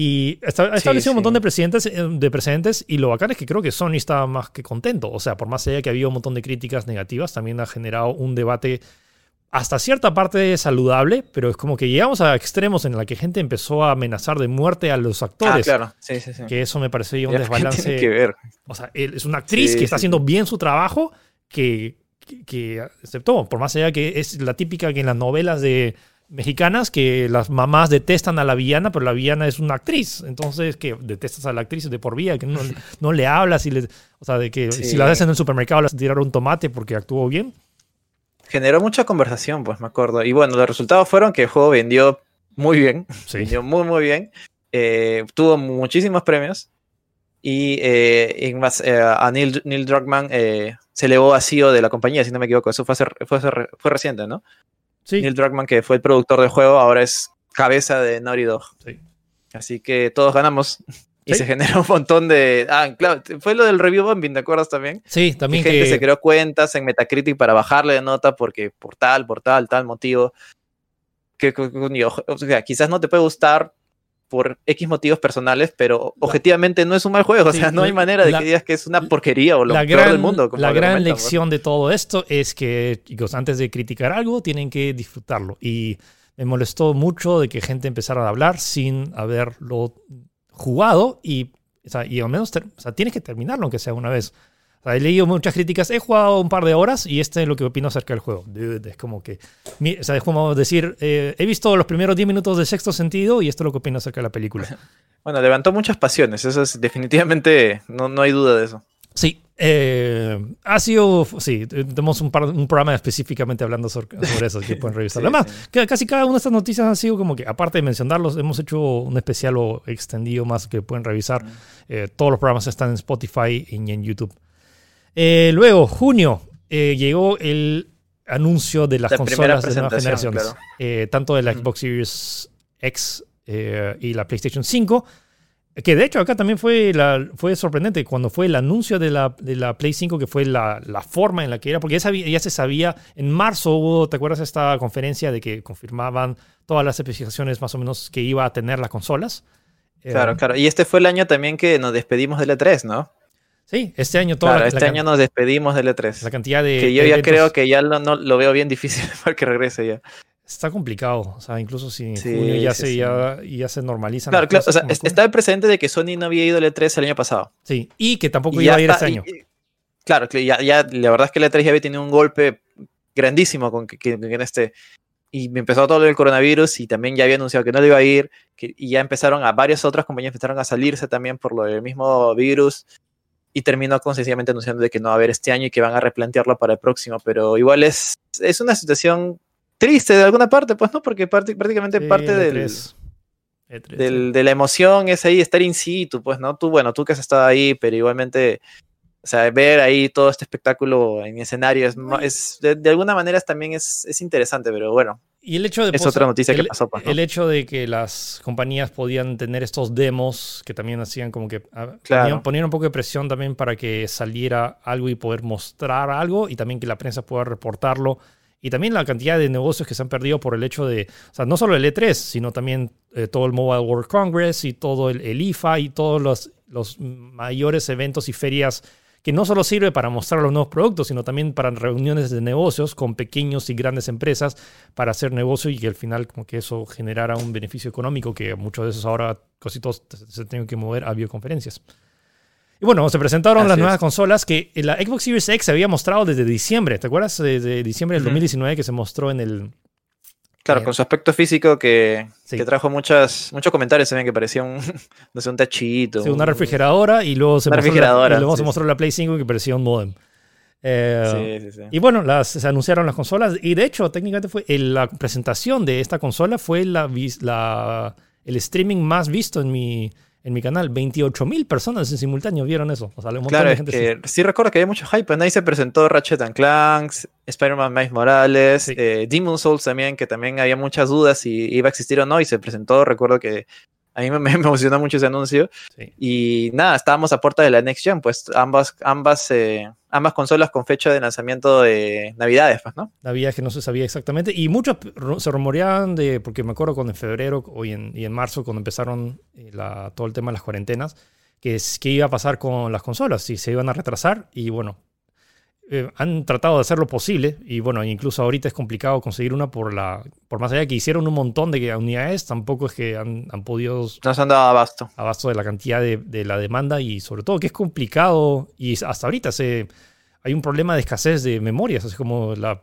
y 0.00 0.38
ha 0.44 0.76
establecido 0.76 1.10
un 1.10 1.16
montón 1.16 1.34
de, 1.34 1.40
precedentes, 1.40 1.84
eh, 1.86 1.92
de 2.08 2.30
precedentes 2.30 2.84
y 2.86 2.98
lo 2.98 3.08
bacán 3.08 3.32
es 3.32 3.36
que 3.36 3.46
creo 3.46 3.60
que 3.60 3.72
Sony 3.72 3.94
está 3.94 4.24
más 4.28 4.48
que 4.50 4.62
contento. 4.62 5.10
O 5.10 5.18
sea, 5.18 5.36
por 5.36 5.48
más 5.48 5.66
allá 5.66 5.82
que 5.82 5.90
había 5.90 6.06
un 6.06 6.14
montón 6.14 6.34
de 6.34 6.42
críticas 6.42 6.86
negativas, 6.86 7.32
también 7.32 7.58
ha 7.58 7.66
generado 7.66 8.14
un 8.14 8.36
debate 8.36 8.80
hasta 9.50 9.80
cierta 9.80 10.14
parte 10.14 10.56
saludable, 10.56 11.24
pero 11.32 11.50
es 11.50 11.56
como 11.56 11.76
que 11.76 11.88
llegamos 11.88 12.20
a 12.20 12.36
extremos 12.36 12.84
en 12.84 12.96
la 12.96 13.06
que 13.06 13.16
gente 13.16 13.40
empezó 13.40 13.82
a 13.82 13.90
amenazar 13.90 14.38
de 14.38 14.46
muerte 14.46 14.92
a 14.92 14.96
los 14.98 15.24
actores. 15.24 15.68
Ah, 15.68 15.76
claro, 15.76 15.94
sí, 15.98 16.20
sí, 16.20 16.32
sí. 16.32 16.44
Que 16.46 16.62
eso 16.62 16.78
me 16.78 16.90
parecía 16.90 17.28
un 17.28 17.36
desbalance. 17.36 17.82
Tiene 17.82 18.00
que 18.00 18.08
ver. 18.08 18.36
O 18.68 18.76
sea, 18.76 18.92
es 18.94 19.24
una 19.24 19.38
actriz 19.38 19.74
que 19.74 19.82
está 19.82 19.96
haciendo 19.96 20.20
bien 20.20 20.46
su 20.46 20.58
trabajo 20.58 21.10
que, 21.48 21.98
que, 22.28 22.44
que, 22.44 22.86
aceptó, 23.02 23.48
por 23.48 23.58
más 23.58 23.74
allá 23.76 23.90
que 23.90 24.20
es 24.20 24.40
la 24.40 24.54
típica 24.54 24.92
que 24.92 25.00
en 25.00 25.06
las 25.06 25.16
novelas 25.16 25.60
de 25.60 25.96
mexicanas 26.28 26.90
que 26.90 27.28
las 27.30 27.48
mamás 27.48 27.90
detestan 27.90 28.38
a 28.38 28.44
la 28.44 28.54
villana, 28.54 28.92
pero 28.92 29.04
la 29.04 29.12
villana 29.12 29.46
es 29.46 29.58
una 29.58 29.74
actriz. 29.74 30.22
Entonces, 30.26 30.76
que 30.76 30.94
detestas 31.00 31.46
a 31.46 31.52
la 31.52 31.62
actriz 31.62 31.88
de 31.88 31.98
por 31.98 32.14
vida, 32.14 32.38
que 32.38 32.46
no, 32.46 32.60
no 33.00 33.12
le 33.12 33.26
hablas 33.26 33.66
y 33.66 33.70
le, 33.70 33.88
o 34.18 34.24
sea, 34.24 34.38
de 34.38 34.50
que 34.50 34.70
si 34.72 34.96
la 34.96 35.06
ves 35.06 35.20
en 35.20 35.30
el 35.30 35.36
supermercado 35.36 35.82
le 35.82 35.88
tirar 35.88 36.18
un 36.18 36.30
tomate 36.30 36.70
porque 36.70 36.94
actuó 36.94 37.28
bien. 37.28 37.54
Generó 38.48 38.80
mucha 38.80 39.04
conversación, 39.04 39.64
pues 39.64 39.80
me 39.80 39.86
acuerdo. 39.86 40.22
Y 40.24 40.32
bueno, 40.32 40.56
los 40.56 40.66
resultados 40.66 41.08
fueron 41.08 41.32
que 41.32 41.42
el 41.42 41.48
juego 41.48 41.70
vendió 41.70 42.20
muy 42.56 42.78
bien. 42.78 43.06
Vendió 43.32 43.62
muy, 43.62 43.84
muy 43.84 44.02
bien. 44.02 44.30
Eh, 44.72 45.24
tuvo 45.34 45.56
muchísimos 45.56 46.22
premios. 46.22 46.70
Y 47.40 47.74
eh, 47.80 48.52
eh, 48.84 49.00
a 49.00 49.30
Neil, 49.30 49.62
Neil 49.64 49.86
Druckmann 49.86 50.28
se 50.98 51.06
elevó 51.06 51.32
a 51.32 51.40
CEO 51.40 51.70
de 51.70 51.80
la 51.80 51.90
compañía, 51.90 52.24
si 52.24 52.32
no 52.32 52.40
me 52.40 52.46
equivoco. 52.46 52.70
Eso 52.70 52.84
fue, 52.84 52.96
fue, 52.96 53.38
fue 53.40 53.90
reciente, 53.90 54.26
¿no? 54.26 54.42
Neil 55.12 55.32
Druckmann, 55.32 55.64
que 55.64 55.80
fue 55.80 55.94
el 55.94 56.02
productor 56.02 56.40
del 56.40 56.48
juego, 56.48 56.80
ahora 56.80 57.04
es 57.04 57.30
cabeza 57.52 58.00
de 58.00 58.20
Naughty 58.20 58.42
Dog. 58.42 58.64
Así 59.52 59.78
que 59.78 60.10
todos 60.10 60.34
ganamos. 60.34 60.82
Y 61.24 61.34
se 61.34 61.46
generó 61.46 61.82
un 61.82 61.86
montón 61.88 62.26
de. 62.26 62.66
Ah, 62.68 62.96
claro, 62.98 63.22
fue 63.38 63.54
lo 63.54 63.64
del 63.64 63.78
review 63.78 64.06
bombing, 64.06 64.32
¿te 64.32 64.40
acuerdas 64.40 64.68
también? 64.70 65.00
Sí, 65.06 65.34
también. 65.34 65.62
Que 65.62 65.70
gente 65.70 65.86
se 65.86 66.00
creó 66.00 66.18
cuentas 66.18 66.74
en 66.74 66.84
Metacritic 66.84 67.36
para 67.36 67.52
bajarle 67.52 67.94
de 67.94 68.02
nota 68.02 68.34
porque 68.34 68.72
por 68.76 68.96
tal, 68.96 69.24
por 69.24 69.40
tal, 69.40 69.68
tal 69.68 69.84
motivo. 69.84 70.32
Que, 71.36 71.54
o 72.26 72.38
sea, 72.38 72.62
quizás 72.62 72.88
no 72.88 72.98
te 72.98 73.06
puede 73.06 73.22
gustar 73.22 73.72
por 74.28 74.58
X 74.66 74.88
motivos 74.88 75.18
personales, 75.18 75.72
pero 75.76 76.14
objetivamente 76.20 76.84
no 76.84 76.94
es 76.94 77.04
un 77.04 77.12
mal 77.12 77.22
juego. 77.22 77.50
O 77.50 77.52
sea, 77.52 77.72
no 77.72 77.82
hay 77.82 77.92
manera 77.92 78.24
de 78.24 78.32
que 78.32 78.44
digas 78.44 78.62
que 78.62 78.74
es 78.74 78.86
una 78.86 79.00
porquería 79.02 79.56
o 79.56 79.64
lo 79.64 79.74
peor 79.74 80.08
del 80.08 80.18
mundo. 80.18 80.50
la 80.56 80.72
gran 80.72 81.02
lección 81.02 81.50
de 81.50 81.58
todo 81.58 81.90
esto 81.90 82.24
es 82.28 82.54
que, 82.54 83.00
chicos, 83.04 83.34
antes 83.34 83.58
de 83.58 83.70
criticar 83.70 84.12
algo, 84.12 84.42
tienen 84.42 84.70
que 84.70 84.92
disfrutarlo. 84.92 85.58
Y 85.60 85.98
me 86.36 86.44
molestó 86.44 86.94
mucho 86.94 87.40
de 87.40 87.48
que 87.48 87.60
gente 87.60 87.88
empezara 87.88 88.24
a 88.24 88.28
hablar 88.28 88.58
sin 88.58 89.12
haberlo 89.16 89.94
jugado 90.50 91.20
y, 91.22 91.52
o 91.84 91.90
sea, 91.90 92.06
y 92.06 92.20
al 92.20 92.28
menos, 92.28 92.52
o 92.54 92.80
sea, 92.80 92.92
tienes 92.92 93.12
que 93.12 93.20
terminarlo 93.20 93.64
aunque 93.64 93.78
sea 93.78 93.94
una 93.94 94.10
vez 94.10 94.32
he 94.84 95.00
leído 95.00 95.26
muchas 95.26 95.54
críticas, 95.54 95.90
he 95.90 95.98
jugado 95.98 96.40
un 96.40 96.48
par 96.48 96.64
de 96.64 96.74
horas 96.74 97.06
y 97.06 97.20
este 97.20 97.42
es 97.42 97.48
lo 97.48 97.56
que 97.56 97.64
opino 97.64 97.88
acerca 97.88 98.14
del 98.14 98.20
juego. 98.20 98.44
es 98.84 98.96
como 98.96 99.22
que, 99.22 99.38
o 100.00 100.02
sea, 100.02 100.16
es 100.16 100.22
como 100.22 100.54
decir, 100.54 100.96
eh, 101.00 101.34
he 101.38 101.46
visto 101.46 101.76
los 101.76 101.86
primeros 101.86 102.16
10 102.16 102.26
minutos 102.26 102.58
de 102.58 102.66
sexto 102.66 102.92
sentido 102.92 103.42
y 103.42 103.48
esto 103.48 103.62
es 103.62 103.66
lo 103.66 103.72
que 103.72 103.78
opino 103.78 103.98
acerca 103.98 104.20
de 104.20 104.24
la 104.24 104.32
película. 104.32 104.78
Bueno, 105.24 105.42
levantó 105.42 105.72
muchas 105.72 105.98
pasiones, 105.98 106.42
eso 106.46 106.62
es 106.62 106.80
definitivamente, 106.80 107.82
no, 107.88 108.08
no 108.08 108.22
hay 108.22 108.30
duda 108.30 108.56
de 108.56 108.64
eso. 108.64 108.82
Sí, 109.12 109.42
eh, 109.58 110.54
ha 110.62 110.78
sido, 110.78 111.26
sí, 111.38 111.66
tenemos 111.66 112.20
un, 112.20 112.30
un, 112.34 112.68
programa 112.68 112.94
específicamente 112.94 113.64
hablando 113.64 113.88
sobre, 113.88 114.16
eso 114.46 114.60
que 114.60 114.76
pueden 114.76 114.96
revisar. 114.96 115.22
Además, 115.24 115.46
casi 115.88 116.06
cada 116.06 116.24
una 116.24 116.34
de 116.34 116.36
estas 116.38 116.52
noticias 116.52 116.86
han 116.86 116.94
sido 116.94 117.18
como 117.18 117.34
que, 117.34 117.44
aparte 117.46 117.78
de 117.78 117.82
mencionarlos, 117.82 118.36
hemos 118.36 118.58
hecho 118.60 118.80
un 118.80 119.16
especial 119.16 119.56
o 119.56 119.82
extendido 119.86 120.44
más 120.44 120.68
que 120.68 120.80
pueden 120.80 121.02
revisar. 121.02 121.44
Eh, 121.88 122.06
todos 122.14 122.30
los 122.30 122.38
programas 122.38 122.68
están 122.68 122.90
en 122.90 122.94
Spotify 122.94 123.66
y 123.68 123.90
en 123.90 124.04
YouTube. 124.04 124.32
Eh, 125.14 125.50
luego, 125.54 125.86
junio, 125.86 126.42
eh, 126.68 126.96
llegó 126.96 127.38
el 127.38 127.90
anuncio 128.26 128.86
de 128.86 128.98
las 128.98 129.12
consolas 129.12 129.62
de 129.62 129.74
nuevas 129.74 129.94
generaciones, 130.04 130.54
eh, 130.78 131.08
tanto 131.10 131.34
de 131.34 131.42
la 131.42 131.54
Xbox 131.54 131.80
Series 131.80 132.50
X 132.80 133.24
y 133.46 134.12
la 134.12 134.26
PlayStation 134.26 134.62
5. 134.62 135.04
Que 135.82 135.94
de 135.94 136.04
hecho 136.04 136.18
acá 136.18 136.34
también 136.34 136.58
fue, 136.58 136.92
la, 136.92 137.28
fue 137.36 137.54
sorprendente 137.54 138.04
cuando 138.04 138.30
fue 138.30 138.46
el 138.46 138.56
anuncio 138.56 138.98
de 138.98 139.10
la, 139.10 139.36
de 139.40 139.54
la 139.54 139.78
Play 139.78 139.92
5, 139.92 140.18
que 140.18 140.26
fue 140.26 140.44
la, 140.44 140.80
la, 140.84 141.02
forma 141.02 141.44
en 141.44 141.50
la 141.50 141.60
que 141.60 141.70
era, 141.70 141.78
porque 141.78 141.96
ya, 141.96 142.10
ya 142.10 142.40
se 142.40 142.50
sabía, 142.50 142.96
en 143.14 143.30
marzo 143.30 143.76
hubo, 143.76 144.08
¿te 144.08 144.16
acuerdas 144.16 144.40
esta 144.40 144.76
conferencia 144.78 145.30
de 145.30 145.40
que 145.40 145.62
confirmaban 145.62 146.36
todas 146.66 146.84
las 146.84 146.98
especificaciones 146.98 147.60
más 147.60 147.76
o 147.76 147.78
menos 147.78 148.10
que 148.10 148.20
iba 148.20 148.44
a 148.44 148.52
tener 148.52 148.80
las 148.80 148.90
consolas? 148.90 149.44
Claro, 150.02 150.36
claro. 150.36 150.56
Y 150.56 150.66
este 150.66 150.84
fue 150.84 151.00
el 151.00 151.06
año 151.06 151.26
también 151.26 151.56
que 151.56 151.78
nos 151.78 151.92
despedimos 151.92 152.40
del 152.40 152.50
E3, 152.50 152.84
¿no? 152.84 153.12
Sí, 153.70 153.92
este 153.98 154.18
año 154.18 154.38
todo. 154.38 154.50
Claro, 154.50 154.66
este 154.66 154.86
año 154.86 155.04
nos 155.04 155.18
despedimos 155.18 155.74
del 155.74 155.88
E3. 155.88 156.22
La 156.22 156.30
cantidad 156.30 156.64
de. 156.64 156.80
Que 156.80 156.94
yo 156.94 157.04
ya 157.04 157.20
creo 157.20 157.52
que 157.52 157.68
ya 157.68 157.82
no, 157.82 158.16
lo 158.16 158.38
veo 158.38 158.52
bien 158.52 158.66
difícil 158.66 159.04
para 159.24 159.36
que 159.36 159.44
regrese 159.44 159.86
ya. 159.86 160.00
Está 160.46 160.70
complicado, 160.70 161.34
o 161.36 161.40
sea, 161.42 161.60
incluso 161.60 161.90
si 161.90 162.04
en 162.04 162.16
junio 162.16 162.54
ya, 162.54 162.72
se, 162.72 162.96
Ya, 162.96 163.38
ya, 163.44 163.68
se 163.68 163.82
normalizan. 163.82 164.30
Claro, 164.30 164.48
claro, 164.48 164.64
o 164.66 164.72
sea, 164.72 164.86
está 164.88 165.22
el 165.22 165.30
presente 165.30 165.66
de 165.66 165.78
que 165.78 165.90
Sony 165.90 166.16
no 166.18 166.24
había 166.24 166.46
ido 166.46 166.56
al 166.56 166.64
E3 166.64 166.96
el 166.96 167.04
año 167.04 167.14
pasado. 167.14 167.52
Sí, 167.64 167.90
y 167.98 168.16
que 168.16 168.30
tampoco 168.30 168.58
iba 168.62 168.74
a 168.74 168.80
ir 168.80 168.88
este 168.88 169.04
año. 169.04 169.22
claro, 170.02 170.26
ya, 170.30 170.62
ya, 170.62 170.86
la 170.90 171.10
verdad 171.10 171.26
es 171.26 171.32
que 171.32 171.38
el 171.38 171.44
E3 171.44 171.62
ya 171.64 171.68
había 171.68 171.82
tenido 171.82 172.02
un 172.02 172.10
golpe 172.10 172.62
grandísimo 173.14 173.70
con 173.70 173.86
que, 173.86 173.98
en 174.12 174.40
este. 174.40 174.72
Y 175.30 175.50
me 175.50 175.60
empezó 175.60 175.86
todo 175.86 176.06
el 176.06 176.16
coronavirus 176.16 176.80
y 176.80 176.86
también 176.86 177.14
ya 177.14 177.24
había 177.24 177.36
anunciado 177.36 177.62
que 177.62 177.72
no 177.72 177.82
le 177.82 177.88
iba 177.88 177.98
a 177.98 178.02
ir. 178.02 178.30
Que, 178.56 178.72
y 178.74 178.88
ya 178.88 179.00
empezaron 179.00 179.44
a 179.44 179.52
varias 179.52 179.84
otras 179.84 180.06
compañías 180.06 180.30
empezaron 180.30 180.58
a 180.58 180.64
salirse 180.64 181.06
también 181.06 181.36
por 181.36 181.54
lo 181.54 181.64
del 181.64 181.82
mismo 181.82 182.34
virus 182.34 182.86
y 183.52 183.62
terminó 183.62 183.98
con 184.00 184.14
sencillamente 184.14 184.52
anunciando 184.52 184.82
de 184.82 184.90
que 184.90 185.00
no 185.00 185.08
va 185.08 185.14
a 185.14 185.16
haber 185.16 185.30
este 185.30 185.52
año 185.52 185.66
y 185.66 185.70
que 185.70 185.80
van 185.80 185.94
a 185.94 186.00
replantearlo 186.00 186.58
para 186.58 186.74
el 186.74 186.78
próximo, 186.78 187.18
pero 187.24 187.56
igual 187.56 187.82
es, 187.82 188.14
es 188.40 188.60
una 188.60 188.74
situación 188.74 189.38
triste 189.78 190.14
de 190.14 190.24
alguna 190.24 190.48
parte, 190.48 190.76
pues 190.76 190.92
no, 190.92 191.00
porque 191.02 191.26
prácticamente 191.26 192.00
parte 192.00 192.34
del, 192.34 192.70
del, 193.88 194.32
de 194.32 194.42
la 194.44 194.50
emoción 194.50 195.08
es 195.08 195.24
ahí 195.24 195.40
estar 195.40 195.62
in 195.62 195.74
situ, 195.74 196.22
pues 196.22 196.38
no, 196.38 196.56
tú, 196.56 196.70
bueno, 196.70 196.92
tú 196.92 197.04
que 197.04 197.12
has 197.12 197.18
estado 197.18 197.46
ahí, 197.46 197.74
pero 197.74 197.96
igualmente, 197.96 198.60
o 199.22 199.26
sea, 199.26 199.50
ver 199.50 199.80
ahí 199.80 200.08
todo 200.08 200.30
este 200.30 200.44
espectáculo 200.44 201.24
en 201.24 201.38
escenario 201.38 201.86
es, 201.86 201.96
es 202.20 202.58
de, 202.60 202.74
de, 202.74 202.90
alguna 202.90 203.14
manera 203.14 203.40
también 203.40 203.72
es, 203.72 204.04
es 204.04 204.20
interesante, 204.20 204.70
pero 204.72 204.92
bueno, 204.92 205.20
y 205.48 205.56
el 205.56 205.64
hecho 205.64 205.90
de 205.90 205.96
es 205.96 206.04
otra 206.04 206.26
noticia 206.26 206.54
que 206.54 206.64
pasó. 206.64 206.90
Pues, 206.90 207.06
el 207.06 207.18
hecho 207.18 207.48
de 207.48 207.64
que 207.64 207.86
las 207.86 208.38
compañías 208.44 208.90
podían 208.90 209.38
tener 209.38 209.62
estos 209.62 209.94
demos 209.94 210.62
que 210.66 210.74
también 210.74 211.00
hacían 211.00 211.30
como 211.30 211.48
que 211.48 211.60
ponían, 211.60 212.64
un 212.64 212.70
poco 212.70 212.84
de 212.84 212.90
presión 212.90 213.28
también 213.28 213.54
para 213.54 213.74
que 213.74 214.06
saliera 214.08 214.78
algo 214.84 215.08
y 215.08 215.14
poder 215.14 215.42
mostrar 215.42 216.10
algo 216.10 216.50
y 216.50 216.56
también 216.56 216.80
que 216.80 216.86
la 216.86 216.98
prensa 216.98 217.22
pueda 217.22 217.44
reportarlo. 217.44 218.18
Y 218.60 218.68
también 218.68 218.92
la 218.92 219.06
cantidad 219.06 219.38
de 219.38 219.48
negocios 219.48 219.88
que 219.88 219.94
se 219.94 220.02
han 220.02 220.10
perdido 220.10 220.38
por 220.38 220.54
el 220.54 220.62
hecho 220.64 220.84
de, 220.86 221.08
o 221.30 221.34
sea, 221.34 221.46
no 221.46 221.56
solo 221.56 221.76
el 221.76 221.84
E3, 221.86 222.12
sino 222.12 222.52
también 222.52 222.90
eh, 223.14 223.26
todo 223.26 223.46
el 223.46 223.52
Mobile 223.52 223.80
World 223.80 224.06
Congress 224.06 224.66
y 224.66 224.74
todo 224.74 225.08
el, 225.08 225.22
el 225.22 225.40
IFA 225.40 225.78
y 225.78 225.88
todos 225.88 226.20
los, 226.20 226.50
los 226.66 227.00
mayores 227.00 227.88
eventos 227.88 228.28
y 228.28 228.34
ferias 228.34 228.82
que 229.22 229.32
no 229.32 229.44
solo 229.44 229.64
sirve 229.64 229.92
para 229.92 230.10
mostrar 230.10 230.42
los 230.42 230.52
nuevos 230.52 230.68
productos, 230.68 231.08
sino 231.08 231.24
también 231.24 231.52
para 231.52 231.70
reuniones 231.70 232.30
de 232.30 232.40
negocios 232.40 232.94
con 232.94 233.14
pequeños 233.14 233.68
y 233.70 233.74
grandes 233.74 234.08
empresas 234.08 234.56
para 234.94 235.10
hacer 235.10 235.32
negocio 235.32 235.70
y 235.70 235.78
que 235.78 235.88
al 235.88 235.94
final 235.94 236.26
como 236.26 236.46
que 236.46 236.58
eso 236.58 236.86
generara 236.86 237.36
un 237.36 237.52
beneficio 237.52 237.88
económico 237.88 238.32
que 238.32 238.54
muchos 238.54 238.84
de 238.84 238.90
esos 238.90 239.04
ahora 239.04 239.38
cositos 239.58 240.02
se 240.28 240.44
tienen 240.44 240.66
que 240.66 240.76
mover 240.76 241.04
a 241.04 241.12
videoconferencias. 241.12 241.82
Y 242.80 242.86
bueno, 242.86 243.08
se 243.10 243.18
presentaron 243.18 243.66
las 243.66 243.76
nuevas 243.76 243.98
consolas 243.98 244.46
que 244.46 244.70
la 244.76 244.94
Xbox 244.94 245.24
Series 245.24 245.48
X 245.48 245.66
se 245.66 245.72
había 245.72 245.88
mostrado 245.88 246.24
desde 246.24 246.44
diciembre. 246.44 246.98
¿Te 247.00 247.08
acuerdas? 247.08 247.36
Desde 247.38 247.82
diciembre 247.82 248.16
del 248.16 248.24
2019 248.24 248.76
que 248.76 248.84
se 248.84 248.92
mostró 248.92 249.32
en 249.32 249.40
el, 249.40 249.72
Claro, 250.62 250.84
con 250.84 250.92
su 250.92 251.00
aspecto 251.00 251.32
físico 251.32 251.78
que, 251.78 252.28
trajo 252.66 252.90
muchos 252.90 253.50
comentarios 253.70 254.08
también 254.08 254.26
que 254.26 254.32
parecía 254.32 254.62
un, 254.62 254.76
no 255.32 255.40
sé, 255.40 255.50
un 255.50 255.56
tachito. 255.56 256.22
Sí, 256.22 256.28
una 256.28 256.44
refrigeradora 256.44 257.24
y 257.24 257.34
luego 257.34 257.60
se, 257.60 257.70
mostró, 257.70 257.94
la, 257.94 258.36
y 258.36 258.38
luego 258.38 258.56
se 258.56 258.62
mostró 258.62 258.84
la 258.84 258.96
Play 258.96 259.10
5 259.10 259.38
que 259.38 259.44
parecía 259.46 259.76
un 259.76 259.82
modem. 259.82 260.14
Eh, 260.82 261.60
sí, 261.62 261.72
sí, 261.72 261.82
y 261.90 261.98
bueno, 261.98 262.22
las, 262.22 262.48
se 262.48 262.68
anunciaron 262.68 263.04
las 263.04 263.14
consolas 263.14 263.56
y 263.60 263.74
de 263.74 263.84
hecho 263.84 264.10
técnicamente 264.12 264.48
fue 264.48 264.64
la 264.68 265.08
presentación 265.08 265.84
de 265.84 266.00
esta 266.00 266.20
consola 266.20 266.56
fue 266.56 266.84
la, 266.84 267.10
la, 267.40 268.14
el 268.44 268.56
streaming 268.56 268.98
más 268.98 269.28
visto 269.28 269.60
en 269.60 269.72
mi, 269.72 270.12
en 270.48 270.54
mi 270.54 270.62
canal. 270.62 270.88
28 270.88 271.46
mil 271.46 271.66
personas 271.66 272.10
en 272.10 272.18
simultáneo 272.18 272.64
vieron 272.64 272.90
eso. 272.90 273.12
O 273.14 273.22
sea, 273.22 273.30
un 273.30 273.44
claro, 273.44 273.68
de 273.68 273.76
gente 273.76 273.92
que, 273.92 274.20
sí. 274.28 274.42
recuerdo 274.42 274.70
que 274.70 274.78
había 274.78 274.86
mucho 274.86 275.06
hype. 275.06 275.34
Ahí 275.40 275.50
se 275.50 275.62
presentó 275.62 276.08
Ratchet 276.08 276.40
and 276.42 276.54
Clanks, 276.54 277.28
Spider-Man 277.46 277.92
Miles 277.92 278.12
Morales, 278.12 278.88
eh, 278.88 279.26
Demon 279.28 279.58
Souls 279.58 279.84
también, 279.84 280.16
que 280.16 280.26
también 280.26 280.58
había 280.58 280.76
muchas 280.76 281.08
dudas 281.08 281.38
si 281.38 281.72
iba 281.72 281.88
a 281.88 281.90
existir 281.90 282.18
o 282.20 282.26
no, 282.26 282.40
y 282.40 282.44
se 282.44 282.58
presentó. 282.58 283.04
Recuerdo 283.04 283.38
que 283.38 283.66
a 284.14 284.22
mí 284.22 284.30
me, 284.30 284.52
emocionó 284.52 284.98
mucho 284.98 285.16
ese 285.16 285.26
anuncio. 285.26 285.70
Y 286.18 286.70
nada, 286.72 286.96
estábamos 286.96 287.32
a 287.32 287.40
puerta 287.40 287.62
de 287.62 287.70
la 287.70 287.82
Next 287.82 288.02
Gen, 288.02 288.20
pues 288.20 288.50
ambas, 288.54 288.96
ambas, 289.02 289.50
eh, 289.50 289.90
ambas 290.10 290.32
consolas 290.32 290.70
con 290.70 290.86
fecha 290.86 291.12
de 291.12 291.20
lanzamiento 291.20 291.82
de 291.82 292.34
Navidades, 292.36 292.80
pues, 292.82 292.96
¿no? 292.96 293.12
Navidad 293.22 293.54
que 293.54 293.62
no 293.62 293.70
se 293.70 293.82
sabía 293.82 294.04
exactamente. 294.04 294.52
Y 294.54 294.68
muchos 294.68 294.96
se 295.38 295.50
rumoreaban 295.50 296.14
de, 296.14 296.40
porque 296.40 296.62
me 296.62 296.72
acuerdo 296.72 296.94
cuando 296.94 297.12
en 297.12 297.16
febrero 297.16 297.64
y 297.84 297.92
en, 297.92 298.12
y 298.14 298.24
en 298.24 298.32
marzo, 298.32 298.64
cuando 298.64 298.80
empezaron 298.80 299.40
eh, 299.54 299.70
la, 299.72 300.12
todo 300.14 300.26
el 300.26 300.32
tema 300.32 300.50
de 300.50 300.54
las 300.54 300.62
cuarentenas, 300.62 301.16
que, 301.60 301.74
es, 301.76 301.98
que 301.98 302.10
iba 302.10 302.26
a 302.26 302.30
pasar 302.30 302.58
con 302.58 302.92
las 302.92 303.02
consolas, 303.02 303.42
si 303.42 303.56
se 303.56 303.72
iban 303.72 303.88
a 303.88 303.92
retrasar. 303.92 304.48
Y 304.52 304.70
bueno, 304.70 304.96
eh, 305.90 306.10
han 306.16 306.44
tratado 306.44 306.76
de 306.76 306.82
hacer 306.82 306.98
lo 306.98 307.06
posible 307.06 307.58
y 307.64 307.80
bueno, 307.80 308.04
incluso 308.04 308.42
ahorita 308.42 308.68
es 308.68 308.74
complicado 308.74 309.20
conseguir 309.20 309.54
una 309.54 309.70
por 309.70 309.94
la 309.94 310.22
por 310.46 310.60
más 310.60 310.72
allá 310.72 310.86
que 310.86 310.94
hicieron 310.94 311.26
un 311.26 311.34
montón 311.34 311.70
de 311.70 311.96
unidades, 311.96 312.44
tampoco 312.46 312.86
es 312.86 312.92
que 312.92 313.16
han, 313.16 313.46
han 313.50 313.64
podido... 313.64 314.06
No 314.24 314.34
se 314.34 314.42
han 314.42 314.48
dado 314.48 314.68
abasto. 314.68 315.08
Abasto 315.16 315.48
de 315.48 315.54
la 315.54 315.64
cantidad 315.64 316.00
de, 316.00 316.18
de, 316.18 316.44
la 316.44 316.58
demanda 316.58 317.00
y 317.00 317.20
sobre 317.20 317.42
todo 317.42 317.58
que 317.58 317.68
es 317.68 317.72
complicado 317.72 318.68
y 318.76 319.02
hasta 319.02 319.26
ahorita 319.26 319.50
se, 319.50 319.88
hay 320.42 320.54
un 320.54 320.62
problema 320.62 320.94
de 320.94 321.00
escasez 321.00 321.42
de 321.42 321.60
memorias, 321.60 322.04
así 322.04 322.16
como 322.16 322.54
la, 322.54 322.82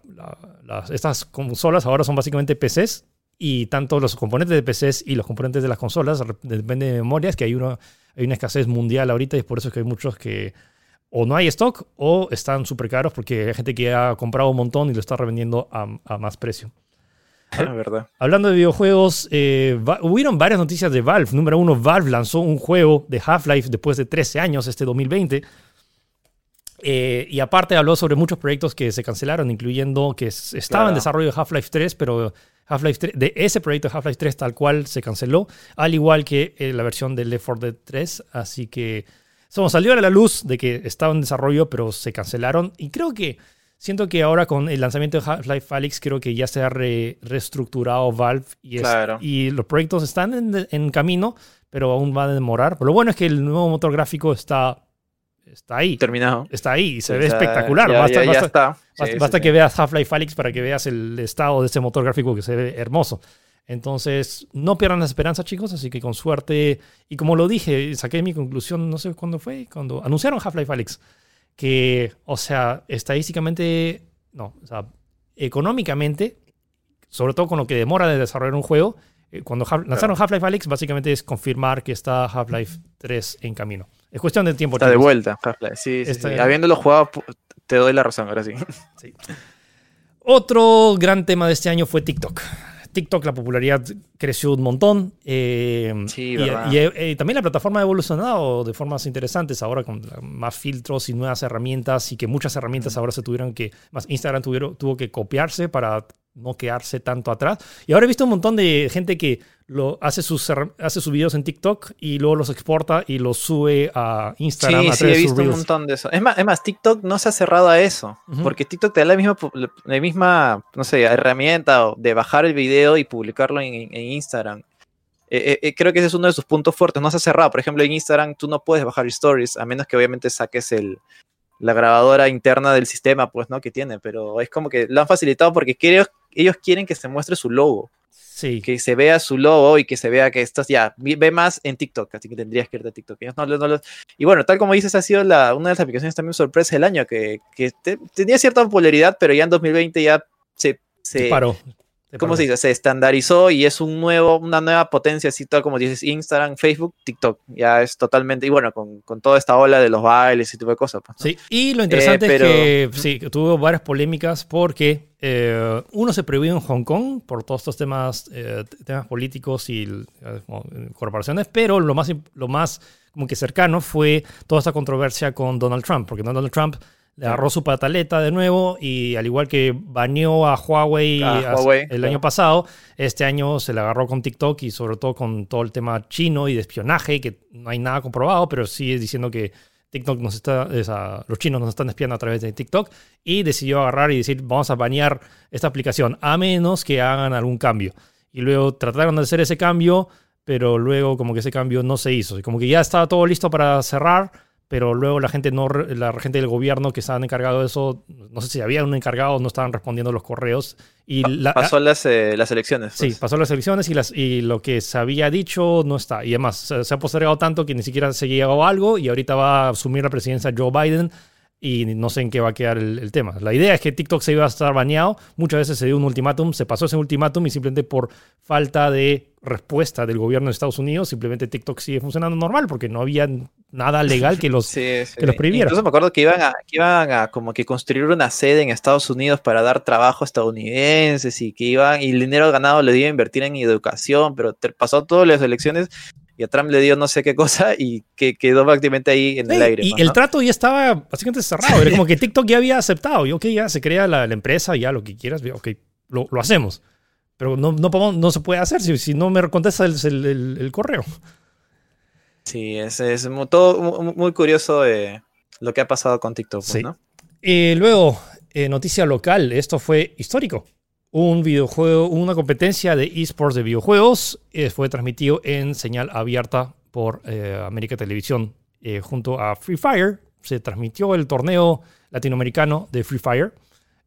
estas 0.91 1.25
consolas 1.25 1.85
ahora 1.85 2.03
son 2.03 2.15
básicamente 2.15 2.55
PCs 2.55 3.05
y 3.37 3.67
tanto 3.67 3.99
los 3.99 4.15
componentes 4.15 4.55
de 4.55 4.63
PCs 4.63 5.03
y 5.05 5.15
los 5.15 5.25
componentes 5.25 5.63
de 5.63 5.69
las 5.69 5.77
consolas 5.77 6.23
dependen 6.43 6.93
de 6.93 7.01
memorias, 7.01 7.35
que 7.35 7.43
hay 7.43 7.55
una, 7.55 7.79
hay 8.15 8.25
una 8.25 8.33
escasez 8.33 8.67
mundial 8.67 9.09
ahorita 9.09 9.35
y 9.37 9.39
es 9.39 9.45
por 9.45 9.57
eso 9.57 9.71
que 9.71 9.79
hay 9.79 9.85
muchos 9.85 10.17
que 10.17 10.53
o 11.09 11.25
no 11.25 11.35
hay 11.35 11.47
stock 11.47 11.87
o 11.95 12.27
están 12.31 12.65
súper 12.65 12.89
caros 12.89 13.13
porque 13.13 13.47
hay 13.47 13.53
gente 13.53 13.73
que 13.73 13.93
ha 13.93 14.15
comprado 14.15 14.49
un 14.49 14.57
montón 14.57 14.89
y 14.89 14.93
lo 14.93 14.99
está 14.99 15.15
revendiendo 15.15 15.69
a, 15.71 16.17
más 16.17 16.37
precio. 16.37 16.71
Ah, 17.51 17.71
verdad. 17.73 18.07
Hablando 18.19 18.49
de 18.49 18.55
videojuegos, 18.55 19.29
eh, 19.31 19.79
hubieron 20.01 20.37
varias 20.37 20.59
noticias 20.59 20.91
de 20.91 21.01
Valve. 21.01 21.29
Número 21.31 21.57
uno, 21.57 21.75
Valve 21.75 22.09
lanzó 22.09 22.39
un 22.39 22.57
juego 22.57 23.05
de 23.07 23.21
Half-Life 23.25 23.69
después 23.69 23.97
de 23.97 24.05
13 24.05 24.39
años, 24.39 24.67
este 24.67 24.83
2020. 24.83 25.41
Eh, 26.87 27.27
y 27.29 27.39
aparte 27.39 27.77
habló 27.77 27.95
sobre 27.95 28.15
muchos 28.15 28.37
proyectos 28.37 28.75
que 28.75 28.91
se 28.91 29.03
cancelaron, 29.03 29.49
incluyendo 29.49 30.13
que 30.15 30.27
estaba 30.27 30.89
en 30.89 30.95
desarrollo 30.95 31.31
de 31.31 31.33
Half-Life 31.35 31.69
3, 31.71 31.95
pero 31.95 32.33
Half-Life 32.67 33.11
de 33.13 33.33
ese 33.35 33.61
proyecto 33.61 33.87
de 33.87 33.97
Half-Life 33.97 34.17
3 34.17 34.37
tal 34.37 34.53
cual 34.53 34.85
se 34.87 35.01
canceló, 35.01 35.47
al 35.77 35.93
igual 35.93 36.25
que 36.25 36.55
eh, 36.57 36.73
la 36.73 36.83
versión 36.83 37.15
de 37.15 37.25
Left 37.25 37.45
4 37.45 37.71
Dead 37.71 37.75
3. 37.85 38.23
Así 38.31 38.67
que 38.67 39.05
salió 39.69 39.93
a 39.93 39.95
la 39.95 40.09
luz 40.09 40.43
de 40.45 40.57
que 40.57 40.81
estaba 40.83 41.13
en 41.13 41.21
desarrollo, 41.21 41.69
pero 41.69 41.91
se 41.91 42.11
cancelaron. 42.11 42.73
Y 42.77 42.89
creo 42.89 43.13
que, 43.13 43.37
siento 43.77 44.09
que 44.09 44.23
ahora 44.23 44.45
con 44.45 44.69
el 44.69 44.81
lanzamiento 44.81 45.19
de 45.19 45.31
Half-Life 45.31 45.73
Alyx, 45.73 45.99
creo 45.99 46.19
que 46.19 46.35
ya 46.35 46.47
se 46.47 46.61
ha 46.61 46.69
reestructurado 46.69 48.11
Valve 48.11 48.45
y, 48.61 48.79
y 49.21 49.51
los 49.51 49.65
proyectos 49.65 50.03
están 50.03 50.67
en, 50.69 50.89
camino, 50.89 51.35
pero 51.69 51.91
aún 51.91 52.13
van 52.13 52.31
a 52.31 52.33
demorar. 52.33 52.77
Pero 52.77 52.87
lo 52.87 52.93
bueno 52.93 53.11
es 53.11 53.17
que 53.17 53.25
el 53.25 53.43
nuevo 53.43 53.69
motor 53.69 53.91
gráfico 53.91 54.33
está, 54.33 54.83
está 55.45 55.77
ahí. 55.77 55.97
Terminado. 55.97 56.47
Está 56.49 56.73
ahí 56.73 56.97
y 56.97 57.01
se 57.01 57.17
ve 57.17 57.27
espectacular. 57.27 57.89
basta, 57.91 58.77
basta 59.19 59.39
que 59.39 59.51
veas 59.51 59.79
Half-Life 59.79 60.15
Alyx 60.15 60.35
para 60.35 60.51
que 60.51 60.61
veas 60.61 60.85
el 60.87 61.17
estado 61.19 61.61
de 61.61 61.67
ese 61.67 61.79
motor 61.79 62.03
gráfico 62.03 62.35
que 62.35 62.41
se 62.41 62.55
ve 62.55 62.75
hermoso. 62.77 63.21
Entonces, 63.67 64.47
no 64.53 64.77
pierdan 64.77 64.99
la 64.99 65.05
esperanza, 65.05 65.43
chicos, 65.43 65.73
así 65.73 65.89
que 65.89 65.99
con 65.99 66.13
suerte, 66.13 66.79
y 67.09 67.15
como 67.17 67.35
lo 67.35 67.47
dije, 67.47 67.95
saqué 67.95 68.21
mi 68.21 68.33
conclusión, 68.33 68.89
no 68.89 68.97
sé 68.97 69.13
cuándo 69.15 69.39
fue, 69.39 69.67
cuando 69.71 70.03
anunciaron 70.03 70.39
Half-Life 70.43 70.71
Alyx, 70.71 70.99
que, 71.55 72.13
o 72.25 72.37
sea, 72.37 72.83
estadísticamente, 72.87 74.03
no, 74.33 74.53
o 74.61 74.67
sea, 74.67 74.85
económicamente, 75.35 76.37
sobre 77.09 77.33
todo 77.33 77.47
con 77.47 77.57
lo 77.57 77.65
que 77.65 77.75
demora 77.75 78.07
de 78.07 78.19
desarrollar 78.19 78.53
un 78.53 78.61
juego, 78.61 78.97
eh, 79.31 79.41
cuando 79.41 79.65
lanzaron 79.87 80.15
Half-Life 80.19 80.45
Alyx, 80.45 80.67
básicamente 80.67 81.11
es 81.11 81.23
confirmar 81.23 81.81
que 81.81 81.91
está 81.91 82.25
Half-Life 82.25 82.79
3 82.99 83.39
en 83.41 83.55
camino. 83.55 83.87
Es 84.11 84.21
cuestión 84.21 84.45
de 84.45 84.53
tiempo. 84.53 84.77
Está 84.77 84.89
de 84.89 84.95
vuelta, 84.95 85.39
Half-Life. 85.41 85.75
Sí, 85.75 86.05
sí, 86.05 86.27
Habiéndolo 86.39 86.75
jugado, 86.75 87.09
te 87.65 87.77
doy 87.77 87.93
la 87.93 88.03
razón, 88.03 88.29
ahora 88.29 88.43
sí. 88.43 88.53
sí. 89.01 89.13
Otro 90.19 90.95
gran 90.99 91.25
tema 91.25 91.47
de 91.47 91.53
este 91.53 91.69
año 91.69 91.85
fue 91.85 92.01
TikTok. 92.01 92.41
TikTok 92.95 93.25
la 93.25 93.33
popularidad 93.33 93.85
creció 94.17 94.53
un 94.53 94.63
montón. 94.63 95.13
Eh, 95.25 95.93
sí, 96.07 96.37
y, 96.37 96.77
eh, 96.77 97.15
también 97.17 97.35
la 97.35 97.41
plataforma 97.41 97.81
ha 97.81 97.83
evolucionado 97.83 98.63
de 98.63 98.73
formas 98.73 99.05
interesantes 99.05 99.61
ahora 99.61 99.83
con 99.83 100.01
más 100.21 100.55
filtros 100.55 101.09
y 101.09 101.13
nuevas 101.13 101.43
herramientas 101.43 102.11
y 102.13 102.17
que 102.17 102.25
muchas 102.25 102.55
herramientas 102.55 102.95
ahora 102.97 103.11
se 103.11 103.21
tuvieron 103.21 103.53
que, 103.53 103.71
más 103.91 104.05
Instagram 104.09 104.41
tuvieron, 104.41 104.75
tuvo 104.77 104.95
que 104.95 105.11
copiarse 105.11 105.67
para 105.67 106.07
no 106.35 106.55
quedarse 106.55 106.99
tanto 106.99 107.31
atrás. 107.31 107.57
Y 107.87 107.93
ahora 107.93 108.05
he 108.05 108.07
visto 108.07 108.25
un 108.25 108.29
montón 108.29 108.55
de 108.55 108.89
gente 108.91 109.17
que 109.17 109.39
lo, 109.67 109.97
hace, 110.01 110.21
sus, 110.21 110.51
hace 110.77 111.01
sus 111.01 111.11
videos 111.11 111.33
en 111.33 111.43
TikTok 111.43 111.93
y 111.99 112.19
luego 112.19 112.35
los 112.35 112.49
exporta 112.49 113.03
y 113.07 113.17
los 113.17 113.37
sube 113.37 113.91
a 113.95 114.35
Instagram. 114.37 114.91
Sí, 114.91 114.91
sí, 114.91 115.05
he 115.05 115.17
visto 115.17 115.41
un 115.41 115.49
montón 115.49 115.87
de 115.87 115.95
eso. 115.95 116.11
Es 116.11 116.21
más, 116.21 116.37
es 116.37 116.45
más, 116.45 116.61
TikTok 116.61 117.03
no 117.03 117.17
se 117.17 117.29
ha 117.29 117.31
cerrado 117.31 117.69
a 117.69 117.79
eso, 117.79 118.19
porque 118.43 118.65
TikTok 118.65 118.93
te 118.93 119.01
da 119.01 119.05
la 119.05 119.15
misma, 119.15 119.35
la 119.85 119.99
misma, 119.99 120.65
no 120.75 120.83
sé, 120.83 121.01
herramienta 121.01 121.93
de 121.97 122.13
bajar 122.13 122.45
el 122.45 122.53
video 122.53 122.97
y 122.97 123.05
publicarlo 123.05 123.61
en, 123.61 123.93
Instagram. 123.93 124.61
Eh, 125.31 125.37
eh, 125.37 125.59
eh, 125.63 125.73
creo 125.73 125.91
que 125.91 125.99
ese 125.99 126.07
es 126.07 126.13
uno 126.13 126.27
de 126.27 126.33
sus 126.33 126.45
puntos 126.45 126.75
fuertes. 126.75 127.01
No 127.01 127.09
se 127.09 127.17
ha 127.17 127.19
cerrado. 127.19 127.49
Por 127.49 127.59
ejemplo, 127.59 127.83
en 127.83 127.91
Instagram 127.91 128.35
tú 128.35 128.47
no 128.47 128.63
puedes 128.63 128.85
bajar 128.85 129.07
stories, 129.07 129.57
a 129.57 129.65
menos 129.65 129.87
que 129.87 129.97
obviamente 129.97 130.29
saques 130.29 130.71
el, 130.71 130.99
la 131.59 131.73
grabadora 131.73 132.27
interna 132.27 132.73
del 132.73 132.85
sistema, 132.85 133.31
pues, 133.31 133.49
¿no? 133.49 133.61
Que 133.61 133.71
tiene, 133.71 133.99
pero 133.99 134.41
es 134.41 134.49
como 134.49 134.69
que 134.69 134.87
lo 134.89 135.01
han 135.01 135.07
facilitado 135.07 135.53
porque 135.53 135.77
ellos, 135.79 136.09
ellos 136.35 136.57
quieren 136.61 136.85
que 136.85 136.95
se 136.95 137.07
muestre 137.07 137.35
su 137.35 137.49
logo. 137.49 137.91
Sí. 138.11 138.61
Que 138.61 138.79
se 138.79 138.95
vea 138.95 139.19
su 139.19 139.37
logo 139.37 139.77
y 139.77 139.85
que 139.85 139.95
se 139.95 140.09
vea 140.09 140.29
que 140.29 140.41
estás 140.41 140.67
ya, 140.67 140.93
ve 140.97 141.31
más 141.31 141.61
en 141.63 141.77
TikTok, 141.77 142.13
así 142.15 142.27
que 142.27 142.35
tendrías 142.35 142.67
que 142.67 142.75
irte 142.75 142.89
a 142.89 142.91
TikTok. 142.91 143.17
y 144.17 144.25
bueno, 144.25 144.45
tal 144.45 144.57
como 144.57 144.73
dices, 144.73 144.93
ha 144.93 145.01
sido 145.01 145.23
la, 145.23 145.55
una 145.55 145.69
de 145.69 145.71
las 145.71 145.79
aplicaciones 145.79 146.15
también 146.15 146.33
sorpresa 146.33 146.75
del 146.75 146.83
año, 146.83 147.05
que, 147.05 147.39
que 147.55 147.71
tenía 148.13 148.37
cierta 148.37 148.63
popularidad, 148.63 149.15
pero 149.19 149.33
ya 149.33 149.45
en 149.45 149.49
2020 149.49 150.03
ya 150.03 150.25
se... 150.53 150.81
se 151.01 151.29
paró. 151.29 151.55
¿Cómo 152.19 152.35
se 152.35 152.43
dice? 152.43 152.57
Se 152.57 152.71
estandarizó 152.71 153.51
y 153.51 153.65
es 153.65 153.81
un 153.81 153.99
nuevo, 153.99 154.39
una 154.39 154.61
nueva 154.61 154.89
potencia, 154.89 155.29
así 155.29 155.45
tal 155.45 155.61
como 155.61 155.77
dices, 155.77 156.03
Instagram, 156.03 156.57
Facebook, 156.57 156.95
TikTok. 157.03 157.39
Ya 157.47 157.81
es 157.81 157.97
totalmente, 157.97 158.45
y 158.45 158.49
bueno, 158.49 158.71
con, 158.71 159.01
con 159.01 159.21
toda 159.21 159.37
esta 159.37 159.57
ola 159.57 159.79
de 159.79 159.89
los 159.89 160.01
bailes 160.01 160.53
y 160.53 160.57
tipo 160.57 160.71
de 160.71 160.77
cosas. 160.77 161.01
Pues, 161.05 161.17
sí, 161.19 161.37
y 161.49 161.73
lo 161.73 161.83
interesante 161.83 162.35
es 162.35 162.41
que 162.41 162.89
sí, 162.93 163.19
tuvo 163.29 163.57
varias 163.57 163.81
polémicas 163.81 164.45
porque 164.45 165.09
eh, 165.19 165.81
uno 165.91 166.13
se 166.13 166.23
prohibió 166.23 166.53
en 166.53 166.59
Hong 166.59 166.83
Kong 166.83 167.21
por 167.25 167.43
todos 167.43 167.61
estos 167.61 167.77
temas, 167.77 168.29
eh, 168.31 168.63
temas 168.85 169.07
políticos 169.07 169.69
y 169.69 169.83
eh, 170.21 170.41
corporaciones, 170.93 171.47
pero 171.51 171.79
lo 171.79 171.95
más, 171.95 172.11
lo 172.33 172.47
más 172.47 172.81
como 173.11 173.27
que 173.27 173.35
cercano 173.35 173.81
fue 173.81 174.23
toda 174.45 174.59
esta 174.59 174.71
controversia 174.71 175.33
con 175.33 175.57
Donald 175.57 175.83
Trump, 175.83 176.07
porque 176.07 176.21
Donald 176.21 176.51
Trump 176.51 176.75
le 177.17 177.27
agarró 177.27 177.49
su 177.49 177.63
pataleta 177.63 178.19
de 178.19 178.31
nuevo 178.31 178.77
y 178.79 179.15
al 179.15 179.25
igual 179.25 179.47
que 179.47 179.73
baneó 179.75 180.47
a 180.47 180.55
Huawei, 180.55 181.21
el 181.89 182.03
año 182.03 182.19
pasado, 182.19 182.67
este 182.97 183.23
año 183.23 183.59
se 183.59 183.73
le 183.73 183.79
agarró 183.79 184.05
con 184.05 184.21
TikTok 184.21 184.63
y 184.63 184.71
sobre 184.71 184.97
todo 184.97 185.15
con 185.15 185.47
todo 185.47 185.61
el 185.61 185.71
tema 185.71 186.07
chino 186.09 186.49
y 186.49 186.55
de 186.55 186.61
espionaje, 186.61 187.21
que 187.21 187.39
no 187.51 187.69
hay 187.69 187.79
nada 187.79 188.01
comprobado, 188.01 188.49
pero 188.49 188.67
sigue 188.67 188.99
diciendo 188.99 189.31
que 189.31 189.53
TikTok 189.91 190.19
nos 190.19 190.35
está, 190.35 190.67
los 191.27 191.39
chinos 191.39 191.61
nos 191.61 191.69
están 191.69 191.87
espiando 191.87 192.15
a 192.15 192.19
través 192.19 192.41
de 192.41 192.51
TikTok 192.51 192.89
y 193.23 193.43
decidió 193.43 193.79
agarrar 193.79 194.11
y 194.11 194.17
decir 194.17 194.41
vamos 194.41 194.69
a 194.69 194.75
banear 194.75 195.21
esta 195.51 195.67
aplicación 195.67 196.17
a 196.19 196.37
menos 196.37 196.83
que 196.83 197.01
hagan 197.01 197.31
algún 197.31 197.57
cambio. 197.57 197.93
Y 198.33 198.41
luego 198.41 198.73
trataron 198.75 199.15
de 199.15 199.21
hacer 199.21 199.39
ese 199.39 199.55
cambio, 199.55 200.09
pero 200.43 200.77
luego 200.77 201.15
como 201.15 201.33
que 201.33 201.39
ese 201.39 201.51
cambio 201.51 201.81
no 201.81 201.95
se 201.95 202.11
hizo. 202.11 202.37
Y 202.37 202.41
como 202.41 202.59
que 202.59 202.67
ya 202.67 202.81
estaba 202.81 203.07
todo 203.07 203.25
listo 203.25 203.49
para 203.49 203.81
cerrar 203.83 204.33
pero 204.67 204.93
luego 204.93 205.19
la 205.19 205.29
gente 205.29 205.51
no 205.51 205.67
la 205.67 206.13
gente 206.19 206.39
del 206.39 206.47
gobierno 206.47 206.91
que 206.91 206.99
estaban 206.99 207.23
encargado 207.23 207.59
de 207.59 207.67
eso, 207.67 208.03
no 208.07 208.41
sé 208.41 208.49
si 208.49 208.61
había 208.61 208.83
un 208.83 208.95
encargado, 208.95 209.39
no 209.39 209.47
estaban 209.47 209.71
respondiendo 209.71 210.11
los 210.11 210.23
correos 210.23 210.77
y 211.05 211.23
pasó 211.43 211.79
las, 211.79 212.05
eh, 212.05 212.35
las 212.35 212.51
elecciones. 212.51 212.93
Sí, 212.93 213.07
pues. 213.07 213.19
pasó 213.19 213.37
las 213.37 213.51
elecciones 213.51 213.89
y 213.89 213.93
las 213.93 214.11
y 214.11 214.41
lo 214.41 214.61
que 214.61 214.81
se 214.81 214.97
había 214.97 215.29
dicho 215.29 215.83
no 215.85 215.97
está 215.97 216.25
y 216.25 216.29
además 216.29 216.57
se, 216.57 216.93
ha 216.93 216.99
postergado 216.99 217.37
tanto 217.37 217.65
que 217.65 217.75
ni 217.75 217.83
siquiera 217.83 218.11
se 218.13 218.27
llegado 218.27 218.63
a 218.63 218.69
algo 218.69 218.97
y 218.97 219.07
ahorita 219.09 219.35
va 219.35 219.67
a 219.67 219.69
asumir 219.69 220.03
la 220.03 220.09
presidencia 220.09 220.53
Joe 220.55 220.71
Biden 220.71 221.11
y 221.59 221.85
no 221.95 222.09
sé 222.09 222.21
en 222.21 222.29
qué 222.29 222.41
va 222.41 222.49
a 222.49 222.53
quedar 222.53 222.77
el, 222.77 223.11
tema. 223.11 223.37
La 223.39 223.53
idea 223.53 223.73
es 223.73 223.81
que 223.81 223.91
TikTok 223.91 224.21
se 224.21 224.33
iba 224.33 224.43
a 224.43 224.47
estar 224.47 224.73
baneado, 224.73 225.17
muchas 225.35 225.59
veces 225.59 225.79
se 225.79 225.85
dio 225.85 225.97
un 225.97 226.03
ultimátum, 226.03 226.53
se 226.53 226.65
pasó 226.65 226.85
ese 226.85 226.95
ultimátum 226.95 227.47
y 227.47 227.49
simplemente 227.49 227.83
por 227.83 228.09
falta 228.41 228.91
de 228.91 229.33
respuesta 229.45 230.05
del 230.05 230.17
gobierno 230.17 230.47
de 230.47 230.51
Estados 230.51 230.79
Unidos, 230.79 231.09
simplemente 231.09 231.47
TikTok 231.47 231.79
sigue 231.79 232.01
funcionando 232.01 232.35
normal 232.35 232.67
porque 232.67 232.89
no 232.89 233.01
había 233.01 233.29
nada 233.71 234.03
legal 234.03 234.37
que 234.37 234.49
los, 234.49 234.69
Que 234.73 235.07
los 235.21 235.35
prohibiera. 235.35 235.65
Incluso 235.65 235.83
me 235.83 235.89
acuerdo 235.89 236.11
que 236.11 236.21
iban, 236.21 236.41
a, 236.41 236.53
que 236.67 236.77
iban 236.77 237.11
a 237.11 237.27
como 237.27 237.53
que 237.53 237.63
construir 237.63 238.05
una 238.05 238.29
sede 238.29 238.61
en 238.61 238.69
Estados 238.69 239.09
Unidos 239.09 239.39
para 239.39 239.61
dar 239.61 239.83
trabajo 239.83 240.23
a 240.23 240.25
estadounidenses 240.25 241.41
y 241.41 241.53
que 241.53 241.63
iban, 241.65 242.01
y 242.01 242.09
el 242.09 242.19
dinero 242.19 242.51
ganado 242.51 242.81
lo 242.81 242.93
iba 242.93 243.07
a 243.07 243.09
invertir 243.09 243.43
en 243.43 243.55
educación, 243.55 244.35
pero 244.35 244.57
pasó 244.77 245.05
todas 245.05 245.27
las 245.27 245.41
elecciones 245.41 245.89
y 246.37 246.43
a 246.43 246.47
Trump 246.47 246.69
le 246.69 246.81
dio 246.81 246.95
no 246.95 247.07
sé 247.07 247.23
qué 247.23 247.33
cosa 247.33 247.75
y 247.77 248.03
que 248.15 248.35
quedó 248.35 248.65
prácticamente 248.65 249.11
ahí 249.11 249.39
en 249.39 249.49
el 249.49 249.61
aire. 249.61 249.83
Y 249.85 250.01
el 250.01 250.11
trato 250.11 250.41
ya 250.41 250.51
estaba 250.51 250.93
básicamente 250.93 251.41
cerrado. 251.41 251.81
Era 251.81 251.91
como 251.91 252.05
que 252.05 252.17
TikTok 252.17 252.45
ya 252.45 252.57
había 252.57 252.77
aceptado. 252.77 253.25
Y 253.25 253.31
ok, 253.31 253.45
ya 253.45 253.69
se 253.69 253.79
crea 253.79 254.07
la, 254.07 254.25
empresa, 254.25 254.75
ya 254.75 254.91
lo 254.91 255.03
que 255.03 255.15
quieras, 255.15 255.41
ok, 255.53 255.69
lo, 256.09 256.27
lo 256.29 256.41
hacemos. 256.41 256.81
Pero 257.37 257.57
no, 257.57 257.71
no, 257.73 258.11
no, 258.11 258.31
se 258.31 258.39
puede 258.39 258.61
hacer 258.61 258.81
si, 258.81 258.97
si 258.97 259.13
no 259.13 259.29
me 259.29 259.49
contesta 259.49 259.85
el, 259.85 260.25
el, 260.59 260.71
correo. 260.71 261.03
Sí, 262.43 262.77
es, 262.77 262.99
es 262.99 263.27
todo 263.49 264.01
muy 264.03 264.31
curioso 264.31 264.85
eh, 264.85 265.21
lo 265.59 265.73
que 265.73 265.81
ha 265.81 265.87
pasado 265.87 266.19
con 266.19 266.33
TikTok. 266.33 266.63
Pues, 266.65 266.83
¿no? 266.83 266.97
Eh, 267.41 267.75
luego, 267.77 268.19
eh, 268.53 268.69
noticia 268.69 269.05
local, 269.05 269.51
esto 269.51 269.79
fue 269.79 270.15
histórico. 270.17 270.65
Un 271.11 271.43
videojuego, 271.43 272.07
una 272.07 272.35
competencia 272.35 272.95
de 272.95 273.11
esports 273.15 273.55
de 273.55 273.63
videojuegos 273.63 274.39
eh, 274.51 274.69
fue 274.69 274.89
transmitido 274.89 275.41
en 275.43 275.75
señal 275.75 276.09
abierta 276.11 276.75
por 276.91 277.21
América 277.65 277.97
Televisión 277.97 278.53
junto 279.01 279.39
a 279.39 279.57
Free 279.57 279.75
Fire. 279.75 280.21
Se 280.41 280.61
transmitió 280.61 281.13
el 281.13 281.27
torneo 281.27 281.81
latinoamericano 282.09 282.87
de 282.91 283.03
Free 283.03 283.19
Fire 283.19 283.53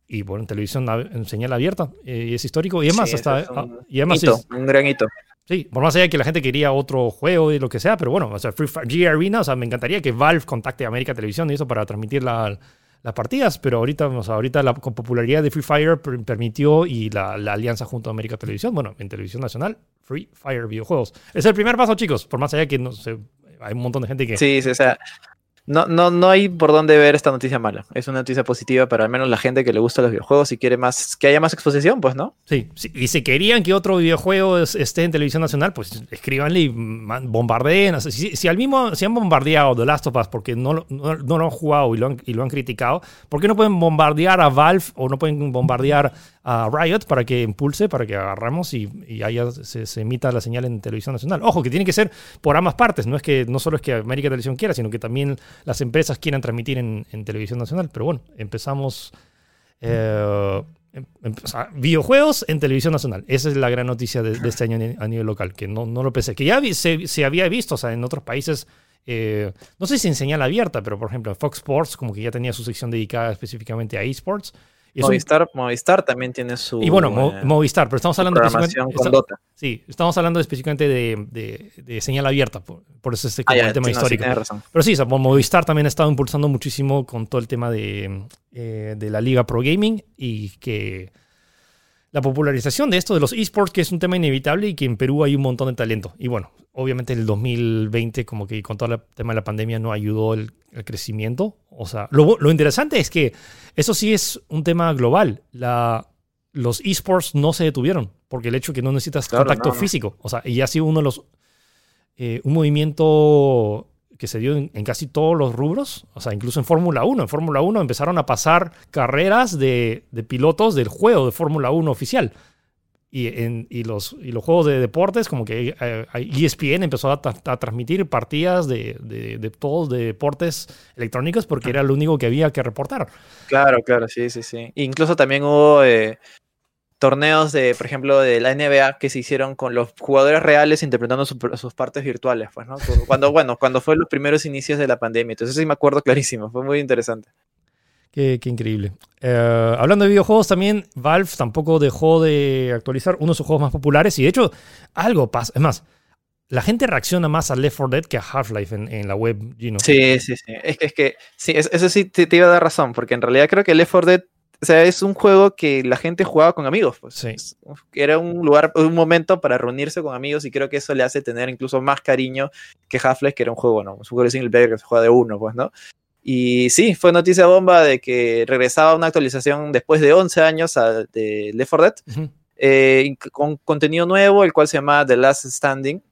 y 0.09 0.23
bueno, 0.23 0.43
en 0.43 0.47
televisión 0.47 0.89
en 0.89 1.25
señal 1.27 1.53
abierta. 1.53 1.91
y 2.03 2.35
es 2.35 2.45
histórico. 2.45 2.83
Y 2.83 2.89
además, 2.89 3.13
hasta, 3.13 3.47
un, 3.51 3.59
ah, 3.59 3.67
y 3.89 4.01
además 4.01 4.23
es, 4.25 4.47
un 4.51 4.67
gran 4.67 4.87
hito. 4.87 5.07
Sí, 5.45 5.69
por 5.71 5.83
más 5.83 5.95
allá 5.95 6.05
de 6.05 6.11
que 6.11 6.19
la 6.19 6.25
gente 6.25 6.43
quería 6.43 6.73
otro 6.73 7.11
juego 7.11 7.53
y 7.53 7.59
lo 7.59 7.69
que 7.69 7.81
sea, 7.81 7.97
pero 7.97 8.11
bueno, 8.11 8.31
o 8.31 8.39
sea, 8.39 8.53
Free 8.53 8.67
Fire, 8.67 8.87
G 8.87 9.09
Arena, 9.09 9.41
o 9.41 9.45
sea, 9.45 9.57
me 9.57 9.65
encantaría 9.65 10.03
que 10.03 10.13
Valve 10.13 10.45
contacte 10.45 10.85
a 10.85 10.89
América 10.89 11.15
Televisión 11.15 11.51
y 11.51 11.55
eso 11.55 11.67
para 11.67 11.87
transmitir 11.87 12.23
la, 12.23 12.59
las 13.03 13.15
partidas, 13.15 13.59
pero 13.59 13.79
ahorita, 13.79 14.05
ahorita 14.05 14.63
la 14.63 14.75
popularidad 14.75 15.43
de 15.43 15.51
Free 15.51 15.63
Fire 15.63 15.99
permitió 16.01 16.85
y 16.85 17.09
la, 17.11 17.33
alianza 17.33 17.85
junto 17.85 18.11
a 18.11 18.13
América 18.13 18.37
Televisión, 18.37 18.75
bueno, 18.75 18.95
en 18.99 19.09
televisión 19.09 19.41
nacional, 19.41 19.79
Free 20.03 20.29
Fire 20.35 20.67
videojuegos. 20.67 21.15
Es 21.33 21.47
el 21.47 21.55
primer 21.55 21.77
paso, 21.77 21.95
chicos, 21.95 22.27
por 22.27 22.41
más 22.41 22.53
allá 22.53 22.67
que 22.67 22.79
no 22.79 22.93
sé, 22.93 23.19
hay 23.61 23.73
un 23.73 23.81
montón 23.81 24.03
de 24.03 24.09
gente 24.09 24.27
que... 24.27 24.37
Sí, 24.37 24.61
sí, 24.61 24.71
o 24.71 24.75
sea, 24.75 24.99
no, 25.69 25.85
no, 25.85 26.11
no 26.11 26.31
hay 26.31 26.49
por 26.49 26.73
dónde 26.73 26.97
ver 26.97 27.15
esta 27.15 27.31
noticia 27.31 27.59
mala. 27.59 27.85
Es 27.93 28.09
una 28.09 28.21
noticia 28.21 28.43
positiva 28.43 28.89
para 28.89 29.05
al 29.05 29.11
menos 29.11 29.29
la 29.29 29.37
gente 29.37 29.65
que 29.65 29.73
le 29.75 29.81
gusta 29.81 30.01
los 30.01 30.11
videojuegos 30.11 30.51
y 30.51 30.57
quiere 30.57 30.79
más, 30.79 31.15
que 31.15 31.27
haya 31.27 31.41
más 31.41 31.53
exposición, 31.53 32.01
pues, 32.01 32.17
¿no? 32.17 32.35
Sí, 32.47 32.71
y 32.95 33.09
si 33.09 33.23
querían 33.23 33.63
que 33.63 33.75
otro 33.75 33.99
videojuego 33.99 34.59
esté 34.59 35.05
en 35.05 35.11
televisión 35.11 35.43
nacional, 35.43 35.75
pues 35.75 36.03
escríbanle 36.11 36.61
y 36.61 36.69
bombardeen. 36.69 38.01
Si, 38.01 38.35
si, 38.35 38.49
al 38.49 38.57
mismo, 38.57 38.95
si 38.95 39.05
han 39.05 39.13
bombardeado 39.13 39.77
The 39.77 39.85
Last 39.85 40.07
of 40.07 40.17
Us 40.17 40.29
porque 40.29 40.57
no, 40.57 40.87
no, 40.89 41.15
lo 41.15 41.45
han 41.45 41.51
jugado 41.51 41.95
y 41.95 41.99
lo 41.99 42.07
han, 42.07 42.23
y 42.25 42.33
lo 42.33 42.43
han 42.43 42.49
criticado, 42.49 43.03
¿por 43.29 43.43
qué 43.43 43.47
no 43.47 43.55
pueden 43.55 43.79
bombardear 43.79 44.41
a 44.41 44.49
Valve 44.49 44.85
o 44.95 45.11
no 45.11 45.19
pueden 45.19 45.53
bombardear 45.53 46.15
a 46.51 46.71
Riot 46.73 47.01
para 47.07 47.25
que 47.25 47.43
impulse, 47.43 47.91
para 47.91 48.07
que 48.07 48.17
agarramos 48.17 48.73
y, 48.73 48.89
y 49.07 49.23
se, 49.65 50.01
emita 50.01 50.33
la 50.33 50.41
señal 50.41 50.65
en 50.65 50.81
televisión 50.81 51.13
nacional? 51.13 51.43
Ojo, 51.43 51.63
que 51.63 51.69
tiene 51.69 51.85
que 51.85 51.93
ser 51.93 52.11
por 52.41 52.57
ambas 52.57 52.75
partes. 52.75 53.07
No 53.07 53.17
es 53.17 53.23
que 53.23 53.45
no 53.47 53.59
solo 53.59 53.77
es 53.77 53.83
que 53.83 53.93
América 53.93 54.29
Televisión 54.29 54.57
quiera, 54.57 54.73
sino 54.73 54.89
que 54.89 54.99
también 54.99 55.37
las 55.67 55.83
empresas 55.83 56.19
quieran 56.19 56.41
transmitir 56.41 56.79
en, 56.79 57.05
televisión 57.27 57.59
nacional. 57.59 57.91
Pero 57.93 58.07
bueno, 58.07 58.23
empezamos 58.39 59.13
eh, 59.83 60.63
em, 60.95 61.05
em, 61.23 61.35
videojuegos 61.75 62.47
en 62.49 62.61
televisión 62.61 62.95
nacional. 62.95 63.27
Esa 63.29 63.51
es 63.51 63.57
la 63.59 63.69
gran 63.69 63.87
noticia 63.87 64.23
de, 64.23 64.49
este 64.49 64.65
año 64.65 64.79
a 64.99 65.07
nivel 65.07 65.27
local, 65.27 65.53
que 65.53 65.69
no, 65.69 65.85
no 65.85 66.03
lo 66.03 66.15
pensé. 66.15 66.35
Que 66.35 66.47
ya 66.47 66.63
se, 66.73 67.25
había 67.27 67.47
visto, 67.51 67.75
o 67.75 67.79
sea, 67.79 67.93
en 67.93 68.03
otros 68.05 68.23
países, 68.23 68.67
eh, 69.05 69.53
no 69.79 69.87
sé 69.87 69.99
si 69.99 70.09
en 70.09 70.15
señal 70.15 70.41
abierta, 70.41 70.83
pero 70.83 70.99
por 70.99 71.11
ejemplo, 71.11 71.35
Fox 71.35 71.59
Sports 71.59 71.99
como 71.99 72.15
que 72.15 72.23
ya 72.23 72.31
tenía 72.31 72.55
su 72.55 72.65
sección 72.65 72.91
dedicada 72.91 73.33
específicamente 73.33 73.99
a 73.99 74.03
esports. 74.03 74.55
Movistar, 74.95 75.49
Movistar 75.55 76.03
también 76.05 76.33
tiene 76.33 76.57
su. 76.57 76.83
Y 76.83 76.91
bueno, 76.91 77.33
eh, 77.33 77.45
Movistar, 77.45 77.89
pero 77.89 77.97
estamos 77.97 78.19
hablando 78.19 78.43
específicamente. 78.43 79.35
Sí, 79.55 79.85
estamos 79.89 80.17
hablando 80.17 80.41
específicamente 80.41 80.89
de, 80.89 81.71
de, 81.77 82.01
señal 82.01 82.27
abierta, 82.27 82.61
por, 82.61 83.15
eso 83.15 83.29
es 83.29 83.41
ah, 83.47 83.73
tema 83.73 83.91
histórico. 83.91 84.25
pero 84.73 84.83
sí, 84.83 84.95
Movistar 85.07 85.65
también 85.65 85.87
ha 85.87 85.89
estado 85.89 86.11
impulsando 86.11 86.49
muchísimo 86.49 87.07
con 87.07 87.27
todo 87.27 87.41
el 87.41 87.49
tema 87.49 87.71
de, 87.71 88.25
eh, 88.53 88.95
de 88.97 89.11
la 89.11 89.21
Liga 89.21 89.45
Pro 89.45 89.61
Gaming 89.61 90.05
y 90.17 90.51
que 90.59 91.13
la 92.11 92.23
popularización 92.23 92.91
de 92.91 92.97
esto 92.97 93.15
de 93.15 93.21
los 93.21 93.33
esports, 93.33 93.73
que 93.73 93.81
es 93.81 93.93
un 93.93 93.99
tema 93.99 94.17
inevitable 94.17 94.69
y 94.69 94.75
que 94.75 94.85
en 94.85 94.97
Perú 94.97 95.25
hay 95.25 95.35
un 95.35 95.43
montón 95.43 95.69
de 95.69 95.75
talento. 95.75 96.15
Y 96.19 96.29
bueno, 96.29 96.51
obviamente 96.73 97.13
el 97.13 97.27
2020, 97.27 98.25
como 98.25 98.47
que 98.47 98.63
con 98.63 98.79
todo 98.79 98.95
el 98.95 99.01
tema 99.15 99.33
de 99.33 99.37
la 99.37 99.45
pandemia, 99.45 99.79
no 99.79 99.93
ayudó 99.93 100.35
el, 100.35 100.53
crecimiento. 100.85 101.57
O 101.71 101.87
sea, 101.87 102.09
lo, 102.11 102.51
interesante 102.51 103.01
es 103.01 103.11
que 103.11 103.33
eso 103.75 103.95
sí 103.95 104.13
es 104.13 104.41
un 104.49 104.63
tema 104.65 104.93
global. 104.95 105.43
La, 105.51 106.07
los 106.53 106.81
esports 106.85 107.35
no 107.35 107.53
se 107.53 107.65
detuvieron, 107.65 108.13
porque 108.29 108.49
el 108.49 108.55
hecho 108.55 108.73
de 108.73 108.77
que 108.77 108.83
no 108.83 108.93
necesitas 108.93 109.29
contacto 109.29 109.73
físico, 109.73 110.17
o 110.21 110.29
sea, 110.29 110.43
y 110.45 110.61
ha 110.61 110.67
sido 110.67 110.85
uno 110.85 111.01
de 111.01 111.05
los. 111.05 111.23
Eh, 112.17 112.41
un 112.45 112.53
movimiento 112.53 113.89
que 114.19 114.27
se 114.27 114.41
dio 114.41 114.57
en, 114.57 114.69
casi 114.85 115.07
todos 115.07 115.37
los 115.37 115.55
rubros, 115.55 116.07
o 116.13 116.21
sea, 116.21 116.35
incluso 116.35 116.59
en 116.59 116.67
Fórmula 116.67 117.05
1. 117.05 117.23
En 117.23 117.29
Fórmula 117.29 117.61
1 117.61 117.81
empezaron 117.81 118.19
a 118.19 118.27
pasar 118.27 118.73
carreras 118.91 119.59
de, 119.59 120.05
pilotos 120.27 120.75
del 120.75 120.89
juego 120.89 121.27
de 121.27 121.33
Fórmula 121.33 121.71
1 121.71 121.91
oficial. 121.91 122.33
Y, 123.11 123.29
en, 123.29 123.67
los, 123.87 124.17
y 124.21 124.33
los 124.33 124.45
juegos 124.45 124.67
de 124.67 124.81
deportes, 124.81 125.29
como 125.29 125.47
que 125.47 125.75
ESPN 126.13 126.67
eh, 126.67 126.73
e 126.73 126.85
empezó 126.85 127.11
a, 127.11 127.23
transmitir 127.23 128.07
partidas 128.07 128.69
de, 128.69 128.99
de, 129.01 129.51
todos 129.51 129.89
de 129.89 130.05
deportes 130.05 130.67
electrónicos 130.95 131.47
porque 131.47 131.71
era 131.71 131.83
lo 131.83 131.95
único 131.95 132.19
que 132.19 132.27
había 132.27 132.51
que 132.51 132.63
reportar. 132.63 133.07
Claro, 133.47 133.83
claro, 133.83 134.09
sí, 134.09 134.29
sí, 134.29 134.43
sí. 134.43 134.73
Incluso 134.75 135.17
también 135.17 135.43
hubo 135.43 135.83
eh, 135.85 136.19
torneos 136.99 137.53
de, 137.53 137.75
por 137.75 137.87
ejemplo, 137.87 138.21
de 138.21 138.41
la 138.41 138.55
NBA 138.55 138.99
que 138.99 139.09
se 139.09 139.21
hicieron 139.21 139.55
con 139.55 139.75
los 139.75 139.95
jugadores 139.99 140.43
reales 140.43 140.83
interpretando 140.83 141.25
sus 141.25 141.75
partes 141.75 142.05
virtuales, 142.05 142.49
pues, 142.53 142.67
¿no? 142.67 142.77
Cuando, 143.07 143.33
bueno, 143.33 143.57
cuando 143.57 143.81
fue 143.81 143.97
los 143.97 144.09
primeros 144.09 144.45
inicios 144.45 144.79
de 144.79 144.89
la 144.89 144.99
pandemia. 144.99 145.33
Entonces 145.33 145.57
sí 145.57 145.65
me 145.65 145.73
acuerdo 145.73 146.03
clarísimo, 146.03 146.51
fue 146.51 146.65
muy 146.65 146.81
interesante. 146.81 147.31
Qué, 148.11 148.41
increíble. 148.47 148.93
Eh, 149.21 149.77
hablando 149.79 150.05
de 150.05 150.09
videojuegos 150.09 150.49
también, 150.49 150.87
Valve 150.97 151.31
tampoco 151.37 151.79
dejó 151.79 152.21
de 152.21 152.73
actualizar 152.75 153.17
uno 153.21 153.33
de 153.33 153.37
sus 153.37 153.47
juegos 153.47 153.63
más 153.63 153.71
populares 153.71 154.19
y 154.19 154.25
de 154.25 154.31
hecho 154.31 154.51
algo 154.95 155.31
pasa. 155.31 155.53
Es 155.55 155.61
más, 155.61 155.85
la 156.49 156.63
gente 156.63 156.89
reacciona 156.89 157.29
más 157.29 157.53
a 157.53 157.57
Left 157.57 157.77
4 157.77 157.89
Dead 157.91 158.05
que 158.07 158.17
a 158.17 158.23
Half-Life 158.23 158.75
en, 158.75 159.07
la 159.07 159.15
web, 159.15 159.55
Gino. 159.57 159.79
Sí, 159.79 160.19
sí, 160.19 160.35
sí. 160.37 160.53
Es, 160.65 160.79
es 160.81 160.93
que 160.95 161.15
sí, 161.37 161.53
eso 161.55 161.89
sí 161.89 162.07
te, 162.07 162.27
te, 162.27 162.37
iba 162.37 162.47
a 162.47 162.51
dar 162.51 162.63
razón, 162.63 162.93
porque 162.93 163.15
en 163.15 163.23
realidad 163.23 163.49
creo 163.49 163.63
que 163.63 163.75
Left 163.75 163.93
4 163.93 164.11
Dead 164.11 164.25
o 164.61 164.67
sea, 164.67 164.83
es 164.83 165.03
un 165.03 165.15
juego 165.15 165.55
que 165.55 165.85
la 165.85 165.97
gente 165.97 166.25
jugaba 166.25 166.53
con 166.53 166.67
amigos. 166.67 166.99
Pues. 167.01 167.15
Sí. 167.15 167.35
Era 167.93 168.19
un 168.19 168.45
lugar, 168.45 168.73
un 168.75 168.93
momento 168.95 169.41
para 169.41 169.57
reunirse 169.57 170.03
con 170.03 170.15
amigos 170.15 170.45
y 170.45 170.51
creo 170.51 170.69
que 170.69 170.79
eso 170.79 170.95
le 170.95 171.05
hace 171.05 171.23
tener 171.23 171.49
incluso 171.49 171.81
más 171.81 172.01
cariño 172.01 172.51
que 172.89 172.99
Half-Life, 173.03 173.35
que 173.35 173.45
era 173.45 173.53
un 173.53 173.57
juego, 173.57 173.75
bueno, 173.75 173.95
un 173.95 174.05
juego 174.05 174.25
de 174.25 174.31
single 174.31 174.51
player 174.51 174.71
que 174.71 174.79
se 174.79 174.85
juega 174.85 175.03
de 175.03 175.11
uno, 175.11 175.39
pues, 175.39 175.55
¿no? 175.55 175.71
Y 176.23 176.71
sí, 176.71 176.95
fue 176.97 177.13
noticia 177.13 177.47
bomba 177.47 177.83
de 177.83 178.01
que 178.01 178.45
regresaba 178.49 178.97
una 178.97 179.07
actualización 179.07 179.71
después 179.71 180.01
de 180.01 180.13
11 180.13 180.43
años 180.43 180.75
de 181.13 181.53
Left 181.55 181.71
4 181.71 181.85
Dead, 181.85 182.29
eh, 182.57 183.17
con 183.31 183.57
contenido 183.59 184.07
nuevo, 184.07 184.43
el 184.43 184.53
cual 184.53 184.67
se 184.67 184.77
llama 184.77 185.07
The 185.07 185.17
Last 185.17 185.47
Standing, 185.47 186.03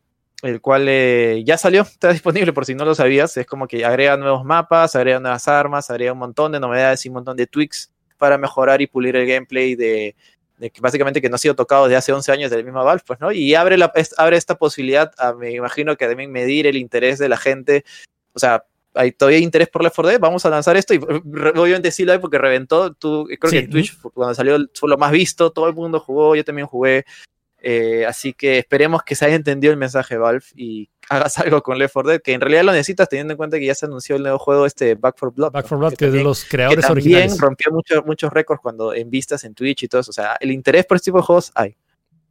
el 0.42 0.60
cual 0.60 0.86
eh, 0.88 1.42
ya 1.44 1.58
salió, 1.58 1.82
está 1.82 2.12
disponible 2.12 2.52
por 2.52 2.64
si 2.64 2.76
no 2.76 2.84
lo 2.84 2.94
sabías, 2.94 3.36
es 3.36 3.46
como 3.46 3.66
que 3.66 3.84
agrega 3.84 4.16
nuevos 4.16 4.44
mapas, 4.44 4.94
agrega 4.94 5.18
nuevas 5.18 5.48
armas, 5.48 5.90
agrega 5.90 6.12
un 6.12 6.20
montón 6.20 6.52
de 6.52 6.60
novedades 6.60 7.04
y 7.04 7.08
un 7.08 7.14
montón 7.14 7.36
de 7.36 7.48
tweaks 7.48 7.90
para 8.16 8.38
mejorar 8.38 8.82
y 8.82 8.86
pulir 8.86 9.16
el 9.16 9.26
gameplay 9.26 9.74
de, 9.74 10.14
que 10.58 10.80
básicamente 10.80 11.20
que 11.20 11.28
no 11.28 11.36
ha 11.36 11.38
sido 11.38 11.54
tocado 11.54 11.84
desde 11.84 11.96
hace 11.96 12.12
11 12.12 12.32
años 12.32 12.50
del 12.50 12.64
mismo 12.64 12.82
Valve, 12.82 13.02
pues, 13.06 13.20
¿no? 13.20 13.32
Y 13.32 13.54
abre, 13.54 13.76
la, 13.76 13.92
abre 14.16 14.36
esta 14.36 14.56
posibilidad, 14.56 15.12
a, 15.18 15.32
me 15.32 15.52
imagino 15.52 15.96
que 15.96 16.06
también 16.06 16.30
medir 16.30 16.66
el 16.66 16.76
interés 16.76 17.18
de 17.18 17.28
la 17.28 17.36
gente, 17.36 17.84
o 18.32 18.38
sea, 18.38 18.64
hay 18.94 19.12
todavía 19.12 19.38
interés 19.38 19.68
por 19.68 19.82
Left 19.82 19.96
4 19.96 20.10
Dead, 20.10 20.20
vamos 20.20 20.46
a 20.46 20.50
lanzar 20.50 20.76
esto 20.76 20.94
y 20.94 20.98
obviamente 20.98 21.90
sí 21.90 22.04
lo 22.04 22.12
hay 22.12 22.18
porque 22.18 22.38
reventó, 22.38 22.94
tú, 22.94 23.28
creo 23.38 23.50
que 23.50 23.68
Twitch 23.68 23.98
cuando 24.00 24.34
salió 24.34 24.58
fue 24.74 24.88
lo 24.88 24.96
más 24.96 25.12
visto, 25.12 25.52
todo 25.52 25.68
el 25.68 25.74
mundo 25.74 26.00
jugó, 26.00 26.34
yo 26.34 26.44
también 26.44 26.66
jugué, 26.66 27.04
eh, 27.60 28.06
así 28.06 28.32
que 28.32 28.58
esperemos 28.58 29.02
que 29.02 29.14
se 29.14 29.26
haya 29.26 29.34
entendido 29.34 29.72
el 29.72 29.78
mensaje 29.78 30.16
Valve 30.16 30.44
y 30.54 30.88
hagas 31.10 31.38
algo 31.38 31.62
con 31.62 31.78
Left 31.78 31.92
4 31.94 32.10
Dead, 32.10 32.22
que 32.22 32.32
en 32.32 32.40
realidad 32.40 32.64
lo 32.64 32.72
necesitas 32.72 33.08
teniendo 33.08 33.32
en 33.32 33.36
cuenta 33.36 33.58
que 33.58 33.66
ya 33.66 33.74
se 33.74 33.86
anunció 33.86 34.16
el 34.16 34.22
nuevo 34.22 34.38
juego 34.38 34.66
este 34.66 34.94
Back 34.94 35.16
4 35.18 35.32
Blood. 35.32 35.52
Back 35.52 35.66
4 35.68 35.78
Blood, 35.78 35.94
que, 35.94 36.06
es 36.06 36.12
de 36.12 36.22
los 36.22 36.44
creadores 36.44 36.84
que 36.84 36.92
también 36.94 37.38
rompió 37.38 37.72
muchos 37.72 38.04
muchos 38.04 38.32
récords 38.32 38.60
cuando 38.60 38.94
en 38.94 39.10
vistas 39.10 39.44
en 39.44 39.54
Twitch 39.54 39.84
y 39.84 39.88
todo 39.88 40.00
eso. 40.00 40.10
O 40.10 40.14
sea, 40.14 40.36
el 40.40 40.50
interés 40.50 40.86
por 40.86 40.96
este 40.96 41.10
tipo 41.10 41.18
de 41.18 41.24
juegos 41.24 41.52
hay. 41.54 41.76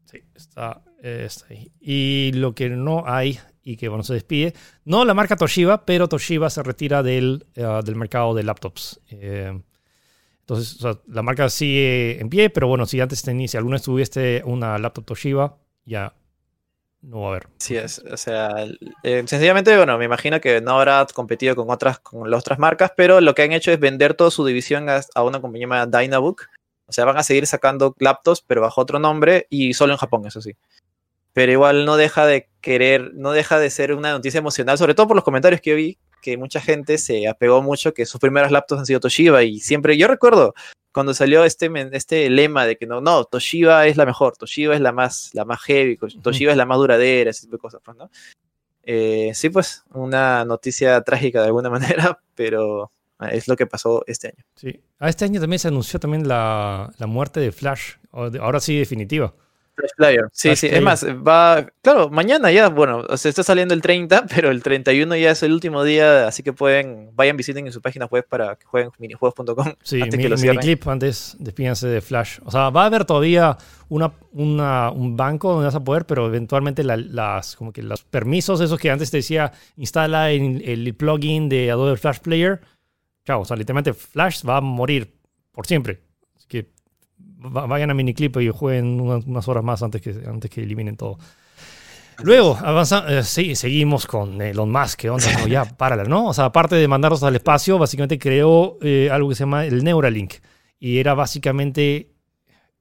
Sí, 0.05 0.23
está, 0.36 0.82
ahí. 1.49 1.71
Y 1.80 2.32
lo 2.34 2.53
que 2.53 2.69
no 2.69 3.03
hay 3.05 3.39
y 3.63 3.78
que 3.78 3.89
bueno, 3.89 4.03
se 4.03 4.13
despide, 4.13 4.53
no 4.86 5.03
la 5.05 5.15
marca 5.15 5.36
Toshiba, 5.36 5.86
pero 5.86 6.07
Toshiba 6.07 6.51
se 6.51 6.61
retira 6.61 7.01
del, 7.01 7.47
eh, 7.55 7.82
del 7.84 7.95
mercado 7.95 8.36
de 8.36 8.43
laptops. 8.43 9.01
Eh, 9.09 9.59
entonces, 10.41 10.78
la 11.07 11.23
marca 11.23 11.49
sigue 11.49 12.21
en 12.21 12.30
pie, 12.30 12.51
pero 12.51 12.67
bueno, 12.67 12.86
si 12.86 13.01
antes 13.01 13.23
tenías, 13.23 13.49
si 13.49 13.57
alguna 13.57 13.78
vez 13.78 13.82
tuviste 13.82 14.43
una 14.45 14.78
laptop 14.78 15.05
Toshiba, 15.05 15.57
ya 15.84 16.13
no 17.05 17.21
va 17.21 17.25
a 17.27 17.29
haber. 17.29 17.47
Sí, 17.59 17.75
es, 17.77 17.99
o 17.99 18.17
sea, 18.17 18.65
eh, 19.03 19.23
sencillamente, 19.27 19.75
bueno, 19.77 19.97
me 19.97 20.05
imagino 20.05 20.41
que 20.41 20.61
no 20.61 20.71
habrá 20.79 21.05
competido 21.13 21.55
con 21.55 21.69
otras, 21.69 21.99
con 21.99 22.29
las 22.29 22.39
otras 22.39 22.59
marcas, 22.59 22.91
pero 22.97 23.21
lo 23.21 23.35
que 23.35 23.43
han 23.43 23.51
hecho 23.51 23.71
es 23.71 23.79
vender 23.79 24.15
toda 24.15 24.31
su 24.31 24.45
división 24.45 24.87
a, 24.89 25.23
una 25.23 25.39
compañía 25.39 25.67
llamada 25.67 25.99
Dynabook. 26.01 26.47
O 26.87 26.91
sea, 26.91 27.05
van 27.05 27.17
a 27.17 27.23
seguir 27.23 27.47
sacando 27.47 27.95
laptops, 27.99 28.41
pero 28.41 28.61
bajo 28.61 28.81
otro 28.81 28.99
nombre 28.99 29.47
y 29.49 29.73
solo 29.73 29.93
en 29.93 29.97
Japón, 29.97 30.25
eso 30.25 30.41
sí. 30.41 30.55
pero 31.33 31.51
igual 31.51 31.85
no 31.85 31.97
deja 31.97 32.25
de 32.25 32.49
querer, 32.61 33.11
no 33.15 33.31
deja 33.31 33.59
de 33.59 33.69
ser 33.69 33.93
una 33.93 34.11
noticia 34.11 34.37
emocional, 34.37 34.77
sobre 34.77 34.93
todo 34.93 35.07
por 35.07 35.15
los 35.15 35.23
comentarios 35.23 35.61
que 35.61 35.71
yo 35.71 35.75
vi, 35.75 35.97
que 36.21 36.37
mucha 36.37 36.61
gente 36.61 36.97
se 36.97 37.27
apegó 37.27 37.61
mucho, 37.61 37.93
que 37.93 38.05
sus 38.05 38.19
primeros 38.19 38.51
laptops 38.51 38.79
han 38.79 38.85
sido 38.85 38.99
Toshiba 38.99 39.43
y 39.43 39.59
siempre, 39.59 39.97
yo 39.97 40.07
recuerdo 40.07 40.53
cuando 40.95 41.13
salió 41.13 41.43
este, 41.43 41.69
este 41.91 42.29
lema 42.29 42.65
de 42.65 42.77
que 42.77 42.87
no, 42.87 43.01
no, 43.01 43.25
Toshiba 43.25 43.85
es 43.85 43.97
la 43.97 44.05
mejor, 44.05 44.37
Toshiba 44.37 44.75
es 44.75 44.79
la 44.79 44.93
más, 44.93 45.29
la 45.33 45.43
más 45.43 45.61
heavy, 45.63 45.97
Toshiba 45.97 46.53
es 46.53 46.57
la 46.57 46.65
más 46.65 46.77
duradera, 46.77 47.31
ese 47.31 47.41
tipo 47.41 47.57
de 47.57 47.61
cosas, 47.61 47.81
pues, 47.83 47.97
¿no? 47.97 48.09
Eh, 48.81 49.31
sí, 49.33 49.49
pues, 49.49 49.83
una 49.93 50.45
noticia 50.45 51.01
trágica 51.01 51.41
de 51.41 51.47
alguna 51.47 51.69
manera, 51.69 52.17
pero 52.33 52.93
es 53.29 53.49
lo 53.49 53.57
que 53.57 53.67
pasó 53.67 54.05
este 54.07 54.29
año. 54.29 54.45
Sí. 54.55 54.81
A 54.97 55.07
ah, 55.07 55.09
este 55.09 55.25
año 55.25 55.41
también 55.41 55.59
se 55.59 55.67
anunció 55.67 55.99
también 55.99 56.29
la, 56.29 56.89
la 56.97 57.07
muerte 57.07 57.41
de 57.41 57.51
Flash, 57.51 57.95
ahora 58.13 58.61
sí 58.61 58.79
definitiva. 58.79 59.33
Flash 59.76 59.91
Player. 59.97 60.26
Sí, 60.32 60.55
sí. 60.55 60.67
Es 60.67 60.82
más, 60.82 61.05
va. 61.05 61.67
Claro, 61.82 62.09
mañana 62.09 62.51
ya, 62.51 62.69
bueno, 62.69 63.05
se 63.17 63.30
está 63.30 63.43
saliendo 63.43 63.73
el 63.73 63.82
30, 63.82 64.26
pero 64.36 64.49
el 64.49 64.63
31 64.63 65.15
ya 65.15 65.32
es 65.32 65.43
el 65.43 65.53
último 65.53 65.84
día, 65.84 66.28
así 66.28 66.43
que 66.43 66.53
pueden, 66.53 67.11
vayan, 67.13 67.38
visiten 67.38 67.65
en 67.65 67.73
su 67.73 67.82
página 67.82 68.05
web 68.05 68.26
para 68.28 68.55
que 68.55 68.65
jueguen 68.65 68.91
minijuegos.com. 68.97 69.73
Sí, 69.84 70.01
antes 70.01 70.19
que 70.19 70.30
lo 70.30 70.36
clip 70.59 70.88
antes, 70.88 71.36
despídense 71.39 71.88
de 71.88 72.01
Flash. 72.01 72.39
O 72.43 72.51
sea, 72.51 72.69
va 72.69 72.84
a 72.84 72.86
haber 72.88 73.05
todavía 73.05 73.57
una, 73.89 74.11
un 74.32 75.15
banco 75.15 75.51
donde 75.51 75.65
vas 75.65 75.76
a 75.76 75.84
poder, 75.84 76.05
pero 76.05 76.26
eventualmente 76.28 76.84
las, 76.84 77.55
como 77.55 77.71
que 77.71 77.84
los 77.84 78.03
permisos, 78.03 78.61
esos 78.61 78.80
que 78.80 78.89
antes 78.89 79.11
te 79.11 79.17
decía, 79.17 79.51
instala 79.76 80.32
el, 80.32 80.61
el 80.65 80.95
plugin 80.95 81.49
de 81.49 81.71
Adobe 81.71 81.97
Flash 81.97 82.19
Player. 82.19 82.61
Chao, 83.26 83.41
o 83.41 83.45
sea, 83.45 83.57
literalmente 83.57 83.93
Flash 83.93 84.43
va 84.47 84.57
a 84.57 84.61
morir 84.61 85.15
por 85.51 85.65
siempre. 85.65 86.01
Vayan 87.49 87.91
a 87.91 87.93
Miniclip 87.93 88.37
y 88.37 88.49
jueguen 88.49 88.99
unas, 88.99 89.47
horas 89.47 89.63
más 89.63 89.83
antes 89.83 90.01
que, 90.01 90.11
antes 90.27 90.49
que 90.49 90.63
eliminen 90.63 90.97
todo. 90.97 91.17
Luego, 92.23 92.57
avanza, 92.61 93.05
eh, 93.09 93.23
sí, 93.23 93.55
seguimos 93.55 94.07
con 94.07 94.41
Elon 94.41 94.71
Musk, 94.71 94.99
que 94.99 95.09
onda, 95.09 95.27
no, 95.39 95.47
ya, 95.47 95.65
párala, 95.65 96.05
¿no? 96.05 96.27
O 96.27 96.33
sea, 96.33 96.45
aparte 96.45 96.75
de 96.75 96.87
mandarlos 96.87 97.23
al 97.23 97.35
espacio, 97.35 97.77
básicamente 97.77 98.17
creó 98.17 98.77
eh, 98.81 99.09
algo 99.11 99.29
que 99.29 99.35
se 99.35 99.43
llama 99.43 99.65
el 99.65 99.83
Neuralink. 99.83 100.35
Y 100.79 100.99
era 100.99 101.13
básicamente 101.13 102.11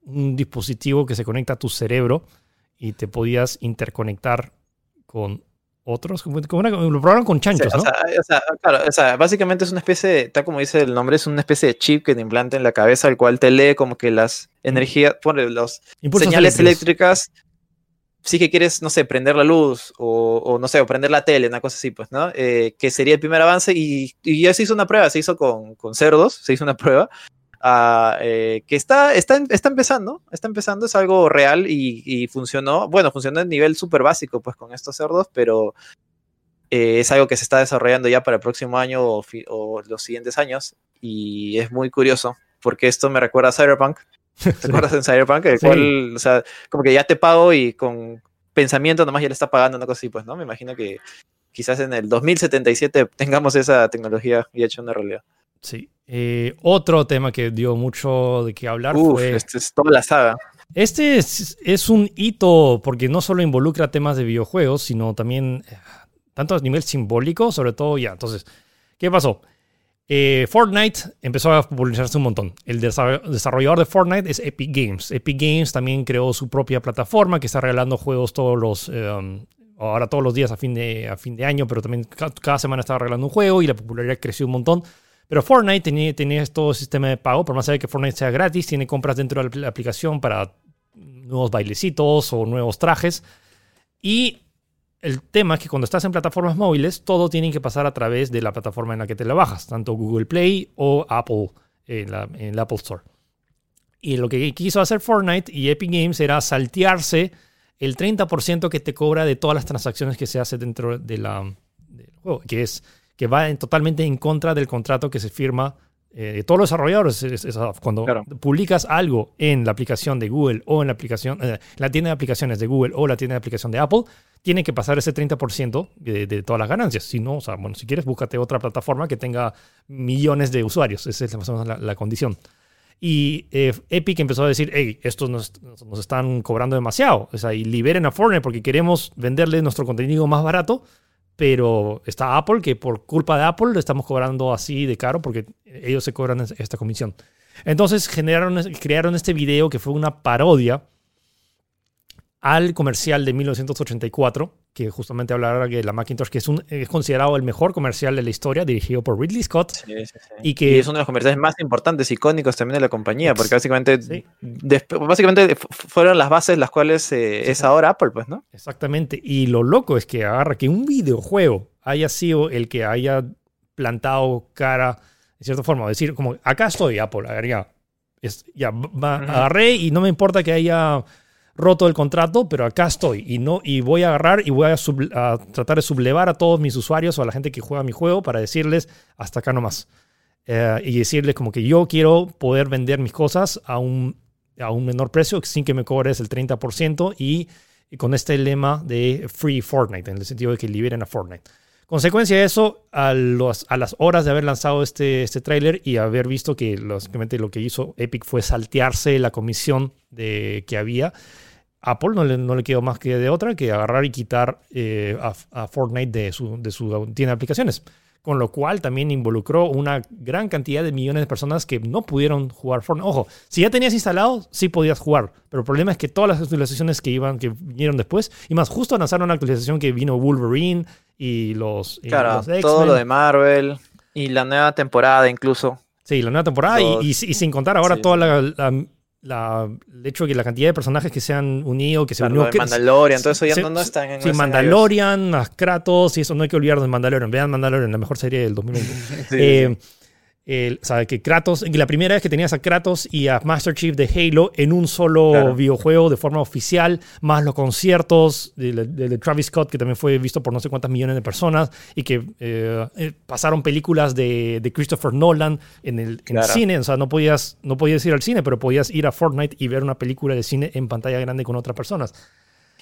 un 0.03 0.37
dispositivo 0.37 1.07
que 1.07 1.15
se 1.15 1.25
conecta 1.25 1.55
a 1.55 1.59
tu 1.59 1.69
cerebro 1.69 2.25
y 2.77 2.93
te 2.93 3.09
podías 3.09 3.59
interconectar 3.61 4.53
con 5.07 5.43
otros, 5.85 6.23
como, 6.23 6.41
lo 6.41 7.01
probaron 7.01 7.25
con 7.25 7.41
chanchos, 7.41 7.73
¿no? 7.75 7.83
O 7.83 8.23
sea, 8.23 8.43
claro, 8.63 8.85
o 8.89 8.93
sea, 8.93 9.17
básicamente 9.17 9.65
es 9.65 9.71
una 9.71 9.81
especie, 9.81 10.09
de, 10.09 10.29
tal 10.31 10.45
como 10.45 10.61
dice 10.61 10.81
el 10.81 10.95
nombre, 10.95 11.17
es 11.17 11.27
una 11.27 11.41
especie 11.41 11.69
de 11.69 11.77
chip 11.77 12.05
que 12.05 12.15
te 12.15 12.23
implanta 12.23 12.57
en 12.57 12.63
la 12.63 12.73
cabeza, 12.73 13.07
el 13.09 13.19
cual 13.19 13.39
te 13.39 13.51
lee 13.51 13.75
como 13.75 13.97
que 13.97 14.11
las 14.11 14.49
energías, 14.63 15.17
pone 15.23 15.49
los 15.51 15.83
señales 16.19 16.59
eléctricas. 16.59 17.31
Sí 18.23 18.39
que 18.39 18.49
quieres, 18.49 18.81
no 18.81 18.89
sé, 18.89 19.05
prender 19.05 19.37
la 19.37 19.45
luz 19.45 19.93
o, 19.99 20.57
no 20.59 20.67
sé, 20.67 20.81
o 20.81 20.87
prender 20.87 21.11
la 21.11 21.27
tele, 21.27 21.47
una 21.47 21.61
cosa 21.61 21.77
así, 21.77 21.91
pues, 21.91 22.11
¿no? 22.11 22.33
Eh, 22.35 22.75
que 22.79 22.91
sería 22.91 23.13
el 23.13 23.21
primer 23.21 23.43
avance 23.43 23.75
y, 23.77 24.15
y, 24.23 24.41
ya 24.41 24.55
se 24.55 24.63
hizo 24.63 24.73
una 24.73 24.87
prueba, 24.87 25.11
se 25.11 25.19
hizo 25.19 25.37
con, 25.37 25.75
con 25.75 25.95
cerdos, 25.95 26.33
se 26.33 26.55
hizo 26.55 26.65
una 26.65 26.75
prueba 26.75 27.11
eh, 28.21 28.63
que 28.67 28.77
está, 28.77 29.15
está, 29.15 29.41
está 29.49 29.69
empezando, 29.69 30.23
está 30.31 30.49
empezando, 30.49 30.85
es 30.85 30.95
algo 30.95 31.29
real 31.29 31.67
y, 31.67 32.29
funcionó, 32.29 32.89
bueno, 32.89 33.11
funcionó 33.11 33.41
a 33.41 33.45
nivel 33.45 33.77
súper 33.77 34.03
básico 34.03 34.41
pues 34.41 34.57
con 34.57 34.75
estos 34.75 34.97
cerdos, 34.97 35.29
pero 35.33 35.75
eh, 36.71 37.01
es 37.01 37.11
algo 37.11 37.27
que 37.27 37.37
se 37.37 37.45
está 37.45 37.59
desarrollando 37.59 38.09
ya 38.09 38.23
para 38.23 38.37
el 38.37 38.41
próximo 38.41 38.79
año 38.79 39.01
o, 39.03 39.83
los 39.87 40.03
siguientes 40.03 40.37
años 40.37 40.75
y 41.01 41.59
es 41.59 41.73
muy 41.73 41.91
curioso 41.91 42.37
porque 42.61 42.87
esto 42.87 43.09
me 43.09 43.21
recuerda 43.21 43.49
a 43.49 43.53
Cyberpunk. 43.53 43.99
¿Te 44.43 44.67
acuerdas 44.67 44.93
en 44.93 45.05
Cyberpunk? 45.05 45.47
El 45.47 45.61
cual, 45.61 46.17
o 46.17 46.19
sea, 46.19 46.43
como 46.69 46.83
que 46.83 46.93
ya 46.93 47.05
te 47.05 47.17
pago 47.17 47.53
y 47.53 47.73
con 47.73 48.23
pensamiento 48.53 49.07
nomás 49.07 49.23
ya 49.23 49.29
le 49.29 49.33
está 49.33 49.51
pagando 49.51 49.77
una 49.77 49.87
cosa 49.87 49.99
así, 49.99 50.09
pues, 50.09 50.27
¿no? 50.27 50.37
Me 50.37 50.43
imagino 50.43 50.75
que 50.77 50.99
quizás 51.53 51.81
en 51.81 51.93
el 51.93 52.09
2077 52.09 53.07
tengamos 53.17 53.55
esa 53.55 53.89
tecnología 53.89 54.49
ya 54.53 54.67
hecha 54.67 54.83
una 54.83 54.93
realidad. 54.93 55.23
Sí. 55.61 55.89
Eh, 56.07 56.55
otro 56.63 57.07
tema 57.07 57.33
que 57.33 57.51
dio 57.51 57.77
mucho 57.77 58.45
de 58.45 58.55
qué 58.55 58.69
hablar 58.69 58.95
fue. 58.97 59.35
Este 59.35 59.59
es 59.59 59.73
toda 59.73 59.91
la 59.91 60.03
saga. 60.03 60.37
Este 60.75 61.19
es, 61.19 61.89
un 61.89 62.11
hito 62.17 62.81
porque 62.83 63.09
no 63.09 63.21
solo 63.21 63.43
involucra 63.43 63.91
temas 63.91 64.17
de 64.17 64.25
videojuegos, 64.25 64.83
sino 64.83 65.15
también 65.15 65.65
eh, 65.71 65.77
tanto 66.35 66.55
a 66.55 66.59
nivel 66.59 66.83
simbólico, 66.83 67.53
sobre 67.53 67.73
todo 67.73 67.97
ya. 67.97 68.13
Entonces, 68.13 68.45
¿qué 68.99 69.11
pasó? 69.11 69.41
Eh, 70.07 70.47
Fortnite 70.51 71.01
empezó 71.23 71.53
a 71.53 71.63
popularizarse 71.63 72.19
un 72.19 72.25
montón. 72.25 72.55
El 72.67 72.81
desarrollador 72.81 73.79
de 73.79 73.87
Fortnite 73.87 74.31
es 74.31 74.41
Epic 74.41 74.71
Games. 74.75 75.11
Epic 75.11 75.41
Games 75.41 75.73
también 75.73 76.05
creó 76.05 76.35
su 76.35 76.49
propia 76.49 76.83
plataforma 76.83 77.41
que 77.41 77.47
está 77.47 77.61
regalando 77.63 77.97
juegos 77.97 78.35
todos 78.35 78.59
los. 78.59 78.91
ahora 79.79 80.09
todos 80.09 80.23
los 80.23 80.35
días 80.35 80.51
a 80.51 80.59
fin 80.59 80.75
de, 80.75 81.09
a 81.09 81.17
fin 81.17 81.37
de 81.37 81.47
año, 81.47 81.67
pero 81.67 81.81
también 81.81 82.05
cada 82.05 82.59
semana 82.59 82.81
está 82.81 82.99
regalando 82.99 83.27
un 83.27 83.33
juego 83.33 83.63
y 83.63 83.67
la 83.67 83.75
popularidad 83.75 84.19
creció 84.21 84.45
un 84.45 84.53
montón. 84.53 84.83
Pero 85.29 85.43
Fortnite 85.43 85.81
tenía, 85.81 86.15
tenía 86.15 86.45
todo 86.47 86.75
sistema 86.75 87.09
de 87.09 87.17
pago, 87.17 87.45
por 87.45 87.57
más 87.57 87.69
allá 87.69 87.79
que 87.79 87.89
Fortnite 87.89 88.17
sea 88.17 88.31
gratis, 88.31 88.67
tiene 88.67 88.87
compras 88.87 89.17
dentro 89.17 89.43
de 89.43 89.59
la 89.59 89.69
aplicación 89.69 90.21
para 90.21 90.53
nuevos 90.95 91.51
bailecitos 91.51 92.33
o 92.33 92.47
nuevos 92.47 92.79
trajes. 92.79 93.23
Y 94.01 94.43
el 95.01 95.23
tema 95.23 95.55
es 95.55 95.61
que 95.61 95.69
cuando 95.69 95.85
estás 95.85 96.05
en 96.05 96.13
plataformas 96.13 96.57
móviles, 96.57 97.05
todo 97.05 97.29
tiene 97.29 97.51
que 97.51 97.61
pasar 97.61 97.87
a 97.87 97.95
través 97.95 98.31
de 98.31 98.43
la 98.43 98.53
plataforma 98.53 98.93
en 98.93 99.01
la 99.01 99.07
que 99.07 99.17
te 99.17 99.25
la 99.25 99.35
bajas, 99.35 99.67
tanto 99.67 99.95
Google 99.95 100.27
Play 100.27 100.71
o 100.77 101.07
Apple 101.09 101.51
en, 101.87 102.11
la, 102.11 102.29
en 102.39 102.59
Apple 102.59 102.77
Store. 102.77 103.03
Y 104.01 104.19
lo 104.19 104.29
que 104.29 104.53
quiso 104.53 104.81
hacer 104.81 105.01
Fortnite 105.01 105.51
y 105.51 105.71
Epic 105.71 105.91
Games 105.91 106.21
era 106.21 106.41
saltearse 106.41 107.33
el 107.79 107.97
30% 107.97 108.69
que 108.69 108.81
te 108.81 108.95
cobra 108.95 109.25
de 109.25 109.37
todas 109.37 109.55
las 109.55 109.65
transacciones 109.65 110.17
que 110.17 110.27
se 110.27 110.39
hace 110.39 110.59
dentro 110.59 110.99
de 110.99 111.17
del 111.17 112.11
juego, 112.23 112.41
que 112.47 112.63
es 112.63 112.83
que 113.17 113.27
va 113.27 113.53
totalmente 113.55 114.05
en 114.05 114.17
contra 114.17 114.55
del 114.55 114.67
contrato 114.67 115.11
que 115.11 115.21
se 115.21 115.29
firma 115.29 115.77
eh, 116.17 116.33
de 116.33 116.45
todos 116.45 116.61
los 116.61 116.71
desarrolladores. 116.71 117.25
cuando 117.81 118.07
publicas 118.39 118.85
algo 118.85 119.35
en 119.39 119.65
la 119.65 119.73
aplicación 119.73 120.19
de 120.21 120.29
Google 120.29 120.63
o 120.67 120.83
en 120.83 120.89
la 120.89 120.93
aplicación, 120.93 121.39
eh, 121.43 121.59
la 121.77 121.91
tienda 121.91 122.09
de 122.09 122.15
aplicaciones 122.15 122.61
de 122.61 122.67
Google 122.67 122.93
o 122.95 123.07
la 123.07 123.17
tienda 123.17 123.35
de 123.35 123.39
aplicación 123.39 123.73
de 123.73 123.79
Apple, 123.79 124.03
tiene 124.43 124.63
que 124.63 124.73
pasar 124.73 124.99
ese 124.99 125.13
30% 125.13 125.89
de, 125.97 126.27
de, 126.27 126.43
todas 126.43 126.61
las 126.61 126.69
ganancias. 126.69 127.05
Si 127.05 127.19
no, 127.19 127.39
o 127.39 127.41
sea, 127.41 127.57
bueno, 127.57 127.75
si 127.75 127.87
quieres, 127.87 128.05
búscate 128.05 128.39
otra 128.39 128.59
plataforma 128.59 129.09
que 129.09 129.17
tenga 129.17 129.55
millones 129.89 130.53
de 130.53 130.63
usuarios. 130.63 131.07
Esa 131.07 131.25
es 131.25 131.49
la, 131.49 131.79
la 131.79 131.95
condición. 131.95 132.37
Y 133.01 133.47
eh, 133.51 133.73
Epic 133.91 134.21
empezó 134.21 134.45
a 134.45 134.49
decir, 134.49 134.71
hey, 134.73 134.99
estos 135.03 135.29
nos, 135.29 135.53
nos, 135.63 135.99
están 135.99 136.43
cobrando 136.43 136.77
demasiado. 136.77 137.29
O 137.33 137.39
sea, 137.39 137.55
y 137.55 137.65
liberen 137.65 138.07
a 138.07 138.13
Fortnite 138.13 138.41
porque 138.41 138.63
queremos 138.63 139.13
venderle 139.17 139.63
nuestro 139.63 139.85
contenido 139.85 140.27
más 140.27 140.45
barato 140.45 140.85
pero 141.37 142.03
está 142.07 142.37
Apple, 142.37 142.61
que 142.61 142.77
por 142.77 143.05
culpa 143.07 143.37
de 143.37 143.45
Apple 143.45 143.73
le 143.73 143.79
estamos 143.79 144.07
cobrando 144.07 144.53
así 144.53 144.87
de 144.87 144.97
caro 144.97 145.21
porque 145.21 145.47
ellos 145.65 146.05
se 146.05 146.13
cobran 146.13 146.41
esta 146.41 146.77
comisión. 146.77 147.15
Entonces 147.65 148.09
generaron, 148.09 148.61
crearon 148.81 149.15
este 149.15 149.33
video 149.33 149.69
que 149.69 149.79
fue 149.79 149.93
una 149.93 150.23
parodia 150.23 150.85
al 152.45 152.75
comercial 152.75 153.25
de 153.25 153.33
1984, 153.33 154.53
que 154.75 154.91
justamente 154.91 155.33
hablaba 155.33 155.67
de 155.67 155.83
la 155.83 155.95
Macintosh, 155.95 156.29
que 156.29 156.37
es, 156.37 156.47
un, 156.47 156.63
es 156.69 156.91
considerado 156.91 157.37
el 157.37 157.43
mejor 157.43 157.73
comercial 157.73 158.15
de 158.17 158.23
la 158.23 158.29
historia, 158.29 158.67
dirigido 158.67 159.01
por 159.03 159.19
Ridley 159.19 159.43
Scott. 159.43 159.73
Y 160.43 160.55
que 160.55 160.79
es 160.79 160.87
uno 160.87 160.99
de 160.99 161.01
los 161.01 161.07
comerciales 161.07 161.39
más 161.39 161.55
importantes, 161.59 162.11
icónicos 162.11 162.55
también 162.55 162.75
de 162.75 162.81
la 162.83 162.91
compañía, 162.91 163.33
porque 163.33 163.55
básicamente, 163.55 164.27
básicamente 165.01 165.57
fueron 165.57 166.19
las 166.19 166.29
bases 166.29 166.59
las 166.59 166.69
cuales 166.69 167.11
eh, 167.13 167.51
es 167.51 167.65
ahora 167.65 167.89
Apple, 167.89 168.11
pues, 168.11 168.29
¿no? 168.29 168.45
Exactamente. 168.53 169.19
Y 169.25 169.47
lo 169.47 169.63
loco 169.63 169.97
es 169.97 170.05
que 170.05 170.27
agarra 170.27 170.59
que 170.59 170.69
un 170.69 170.85
videojuego 170.85 171.71
haya 171.81 172.11
sido 172.11 172.51
el 172.51 172.69
que 172.69 172.85
haya 172.85 173.25
plantado 173.75 174.51
cara, 174.53 174.99
de 175.39 175.47
cierta 175.47 175.63
forma, 175.63 175.89
decir, 175.89 176.13
como, 176.13 176.37
acá 176.43 176.67
estoy, 176.67 176.99
Apple, 176.99 177.23
ya, 177.49 177.69
es, 178.21 178.45
ya 178.55 178.71
agarré 179.01 179.77
y 179.77 179.91
no 179.91 180.03
me 180.03 180.11
importa 180.11 180.43
que 180.43 180.53
haya 180.53 181.05
roto 181.57 181.87
el 181.87 181.95
contrato, 181.95 182.49
pero 182.49 182.65
acá 182.65 182.87
estoy 182.87 183.25
y, 183.27 183.39
no, 183.39 183.61
y 183.63 183.81
voy 183.81 184.03
a 184.03 184.09
agarrar 184.09 184.43
y 184.45 184.51
voy 184.51 184.71
a, 184.71 185.39
tratar 185.53 185.77
de 185.77 185.83
sublevar 185.83 186.29
a 186.29 186.35
todos 186.35 186.61
mis 186.61 186.77
usuarios 186.77 187.19
o 187.19 187.23
a 187.23 187.27
la 187.27 187.33
gente 187.33 187.53
que 187.53 187.61
juega 187.61 187.85
mi 187.85 187.93
juego 187.93 188.23
para 188.23 188.41
decirles 188.41 188.89
hasta 189.17 189.41
acá 189.41 189.53
nomás. 189.53 189.89
Eh, 190.47 190.83
y 190.85 190.99
decirles 190.99 191.35
como 191.35 191.53
que 191.53 191.63
yo 191.63 191.87
quiero 191.89 192.27
poder 192.27 192.69
vender 192.69 192.99
mis 192.99 193.13
cosas 193.13 193.61
a 193.65 193.79
un, 193.79 194.17
a 194.59 194.71
un 194.71 194.85
menor 194.85 195.11
precio 195.11 195.41
sin 195.43 195.65
que 195.65 195.75
me 195.75 195.85
cobres 195.85 196.21
el 196.21 196.29
30% 196.29 197.15
y, 197.19 197.49
con 197.97 198.13
este 198.13 198.37
lema 198.37 198.83
de 198.85 199.27
Free 199.33 199.61
Fortnite, 199.61 200.11
en 200.11 200.19
el 200.19 200.25
sentido 200.25 200.51
de 200.51 200.59
que 200.59 200.69
liberen 200.69 201.03
a 201.03 201.07
Fortnite. 201.07 201.49
Consecuencia 201.87 202.37
de 202.39 202.45
eso, 202.45 202.89
a, 202.91 203.15
los, 203.15 203.67
a 203.69 203.77
las 203.77 203.95
horas 203.99 204.25
de 204.25 204.33
haber 204.33 204.43
lanzado 204.43 204.83
este, 204.83 205.23
este 205.23 205.41
tráiler 205.41 205.81
y 205.85 205.99
haber 205.99 206.27
visto 206.27 206.57
que 206.57 206.77
básicamente 206.77 207.39
lo 207.39 207.51
que 207.51 207.61
hizo 207.61 207.95
Epic 207.99 208.25
fue 208.25 208.43
saltearse 208.43 209.19
la 209.19 209.31
comisión 209.31 209.93
de, 210.11 210.65
que 210.67 210.77
había, 210.77 211.13
Apple 211.85 212.11
no 212.15 212.25
le, 212.25 212.39
no 212.39 212.55
le 212.55 212.63
quedó 212.63 212.83
más 212.83 212.99
que 212.99 213.17
de 213.17 213.29
otra 213.29 213.55
que 213.55 213.71
agarrar 213.71 214.05
y 214.05 214.11
quitar 214.11 214.59
eh, 214.73 215.19
a, 215.21 215.69
Fortnite 215.69 216.19
de 216.19 216.33
su, 216.33 216.57
de 216.61 216.71
su 216.71 216.89
tienda 217.15 217.31
de 217.31 217.33
aplicaciones. 217.33 217.83
con 218.23 218.39
lo 218.39 218.51
cual 218.51 218.81
también 218.81 219.11
involucró 219.11 219.67
una 219.67 220.01
gran 220.11 220.49
cantidad 220.49 220.83
de 220.83 220.93
millones 220.93 221.21
de 221.21 221.27
personas 221.27 221.67
que 221.67 221.79
no 221.81 222.01
pudieron 222.03 222.49
jugar 222.49 222.81
Fortnite. 222.83 223.07
Ojo, 223.07 223.27
si 223.49 223.61
ya 223.61 223.71
tenías 223.71 223.93
instalado, 223.93 224.47
sí 224.51 224.71
podías 224.71 224.99
jugar, 224.99 225.31
pero 225.51 225.61
el 225.61 225.67
problema 225.67 225.93
es 225.93 225.99
que 225.99 226.09
todas 226.09 226.29
las 226.29 226.41
actualizaciones 226.41 227.03
que 227.03 227.11
iban, 227.11 227.39
que 227.39 227.51
vinieron 227.51 227.99
después, 227.99 228.33
y 228.49 228.55
más 228.55 228.71
justo 228.71 228.97
lanzaron 228.97 229.27
una 229.27 229.35
actualización 229.35 229.79
que 229.79 229.93
vino 229.93 230.19
Wolverine 230.19 230.87
y 231.19 231.53
los, 231.53 232.01
claro, 232.03 232.43
todo 232.63 232.87
lo 232.87 232.95
de 232.95 233.05
Marvel 233.05 233.77
y 234.15 234.29
la 234.29 234.47
nueva 234.47 234.73
temporada 234.73 235.29
incluso. 235.29 235.79
Sí, 236.05 236.23
la 236.23 236.31
nueva 236.31 236.45
temporada 236.45 236.81
y, 237.03 237.15
sin 237.15 237.51
contar 237.51 237.77
ahora 237.77 237.97
toda 237.97 238.17
la, 238.17 238.43
la, 238.43 238.85
el 239.25 240.07
hecho 240.07 240.25
de 240.25 240.29
que 240.29 240.35
la 240.35 240.45
cantidad 240.45 240.69
de 240.69 240.75
personajes 240.75 241.11
que 241.11 241.21
se 241.21 241.33
han 241.33 241.63
unido, 241.65 242.07
que 242.07 242.15
se 242.15 242.25
unió. 242.25 242.51
Mandalorian, 242.57 243.23
todo 243.23 243.33
eso 243.33 243.47
ya 243.47 243.57
no, 243.57 243.81
están 243.81 244.11
en 244.11 244.23
Sí, 244.23 244.33
Mandalorian, 244.33 245.33
Kratos, 245.57 246.19
y 246.19 246.21
eso 246.21 246.35
no 246.35 246.43
hay 246.43 246.49
que 246.49 246.57
olvidar 246.57 246.81
de 246.81 246.89
Mandalorian. 246.89 247.31
Vean 247.31 247.51
Mandalorian, 247.51 247.91
la 247.91 247.99
mejor 247.99 248.19
serie 248.19 248.41
del 248.41 248.55
2020. 248.55 248.95
eh, 249.33 249.77
el, 250.47 250.79
o 250.83 250.85
sea, 250.85 251.07
que 251.07 251.23
Kratos, 251.23 251.65
la 251.73 251.87
primera 251.87 252.15
vez 252.15 252.23
que 252.23 252.29
tenías 252.29 252.53
a 252.53 252.59
Kratos 252.59 253.09
y 253.11 253.29
a 253.29 253.41
Master 253.45 253.75
Chief 253.75 253.97
de 253.97 254.09
Halo 254.15 254.53
en 254.55 254.73
un 254.73 254.87
solo 254.89 255.55
videojuego 255.55 256.11
de 256.11 256.17
forma 256.17 256.41
oficial, 256.41 257.01
más 257.23 257.45
los 257.45 257.55
conciertos 257.55 258.53
de, 258.57 259.19
Travis 259.19 259.47
Scott, 259.47 259.71
que 259.71 259.79
también 259.79 259.97
fue 259.97 260.19
visto 260.19 260.43
por 260.43 260.53
no 260.53 260.61
sé 260.61 260.69
cuántas 260.69 260.91
millones 260.91 261.17
de 261.17 261.23
personas, 261.23 261.71
y 261.95 262.03
que 262.03 262.27
eh, 262.41 262.87
eh, 262.97 263.13
pasaron 263.27 263.63
películas 263.63 264.15
de, 264.15 264.71
Christopher 264.75 265.15
Nolan 265.15 265.61
en 265.83 265.99
el, 265.99 266.23
cine. 266.43 266.79
O 266.79 266.85
sea, 266.85 266.97
no 266.97 267.09
podías, 267.09 267.59
no 267.63 267.77
podías 267.77 268.05
ir 268.05 268.13
al 268.13 268.23
cine, 268.23 268.43
pero 268.43 268.59
podías 268.59 268.91
ir 268.91 269.07
a 269.07 269.13
Fortnite 269.13 269.57
y 269.59 269.69
ver 269.69 269.83
una 269.83 269.99
película 269.99 270.35
de 270.35 270.43
cine 270.43 270.71
en 270.75 270.89
pantalla 270.89 271.21
grande 271.21 271.45
con 271.45 271.57
otras 271.57 271.77
personas. 271.77 272.13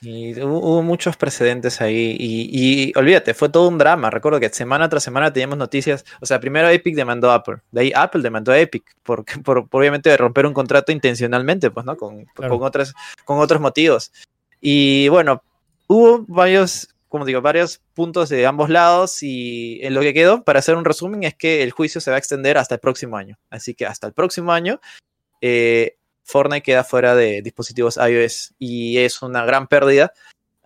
Y 0.05 0.41
hubo, 0.43 0.83
muchos 0.83 1.17
precedentes 1.17 1.81
ahí. 1.81 2.17
Y, 2.19 2.93
olvídate, 2.99 3.35
fue 3.35 3.49
todo 3.49 3.69
un 3.69 3.79
drama. 3.79 4.11
Recuerdo 4.11 4.41
que 4.41 4.49
semana 4.49 4.89
tras 4.89 5.05
semana 5.05 5.33
teníamos 5.33 5.57
noticias. 5.57 6.05
O 6.21 6.27
sea, 6.27 6.41
primero 6.41 6.69
Epic 6.69 6.97
demandó 6.97 7.31
a 7.31 7.37
Apple. 7.37 7.59
De 7.71 7.83
ahí 7.83 7.93
Apple 7.95 8.21
demandó 8.21 8.51
a 8.51 8.59
Epic. 8.59 8.85
Por, 9.05 9.25
por, 9.45 9.69
obviamente 9.71 10.15
romper 10.17 10.47
un 10.47 10.55
contrato 10.55 10.91
intencionalmente, 10.91 11.71
pues, 11.71 11.87
¿no? 11.87 11.97
Con, 11.97 12.25
con, 12.35 12.63
otros, 12.63 12.95
con 13.25 13.39
otros 13.39 13.61
motivos. 13.61 14.13
Y 14.61 15.09
bueno, 15.09 15.45
hubo 15.87 16.25
varios, 16.27 16.89
como 17.09 17.25
digo, 17.25 17.41
varios 17.41 17.81
puntos 17.95 18.29
de 18.29 18.45
ambos 18.45 18.71
lados. 18.71 19.23
Y 19.23 19.79
en 19.83 19.95
lo 19.95 20.01
que 20.01 20.13
quedó, 20.13 20.43
para 20.43 20.59
hacer 20.59 20.75
un 20.75 20.85
resumen, 20.85 21.23
es 21.23 21.37
que 21.37 21.63
el 21.63 21.71
juicio 21.71 22.01
se 22.01 22.11
va 22.11 22.17
a 22.17 22.19
extender 22.19 22.59
hasta 22.59 22.75
el 22.75 22.81
próximo 22.81 23.17
año. 23.17 23.39
Así 23.51 23.75
que 23.75 23.87
hasta 23.87 24.09
el 24.09 24.15
próximo 24.15 24.51
año. 24.51 24.81
Eh, 25.41 25.97
Fortnite 26.25 26.63
queda 26.63 26.85
fuera 26.85 27.15
de 27.15 27.43
dispositivos 27.43 27.97
iOS 27.97 28.55
y 28.59 28.99
es 28.99 29.23
una 29.23 29.45
gran 29.45 29.67
pérdida, 29.67 30.13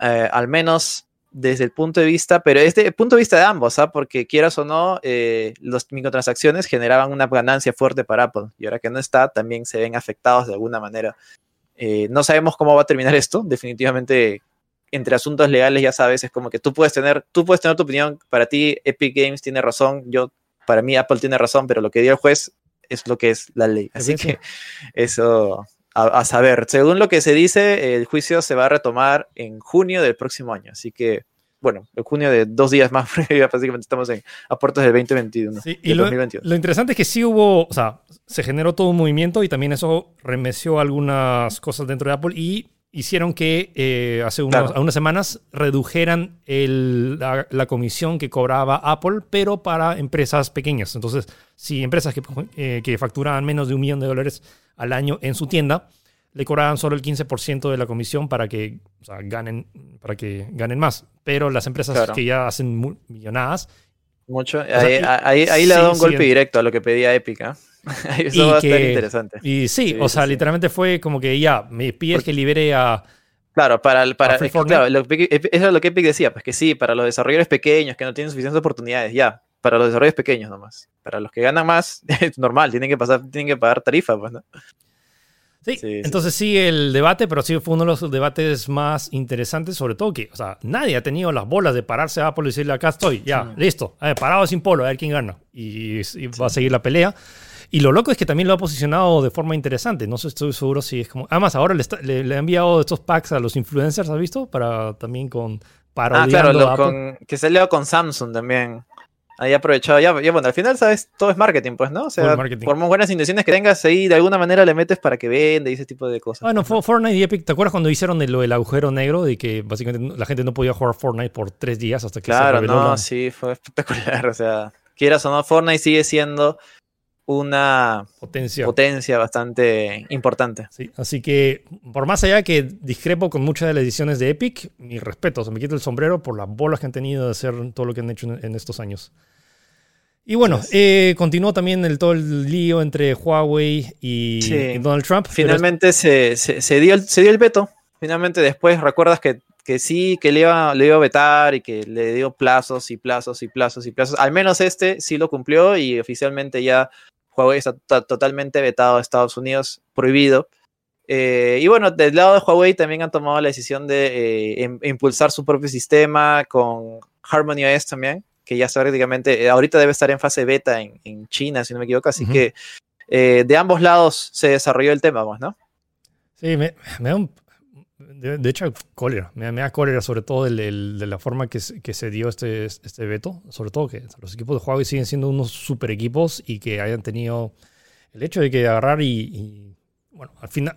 eh, 0.00 0.28
al 0.30 0.48
menos 0.48 1.06
desde 1.38 1.64
el 1.64 1.70
punto 1.70 2.00
de 2.00 2.06
vista, 2.06 2.40
pero 2.40 2.60
desde 2.60 2.86
el 2.86 2.94
punto 2.94 3.16
de 3.16 3.20
vista 3.20 3.36
de 3.36 3.42
ambos, 3.42 3.78
¿ah? 3.78 3.92
porque 3.92 4.26
quieras 4.26 4.56
o 4.56 4.64
no, 4.64 4.98
eh, 5.02 5.52
las 5.60 5.86
microtransacciones 5.90 6.64
generaban 6.64 7.12
una 7.12 7.26
ganancia 7.26 7.74
fuerte 7.74 8.04
para 8.04 8.24
Apple 8.24 8.46
y 8.58 8.64
ahora 8.64 8.78
que 8.78 8.88
no 8.88 8.98
está, 8.98 9.28
también 9.28 9.66
se 9.66 9.78
ven 9.78 9.96
afectados 9.96 10.46
de 10.46 10.54
alguna 10.54 10.80
manera. 10.80 11.14
Eh, 11.76 12.08
no 12.10 12.22
sabemos 12.22 12.56
cómo 12.56 12.74
va 12.74 12.82
a 12.82 12.86
terminar 12.86 13.14
esto, 13.14 13.42
definitivamente 13.44 14.40
entre 14.90 15.14
asuntos 15.14 15.50
legales 15.50 15.82
ya 15.82 15.92
sabes, 15.92 16.24
es 16.24 16.30
como 16.30 16.48
que 16.48 16.58
tú 16.58 16.72
puedes 16.72 16.94
tener, 16.94 17.26
tú 17.32 17.44
puedes 17.44 17.60
tener 17.60 17.76
tu 17.76 17.82
opinión, 17.82 18.18
para 18.30 18.46
ti 18.46 18.78
Epic 18.84 19.14
Games 19.14 19.42
tiene 19.42 19.60
razón, 19.60 20.04
yo, 20.06 20.32
para 20.66 20.80
mí 20.80 20.96
Apple 20.96 21.18
tiene 21.18 21.36
razón, 21.36 21.66
pero 21.66 21.82
lo 21.82 21.90
que 21.90 22.00
dio 22.00 22.12
el 22.12 22.16
juez 22.16 22.52
es 22.88 23.06
lo 23.06 23.18
que 23.18 23.30
es 23.30 23.52
la 23.54 23.68
ley. 23.68 23.90
Así 23.94 24.14
que 24.14 24.38
eso 24.94 25.66
a, 25.96 26.24
saber. 26.24 26.66
Según 26.68 26.98
lo 26.98 27.08
que 27.08 27.20
se 27.20 27.34
dice, 27.34 27.94
el 27.94 28.04
juicio 28.04 28.42
se 28.42 28.54
va 28.54 28.66
a 28.66 28.68
retomar 28.68 29.28
en 29.34 29.58
junio 29.60 30.02
del 30.02 30.14
próximo 30.14 30.52
año. 30.52 30.72
Así 30.72 30.92
que, 30.92 31.24
bueno, 31.60 31.86
en 31.96 32.04
junio 32.04 32.30
de 32.30 32.44
dos 32.44 32.70
días 32.70 32.92
más, 32.92 33.08
básicamente 33.52 33.80
estamos 33.80 34.08
en 34.10 34.22
a 34.48 34.58
puertos 34.58 34.84
del 34.84 34.92
2021. 34.92 35.60
y 35.64 35.94
lo, 35.94 36.10
lo, 36.10 36.54
interesante 36.54 36.92
es 36.92 36.96
que 36.96 37.04
sí 37.04 37.24
hubo, 37.24 37.66
o 37.66 37.72
sea, 37.72 38.02
se 38.26 38.42
generó 38.42 38.74
todo 38.74 38.90
un 38.90 38.96
movimiento 38.96 39.42
y 39.42 39.48
también 39.48 39.72
eso 39.72 40.14
remeció 40.22 40.80
algunas 40.80 41.60
cosas 41.60 41.86
dentro 41.86 42.10
de 42.10 42.14
Apple 42.14 42.34
y 42.36 42.68
hicieron 42.96 43.34
que 43.34 43.72
eh, 43.74 44.22
hace 44.24 44.42
unas 44.42 44.94
semanas 44.94 45.42
redujeran 45.52 46.40
la, 46.46 47.66
comisión 47.68 48.18
que 48.18 48.30
cobraba 48.30 48.76
Apple, 48.76 49.20
pero 49.28 49.62
para 49.62 49.98
empresas 49.98 50.48
pequeñas. 50.48 50.94
Entonces, 50.94 51.26
si 51.56 51.82
empresas 51.82 52.14
que, 52.14 52.22
eh, 52.56 52.80
que 52.82 52.96
facturaban 52.96 53.44
menos 53.44 53.68
de 53.68 53.74
un 53.74 53.82
millón 53.82 54.00
de 54.00 54.06
dólares 54.06 54.42
al 54.76 54.94
año 54.94 55.18
en 55.20 55.34
su 55.34 55.46
tienda, 55.46 55.90
le 56.32 56.46
cobraban 56.46 56.78
solo 56.78 56.96
el 56.96 57.02
15% 57.02 57.70
de 57.70 57.76
la 57.76 57.84
comisión 57.84 58.30
para 58.30 58.48
que, 58.48 58.80
ganen, 59.24 59.66
para 60.00 60.16
que 60.16 60.48
ganen 60.52 60.78
más. 60.78 61.04
Pero 61.22 61.50
las 61.50 61.66
empresas 61.66 62.10
que 62.12 62.24
ya 62.24 62.46
hacen 62.46 62.98
millonadas... 63.08 63.68
Mucho. 64.26 64.60
ahí, 64.60 65.66
le 65.66 65.74
da 65.74 65.90
un 65.90 65.98
golpe 65.98 66.22
directo 66.22 66.58
a 66.58 66.62
lo 66.62 66.72
que 66.72 66.80
pedía 66.80 67.14
Epic. 67.14 67.40
¿ah? 67.42 67.56
Eso 68.18 68.48
va 68.48 68.54
a 68.54 68.58
estar 68.58 68.80
interesante. 68.80 69.38
Y 69.42 69.68
sí, 69.68 69.96
o 70.00 70.08
sea, 70.08 70.26
literalmente 70.26 70.68
fue 70.68 71.00
como 71.00 71.20
que 71.20 71.38
ya, 71.38 71.66
me 71.70 71.92
pides 71.92 72.24
que 72.24 72.32
libere 72.32 72.74
a. 72.74 73.02
Claro, 73.52 73.80
para, 73.80 74.04
para 74.14 74.36
claro, 74.36 74.88
lo 74.90 75.00
eso 75.08 75.66
es 75.66 75.72
lo 75.72 75.80
que 75.80 75.88
Epic 75.88 76.04
decía, 76.04 76.30
pues 76.30 76.44
que 76.44 76.52
sí, 76.52 76.74
para 76.74 76.94
los 76.94 77.06
desarrolladores 77.06 77.48
pequeños 77.48 77.96
que 77.96 78.04
no 78.04 78.12
tienen 78.12 78.30
suficientes 78.30 78.58
oportunidades, 78.58 79.14
ya, 79.14 79.42
para 79.62 79.78
los 79.78 79.86
desarrolladores 79.86 80.14
pequeños 80.14 80.50
nomás. 80.50 80.90
Para 81.02 81.20
los 81.20 81.30
que 81.30 81.40
ganan 81.40 81.66
más, 81.66 82.02
es 82.20 82.38
normal, 82.38 82.70
tienen 82.70 82.90
que 82.90 82.98
pasar, 82.98 83.22
tienen 83.30 83.46
que 83.46 83.56
pagar 83.56 83.80
tarifa, 83.80 84.18
pues, 84.18 84.32
¿no? 84.32 84.44
Sí, 85.74 85.78
entonces 85.82 86.34
sí. 86.34 86.56
el 86.56 86.92
debate, 86.92 87.26
pero 87.26 87.42
sí 87.42 87.58
fue 87.58 87.74
uno 87.74 87.84
de 87.84 87.88
los 87.88 88.10
debates 88.10 88.68
más 88.68 89.08
interesantes, 89.12 89.76
sobre 89.76 89.96
todo 89.96 90.12
que, 90.12 90.30
o 90.32 90.36
sea, 90.36 90.58
nadie 90.62 90.96
ha 90.96 91.02
tenido 91.02 91.32
las 91.32 91.46
bolas 91.46 91.74
de 91.74 91.82
pararse 91.82 92.20
a 92.20 92.28
Apple 92.28 92.44
y 92.44 92.46
decirle, 92.46 92.72
acá 92.72 92.90
estoy, 92.90 93.22
ya, 93.24 93.52
listo, 93.56 93.96
parado 94.18 94.46
sin 94.46 94.60
polo, 94.60 94.84
a 94.84 94.88
ver 94.88 94.96
quién 94.96 95.12
gana. 95.12 95.38
Y, 95.52 96.00
y 96.00 96.26
va 96.28 96.46
a 96.46 96.50
seguir 96.50 96.70
la 96.70 96.82
pelea. 96.82 97.14
Y 97.70 97.80
lo 97.80 97.92
loco 97.92 98.10
es 98.10 98.16
que 98.16 98.26
también 98.26 98.46
lo 98.46 98.54
ha 98.54 98.58
posicionado 98.58 99.22
de 99.22 99.30
forma 99.30 99.54
interesante. 99.54 100.06
No 100.06 100.16
estoy 100.16 100.52
seguro 100.52 100.82
si 100.82 101.00
es 101.00 101.08
como. 101.08 101.26
Además, 101.30 101.56
ahora 101.56 101.74
le, 101.74 102.24
le, 102.24 102.34
ha 102.34 102.38
enviado 102.38 102.80
estos 102.80 103.00
packs 103.00 103.32
a 103.32 103.40
los 103.40 103.56
influencers, 103.56 104.08
¿has 104.08 104.18
visto? 104.18 104.46
Para 104.46 104.94
también 104.94 105.28
con. 105.28 105.60
Ah, 105.96 106.26
claro, 106.28 106.76
con, 106.76 107.16
que 107.26 107.38
se 107.38 107.58
ha 107.58 107.66
con 107.68 107.86
Samsung 107.86 108.32
también. 108.32 108.84
Ahí 109.38 109.52
aprovechado. 109.52 110.00
Ya, 110.00 110.18
ya, 110.20 110.32
bueno, 110.32 110.48
al 110.48 110.54
final, 110.54 110.78
¿sabes? 110.78 111.10
Todo 111.18 111.30
es 111.30 111.36
marketing, 111.36 111.76
pues, 111.76 111.90
¿no? 111.90 112.04
O 112.04 112.10
sea, 112.10 112.36
por 112.64 112.76
más 112.76 112.88
buenas 112.88 113.10
intenciones 113.10 113.44
que 113.44 113.52
tengas 113.52 113.84
ahí, 113.84 114.08
de 114.08 114.14
alguna 114.14 114.38
manera 114.38 114.64
le 114.64 114.74
metes 114.74 114.98
para 114.98 115.18
que 115.18 115.28
venda 115.28 115.70
y 115.70 115.74
ese 115.74 115.84
tipo 115.84 116.08
de 116.08 116.20
cosas. 116.20 116.42
Bueno, 116.42 116.64
Fortnite 116.64 117.16
y 117.16 117.22
Epic, 117.22 117.44
¿te 117.44 117.52
acuerdas 117.52 117.72
cuando 117.72 117.90
hicieron 117.90 118.18
lo 118.18 118.40
del 118.40 118.52
agujero 118.52 118.90
negro? 118.90 119.24
De 119.24 119.36
que 119.36 119.62
básicamente 119.62 120.16
la 120.16 120.24
gente 120.24 120.42
no 120.42 120.54
podía 120.54 120.72
jugar 120.72 120.94
Fortnite 120.94 121.30
por 121.30 121.50
tres 121.50 121.78
días 121.78 122.04
hasta 122.04 122.20
que 122.20 122.26
claro, 122.26 122.46
se 122.46 122.52
reveló 122.52 122.74
no, 122.74 122.96
sí, 122.96 123.30
fue 123.30 123.52
espectacular. 123.52 124.26
O 124.26 124.34
sea, 124.34 124.72
quieras 124.96 125.24
o 125.26 125.30
no, 125.30 125.44
Fortnite 125.44 125.78
sigue 125.78 126.04
siendo 126.04 126.58
una 127.26 128.06
potencia. 128.20 128.64
potencia 128.64 129.18
bastante 129.18 130.06
importante. 130.08 130.68
Sí, 130.70 130.90
así 130.96 131.20
que 131.20 131.64
por 131.92 132.06
más 132.06 132.22
allá 132.24 132.42
que 132.42 132.62
discrepo 132.62 133.28
con 133.30 133.42
muchas 133.42 133.68
de 133.68 133.74
las 133.74 133.82
ediciones 133.82 134.18
de 134.18 134.30
Epic, 134.30 134.70
mi 134.78 134.98
respeto, 134.98 135.44
se 135.44 135.50
me 135.50 135.60
quita 135.60 135.74
el 135.74 135.80
sombrero 135.80 136.22
por 136.22 136.36
las 136.36 136.48
bolas 136.48 136.80
que 136.80 136.86
han 136.86 136.92
tenido 136.92 137.24
de 137.24 137.32
hacer 137.32 137.54
todo 137.74 137.84
lo 137.84 137.94
que 137.94 138.00
han 138.00 138.10
hecho 138.10 138.26
en, 138.40 138.54
estos 138.54 138.80
años. 138.80 139.12
Y 140.24 140.34
bueno, 140.34 140.60
eh, 140.72 141.14
continuó 141.16 141.52
también 141.52 141.84
el, 141.84 141.98
todo 141.98 142.12
el 142.12 142.50
lío 142.50 142.80
entre 142.80 143.14
Huawei 143.14 143.92
y, 144.00 144.78
Donald 144.78 145.04
Trump. 145.04 145.26
Finalmente 145.28 145.92
se, 145.92 146.36
se, 146.36 146.80
dio 146.80 146.94
el, 146.94 147.02
se 147.02 147.22
dio 147.22 147.30
el 147.30 147.38
veto. 147.38 147.68
Finalmente 148.00 148.40
después 148.40 148.80
recuerdas 148.80 149.20
que, 149.20 149.40
que 149.64 149.78
sí, 149.78 150.18
que 150.20 150.32
le 150.32 150.40
iba, 150.40 150.74
le 150.74 150.86
iba 150.86 150.96
a 150.96 151.00
vetar 151.00 151.54
y 151.54 151.60
que 151.60 151.82
le 151.84 152.14
dio 152.14 152.32
plazos 152.32 152.90
y 152.90 152.96
plazos 152.96 153.42
y 153.42 153.48
plazos 153.48 153.86
y 153.86 153.92
plazos. 153.92 154.18
Al 154.18 154.32
menos 154.32 154.60
este 154.60 155.00
sí 155.00 155.16
lo 155.16 155.28
cumplió 155.28 155.76
y 155.76 155.98
oficialmente 155.98 156.62
ya 156.62 156.90
Huawei 157.36 157.58
está 157.58 157.74
totalmente 158.02 158.60
vetado 158.60 158.96
a 158.96 159.00
Estados 159.00 159.36
Unidos, 159.36 159.82
prohibido. 159.94 160.48
Eh, 161.08 161.60
y 161.62 161.68
bueno, 161.68 161.90
del 161.90 162.14
lado 162.14 162.34
de 162.34 162.40
Huawei 162.44 162.74
también 162.74 163.02
han 163.02 163.10
tomado 163.10 163.40
la 163.40 163.48
decisión 163.48 163.86
de 163.86 164.54
eh, 164.64 164.78
impulsar 164.82 165.30
su 165.30 165.44
propio 165.44 165.68
sistema 165.68 166.44
con 166.48 167.00
Harmony 167.22 167.64
OS 167.64 167.86
también, 167.86 168.24
que 168.44 168.56
ya 168.56 168.66
está 168.66 168.80
prácticamente, 168.80 169.44
eh, 169.44 169.50
ahorita 169.50 169.78
debe 169.78 169.92
estar 169.92 170.10
en 170.10 170.18
fase 170.18 170.44
beta 170.44 170.80
en, 170.80 171.28
China, 171.28 171.64
si 171.64 171.74
no 171.74 171.78
me 171.78 171.84
equivoco, 171.84 172.08
así 172.08 172.26
que 172.26 172.54
de 173.08 173.56
ambos 173.56 173.80
lados 173.80 174.30
se 174.32 174.48
desarrolló 174.48 174.92
el 174.92 175.00
tema, 175.00 175.24
¿no? 175.40 175.56
Sí, 176.34 176.56
me, 176.56 176.74
me 176.98 177.10
da 177.10 177.16
un, 177.16 177.30
de, 178.14 178.48
hecho, 178.48 178.72
cólera. 178.94 179.32
Me, 179.34 179.50
da 179.52 179.70
cólera 179.70 180.00
sobre 180.00 180.22
todo 180.22 180.44
de 180.44 181.06
la 181.06 181.18
forma 181.18 181.48
que, 181.48 181.60
que, 181.82 181.94
se 181.94 182.10
dio 182.10 182.28
este, 182.28 182.66
este 182.66 183.06
veto. 183.06 183.42
Sobre 183.50 183.70
todo 183.70 183.88
que 183.88 184.02
los 184.20 184.34
equipos 184.34 184.60
de 184.60 184.66
Huawei 184.66 184.84
siguen 184.84 185.06
siendo 185.06 185.28
unos 185.28 185.50
super 185.50 185.90
equipos 185.90 186.42
y 186.46 186.58
que 186.58 186.80
hayan 186.80 187.02
tenido 187.02 187.52
el 188.12 188.22
hecho 188.22 188.40
de 188.40 188.50
que 188.50 188.66
agarrar 188.66 189.02
y, 189.02 189.76
bueno, 190.10 190.32
al 190.40 190.48
final, 190.48 190.74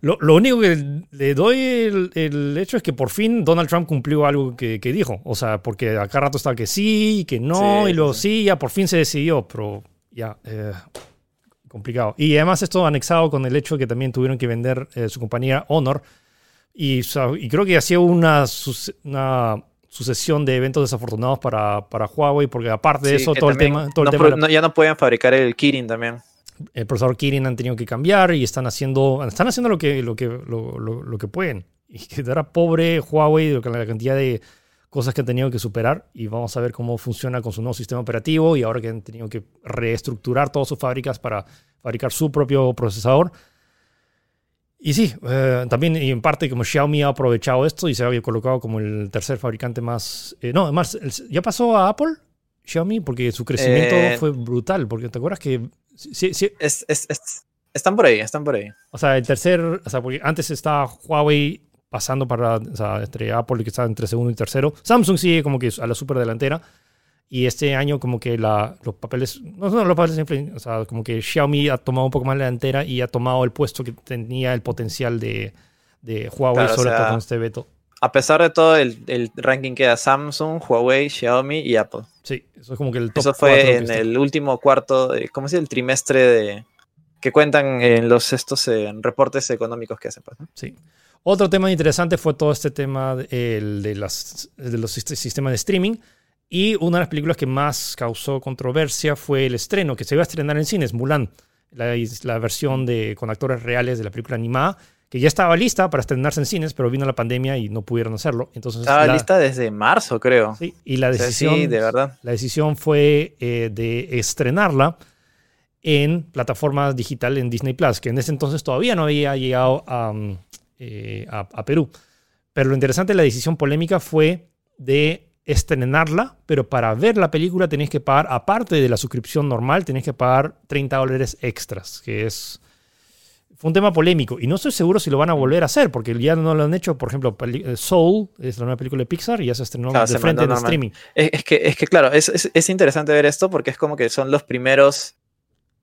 lo, 0.00 0.16
lo, 0.20 0.34
único 0.34 0.60
que 0.60 1.02
le 1.10 1.34
doy 1.34 2.10
el, 2.14 2.56
hecho 2.58 2.78
es 2.78 2.82
que 2.82 2.94
por 2.94 3.10
fin 3.10 3.44
Donald 3.44 3.68
Trump 3.68 3.86
cumplió 3.86 4.24
algo 4.24 4.56
que, 4.56 4.80
que 4.80 4.92
dijo. 4.92 5.20
O 5.24 5.34
sea, 5.34 5.62
porque 5.62 5.98
acá 5.98 6.20
rato 6.20 6.38
estaba 6.38 6.56
que 6.56 6.66
sí, 6.66 7.20
y 7.20 7.24
que 7.24 7.40
no, 7.40 7.88
y 7.88 7.92
luego 7.92 8.14
sí. 8.14 8.44
ya 8.44 8.58
por 8.58 8.70
fin 8.70 8.88
se 8.88 8.96
decidió, 8.96 9.46
pero 9.46 9.82
ya, 10.10 10.38
eh, 10.44 10.72
complicado. 11.68 12.14
Y 12.16 12.36
además 12.36 12.62
esto 12.62 12.86
anexado 12.86 13.30
con 13.30 13.44
el 13.44 13.54
hecho 13.54 13.74
de 13.74 13.80
que 13.80 13.86
también 13.86 14.12
tuvieron 14.12 14.38
que 14.38 14.46
vender 14.46 14.88
eh, 14.94 15.08
su 15.08 15.20
compañía 15.20 15.66
Honor 15.68 16.02
y, 16.74 17.02
creo 17.48 17.64
que 17.64 17.76
hacía 17.76 18.00
una, 18.00 18.44
una 19.04 19.64
sucesión 19.88 20.44
de 20.44 20.56
eventos 20.56 20.82
desafortunados 20.82 21.38
para, 21.38 21.88
para 21.88 22.06
Huawei, 22.06 22.48
porque 22.48 22.68
aparte 22.68 23.08
de 23.10 23.16
eso, 23.16 23.32
todo 23.32 23.50
el 23.50 23.56
tema... 23.56 23.88
Todo 23.94 24.06
el 24.06 24.10
tema 24.10 24.48
ya 24.50 24.60
no 24.60 24.74
pueden 24.74 24.96
fabricar 24.96 25.34
el 25.34 25.54
Kirin 25.54 25.86
también. 25.86 26.16
El 26.72 26.86
procesador 26.86 27.16
Kirin 27.16 27.46
han 27.46 27.54
tenido 27.54 27.76
que 27.76 27.86
cambiar 27.86 28.34
y 28.34 28.42
están 28.42 28.66
haciendo, 28.66 29.24
están 29.26 29.46
haciendo 29.46 29.68
lo, 29.68 29.78
que, 29.78 30.02
lo, 30.02 30.16
que, 30.16 30.26
lo, 30.26 30.78
lo, 30.78 31.18
que 31.18 31.28
pueden. 31.28 31.64
Y 31.88 32.06
quedará 32.06 32.52
pobre 32.52 32.98
Huawei 32.98 33.60
con 33.60 33.72
la 33.72 33.86
cantidad 33.86 34.16
de 34.16 34.40
cosas 34.90 35.14
que 35.14 35.20
han 35.20 35.26
tenido 35.26 35.50
que 35.50 35.60
superar 35.60 36.08
y 36.12 36.26
vamos 36.26 36.56
a 36.56 36.60
ver 36.60 36.72
cómo 36.72 36.98
funciona 36.98 37.40
con 37.40 37.52
su 37.52 37.62
nuevo 37.62 37.74
sistema 37.74 38.00
operativo 38.00 38.56
y 38.56 38.64
ahora 38.64 38.80
que 38.80 38.88
han 38.88 39.02
tenido 39.02 39.28
que 39.28 39.44
reestructurar 39.62 40.50
todas 40.50 40.68
sus 40.68 40.78
fábricas 40.78 41.20
para 41.20 41.44
fabricar 41.80 42.12
su 42.12 42.32
propio 42.32 42.74
procesador. 42.74 43.30
Y 44.86 44.92
sí, 44.92 45.14
eh, 45.26 45.64
también 45.70 45.96
y 45.96 46.10
en 46.10 46.20
parte 46.20 46.50
como 46.50 46.62
Xiaomi 46.62 47.02
ha 47.02 47.08
aprovechado 47.08 47.64
esto 47.64 47.88
y 47.88 47.94
se 47.94 48.04
ha 48.04 48.20
colocado 48.20 48.60
como 48.60 48.80
el 48.80 49.10
tercer 49.10 49.38
fabricante 49.38 49.80
más... 49.80 50.36
Eh, 50.42 50.52
no, 50.52 50.64
además, 50.64 50.98
¿ya 51.30 51.40
pasó 51.40 51.74
a 51.74 51.88
Apple? 51.88 52.08
Xiaomi, 52.64 53.00
porque 53.00 53.32
su 53.32 53.46
crecimiento 53.46 53.94
eh, 53.94 54.18
fue 54.18 54.30
brutal, 54.30 54.86
porque 54.86 55.08
te 55.08 55.16
acuerdas 55.16 55.38
que... 55.38 55.70
Sí, 55.96 56.30
es, 56.58 56.84
es, 56.86 57.06
están 57.72 57.96
por 57.96 58.04
ahí, 58.04 58.20
están 58.20 58.44
por 58.44 58.56
ahí. 58.56 58.68
O 58.90 58.98
sea, 58.98 59.16
el 59.16 59.26
tercer, 59.26 59.58
o 59.62 59.88
sea, 59.88 60.02
porque 60.02 60.20
antes 60.22 60.50
estaba 60.50 60.92
Huawei 61.06 61.62
pasando 61.88 62.28
para, 62.28 62.56
o 62.56 62.76
sea, 62.76 63.02
entre 63.02 63.32
Apple 63.32 63.64
que 63.64 63.70
está 63.70 63.84
entre 63.84 64.06
segundo 64.06 64.30
y 64.32 64.34
tercero. 64.34 64.74
Samsung 64.82 65.16
sigue 65.16 65.42
como 65.42 65.58
que 65.58 65.70
a 65.80 65.86
la 65.86 65.94
super 65.94 66.18
delantera. 66.18 66.60
Y 67.28 67.46
este 67.46 67.74
año 67.74 67.98
como 67.98 68.20
que 68.20 68.38
la, 68.38 68.76
los 68.84 68.94
papeles, 68.94 69.40
no 69.42 69.70
son 69.70 69.88
los 69.88 69.96
papeles, 69.96 70.52
o 70.54 70.58
sea, 70.58 70.84
como 70.84 71.02
que 71.02 71.20
Xiaomi 71.20 71.68
ha 71.68 71.78
tomado 71.78 72.06
un 72.06 72.10
poco 72.10 72.24
más 72.24 72.36
la 72.36 72.44
delantera 72.44 72.84
y 72.84 73.00
ha 73.00 73.08
tomado 73.08 73.42
el 73.44 73.50
puesto 73.50 73.82
que 73.82 73.92
tenía 73.92 74.54
el 74.54 74.60
potencial 74.60 75.18
de, 75.18 75.52
de 76.02 76.30
Huawei, 76.36 76.68
sobre 76.68 76.90
todo 76.90 77.08
con 77.08 77.18
este 77.18 77.38
veto. 77.38 77.66
A 78.00 78.12
pesar 78.12 78.42
de 78.42 78.50
todo, 78.50 78.76
el, 78.76 79.02
el, 79.06 79.30
ranking 79.34 79.74
queda 79.74 79.96
Samsung, 79.96 80.62
Huawei, 80.68 81.08
Xiaomi 81.08 81.60
y 81.60 81.76
Apple. 81.76 82.02
Sí, 82.22 82.44
eso 82.60 82.74
es 82.74 82.76
como 82.76 82.92
que 82.92 82.98
el 82.98 83.12
top 83.12 83.20
Eso 83.20 83.34
fue 83.34 83.76
en 83.76 83.90
el 83.90 84.18
último 84.18 84.58
cuarto, 84.58 85.08
de, 85.08 85.28
¿cómo 85.30 85.48
se 85.48 85.56
dice? 85.56 85.62
El 85.62 85.68
trimestre 85.68 86.20
de, 86.20 86.64
que 87.24 87.32
cuentan 87.32 87.80
en 87.80 88.10
los 88.10 88.34
estos 88.34 88.68
reportes 89.00 89.48
económicos 89.48 89.98
que 89.98 90.08
hacen. 90.08 90.22
Pues, 90.22 90.36
Sí. 90.52 90.74
Otro 91.22 91.48
tema 91.48 91.72
interesante 91.72 92.18
fue 92.18 92.34
todo 92.34 92.52
este 92.52 92.70
tema 92.70 93.16
de, 93.16 93.60
de, 93.80 93.94
las, 93.94 94.50
de 94.58 94.76
los 94.76 94.92
sistemas 94.92 95.52
de 95.52 95.54
streaming. 95.54 95.96
Y 96.54 96.76
una 96.76 96.98
de 96.98 97.00
las 97.00 97.08
películas 97.08 97.36
que 97.36 97.46
más 97.46 97.96
causó 97.96 98.40
controversia 98.40 99.16
fue 99.16 99.46
el 99.46 99.56
estreno, 99.56 99.96
que 99.96 100.04
se 100.04 100.14
iba 100.14 100.22
a 100.22 100.22
estrenar 100.22 100.56
en 100.56 100.64
cines, 100.64 100.94
Mulan, 100.94 101.28
la, 101.72 101.96
la 102.22 102.38
versión 102.38 102.86
de, 102.86 103.16
con 103.18 103.28
actores 103.28 103.64
reales 103.64 103.98
de 103.98 104.04
la 104.04 104.12
película 104.12 104.36
animada, 104.36 104.78
que 105.08 105.18
ya 105.18 105.26
estaba 105.26 105.56
lista 105.56 105.90
para 105.90 106.02
estrenarse 106.02 106.38
en 106.38 106.46
cines, 106.46 106.72
pero 106.72 106.90
vino 106.90 107.06
la 107.06 107.16
pandemia 107.16 107.58
y 107.58 107.70
no 107.70 107.82
pudieron 107.82 108.14
hacerlo. 108.14 108.52
Entonces, 108.54 108.82
estaba 108.82 109.08
lista 109.08 109.36
desde 109.36 109.68
marzo, 109.72 110.20
creo. 110.20 110.54
Sí, 110.54 110.72
y 110.84 110.98
la 110.98 111.10
decisión, 111.10 111.56
sí, 111.56 111.66
de 111.66 111.80
verdad. 111.80 112.20
La 112.22 112.30
decisión 112.30 112.76
fue 112.76 113.34
eh, 113.40 113.70
de 113.72 114.16
estrenarla 114.20 114.96
en 115.82 116.22
plataforma 116.22 116.92
digital 116.92 117.36
en 117.36 117.50
Disney 117.50 117.72
Plus, 117.72 118.00
que 118.00 118.10
en 118.10 118.18
ese 118.18 118.30
entonces 118.30 118.62
todavía 118.62 118.94
no 118.94 119.02
había 119.02 119.36
llegado 119.36 119.82
a, 119.88 120.12
eh, 120.78 121.26
a 121.28 121.64
Perú. 121.64 121.90
Pero 122.52 122.68
lo 122.68 122.76
interesante 122.76 123.12
de 123.12 123.16
la 123.16 123.24
decisión 123.24 123.56
polémica 123.56 123.98
fue 123.98 124.46
de 124.78 125.33
estrenarla, 125.44 126.36
pero 126.46 126.68
para 126.68 126.94
ver 126.94 127.16
la 127.16 127.30
película 127.30 127.68
tenéis 127.68 127.90
que 127.90 128.00
pagar, 128.00 128.26
aparte 128.30 128.76
de 128.76 128.88
la 128.88 128.96
suscripción 128.96 129.48
normal, 129.48 129.84
tenéis 129.84 130.06
que 130.06 130.14
pagar 130.14 130.56
30 130.66 130.96
dólares 130.96 131.36
extras, 131.40 132.00
que 132.04 132.26
es... 132.26 132.60
Fue 133.56 133.68
un 133.68 133.74
tema 133.74 133.92
polémico 133.92 134.38
y 134.40 134.46
no 134.46 134.56
estoy 134.56 134.72
seguro 134.72 134.98
si 134.98 135.10
lo 135.10 135.16
van 135.16 135.30
a 135.30 135.32
volver 135.32 135.62
a 135.62 135.66
hacer, 135.66 135.90
porque 135.90 136.18
ya 136.18 136.34
no 136.34 136.54
lo 136.54 136.64
han 136.64 136.74
hecho, 136.74 136.98
por 136.98 137.08
ejemplo, 137.08 137.36
eh, 137.40 137.76
Soul, 137.76 138.28
es 138.38 138.58
la 138.58 138.64
nueva 138.64 138.76
película 138.76 139.00
de 139.00 139.06
Pixar 139.06 139.40
y 139.40 139.46
ya 139.46 139.54
se 139.54 139.62
estrenó 139.62 139.92
de 139.92 140.18
frente 140.18 140.44
en 140.44 140.52
streaming. 140.52 140.90
Es, 141.14 141.44
que, 141.44 141.60
es 141.62 141.76
que, 141.76 141.86
claro, 141.86 142.12
es, 142.12 142.50
es, 142.52 142.68
interesante 142.68 143.12
ver 143.12 143.26
esto 143.26 143.48
porque 143.48 143.70
es 143.70 143.78
como 143.78 143.96
que 143.96 144.08
son 144.08 144.30
los 144.30 144.42
primeros, 144.42 145.16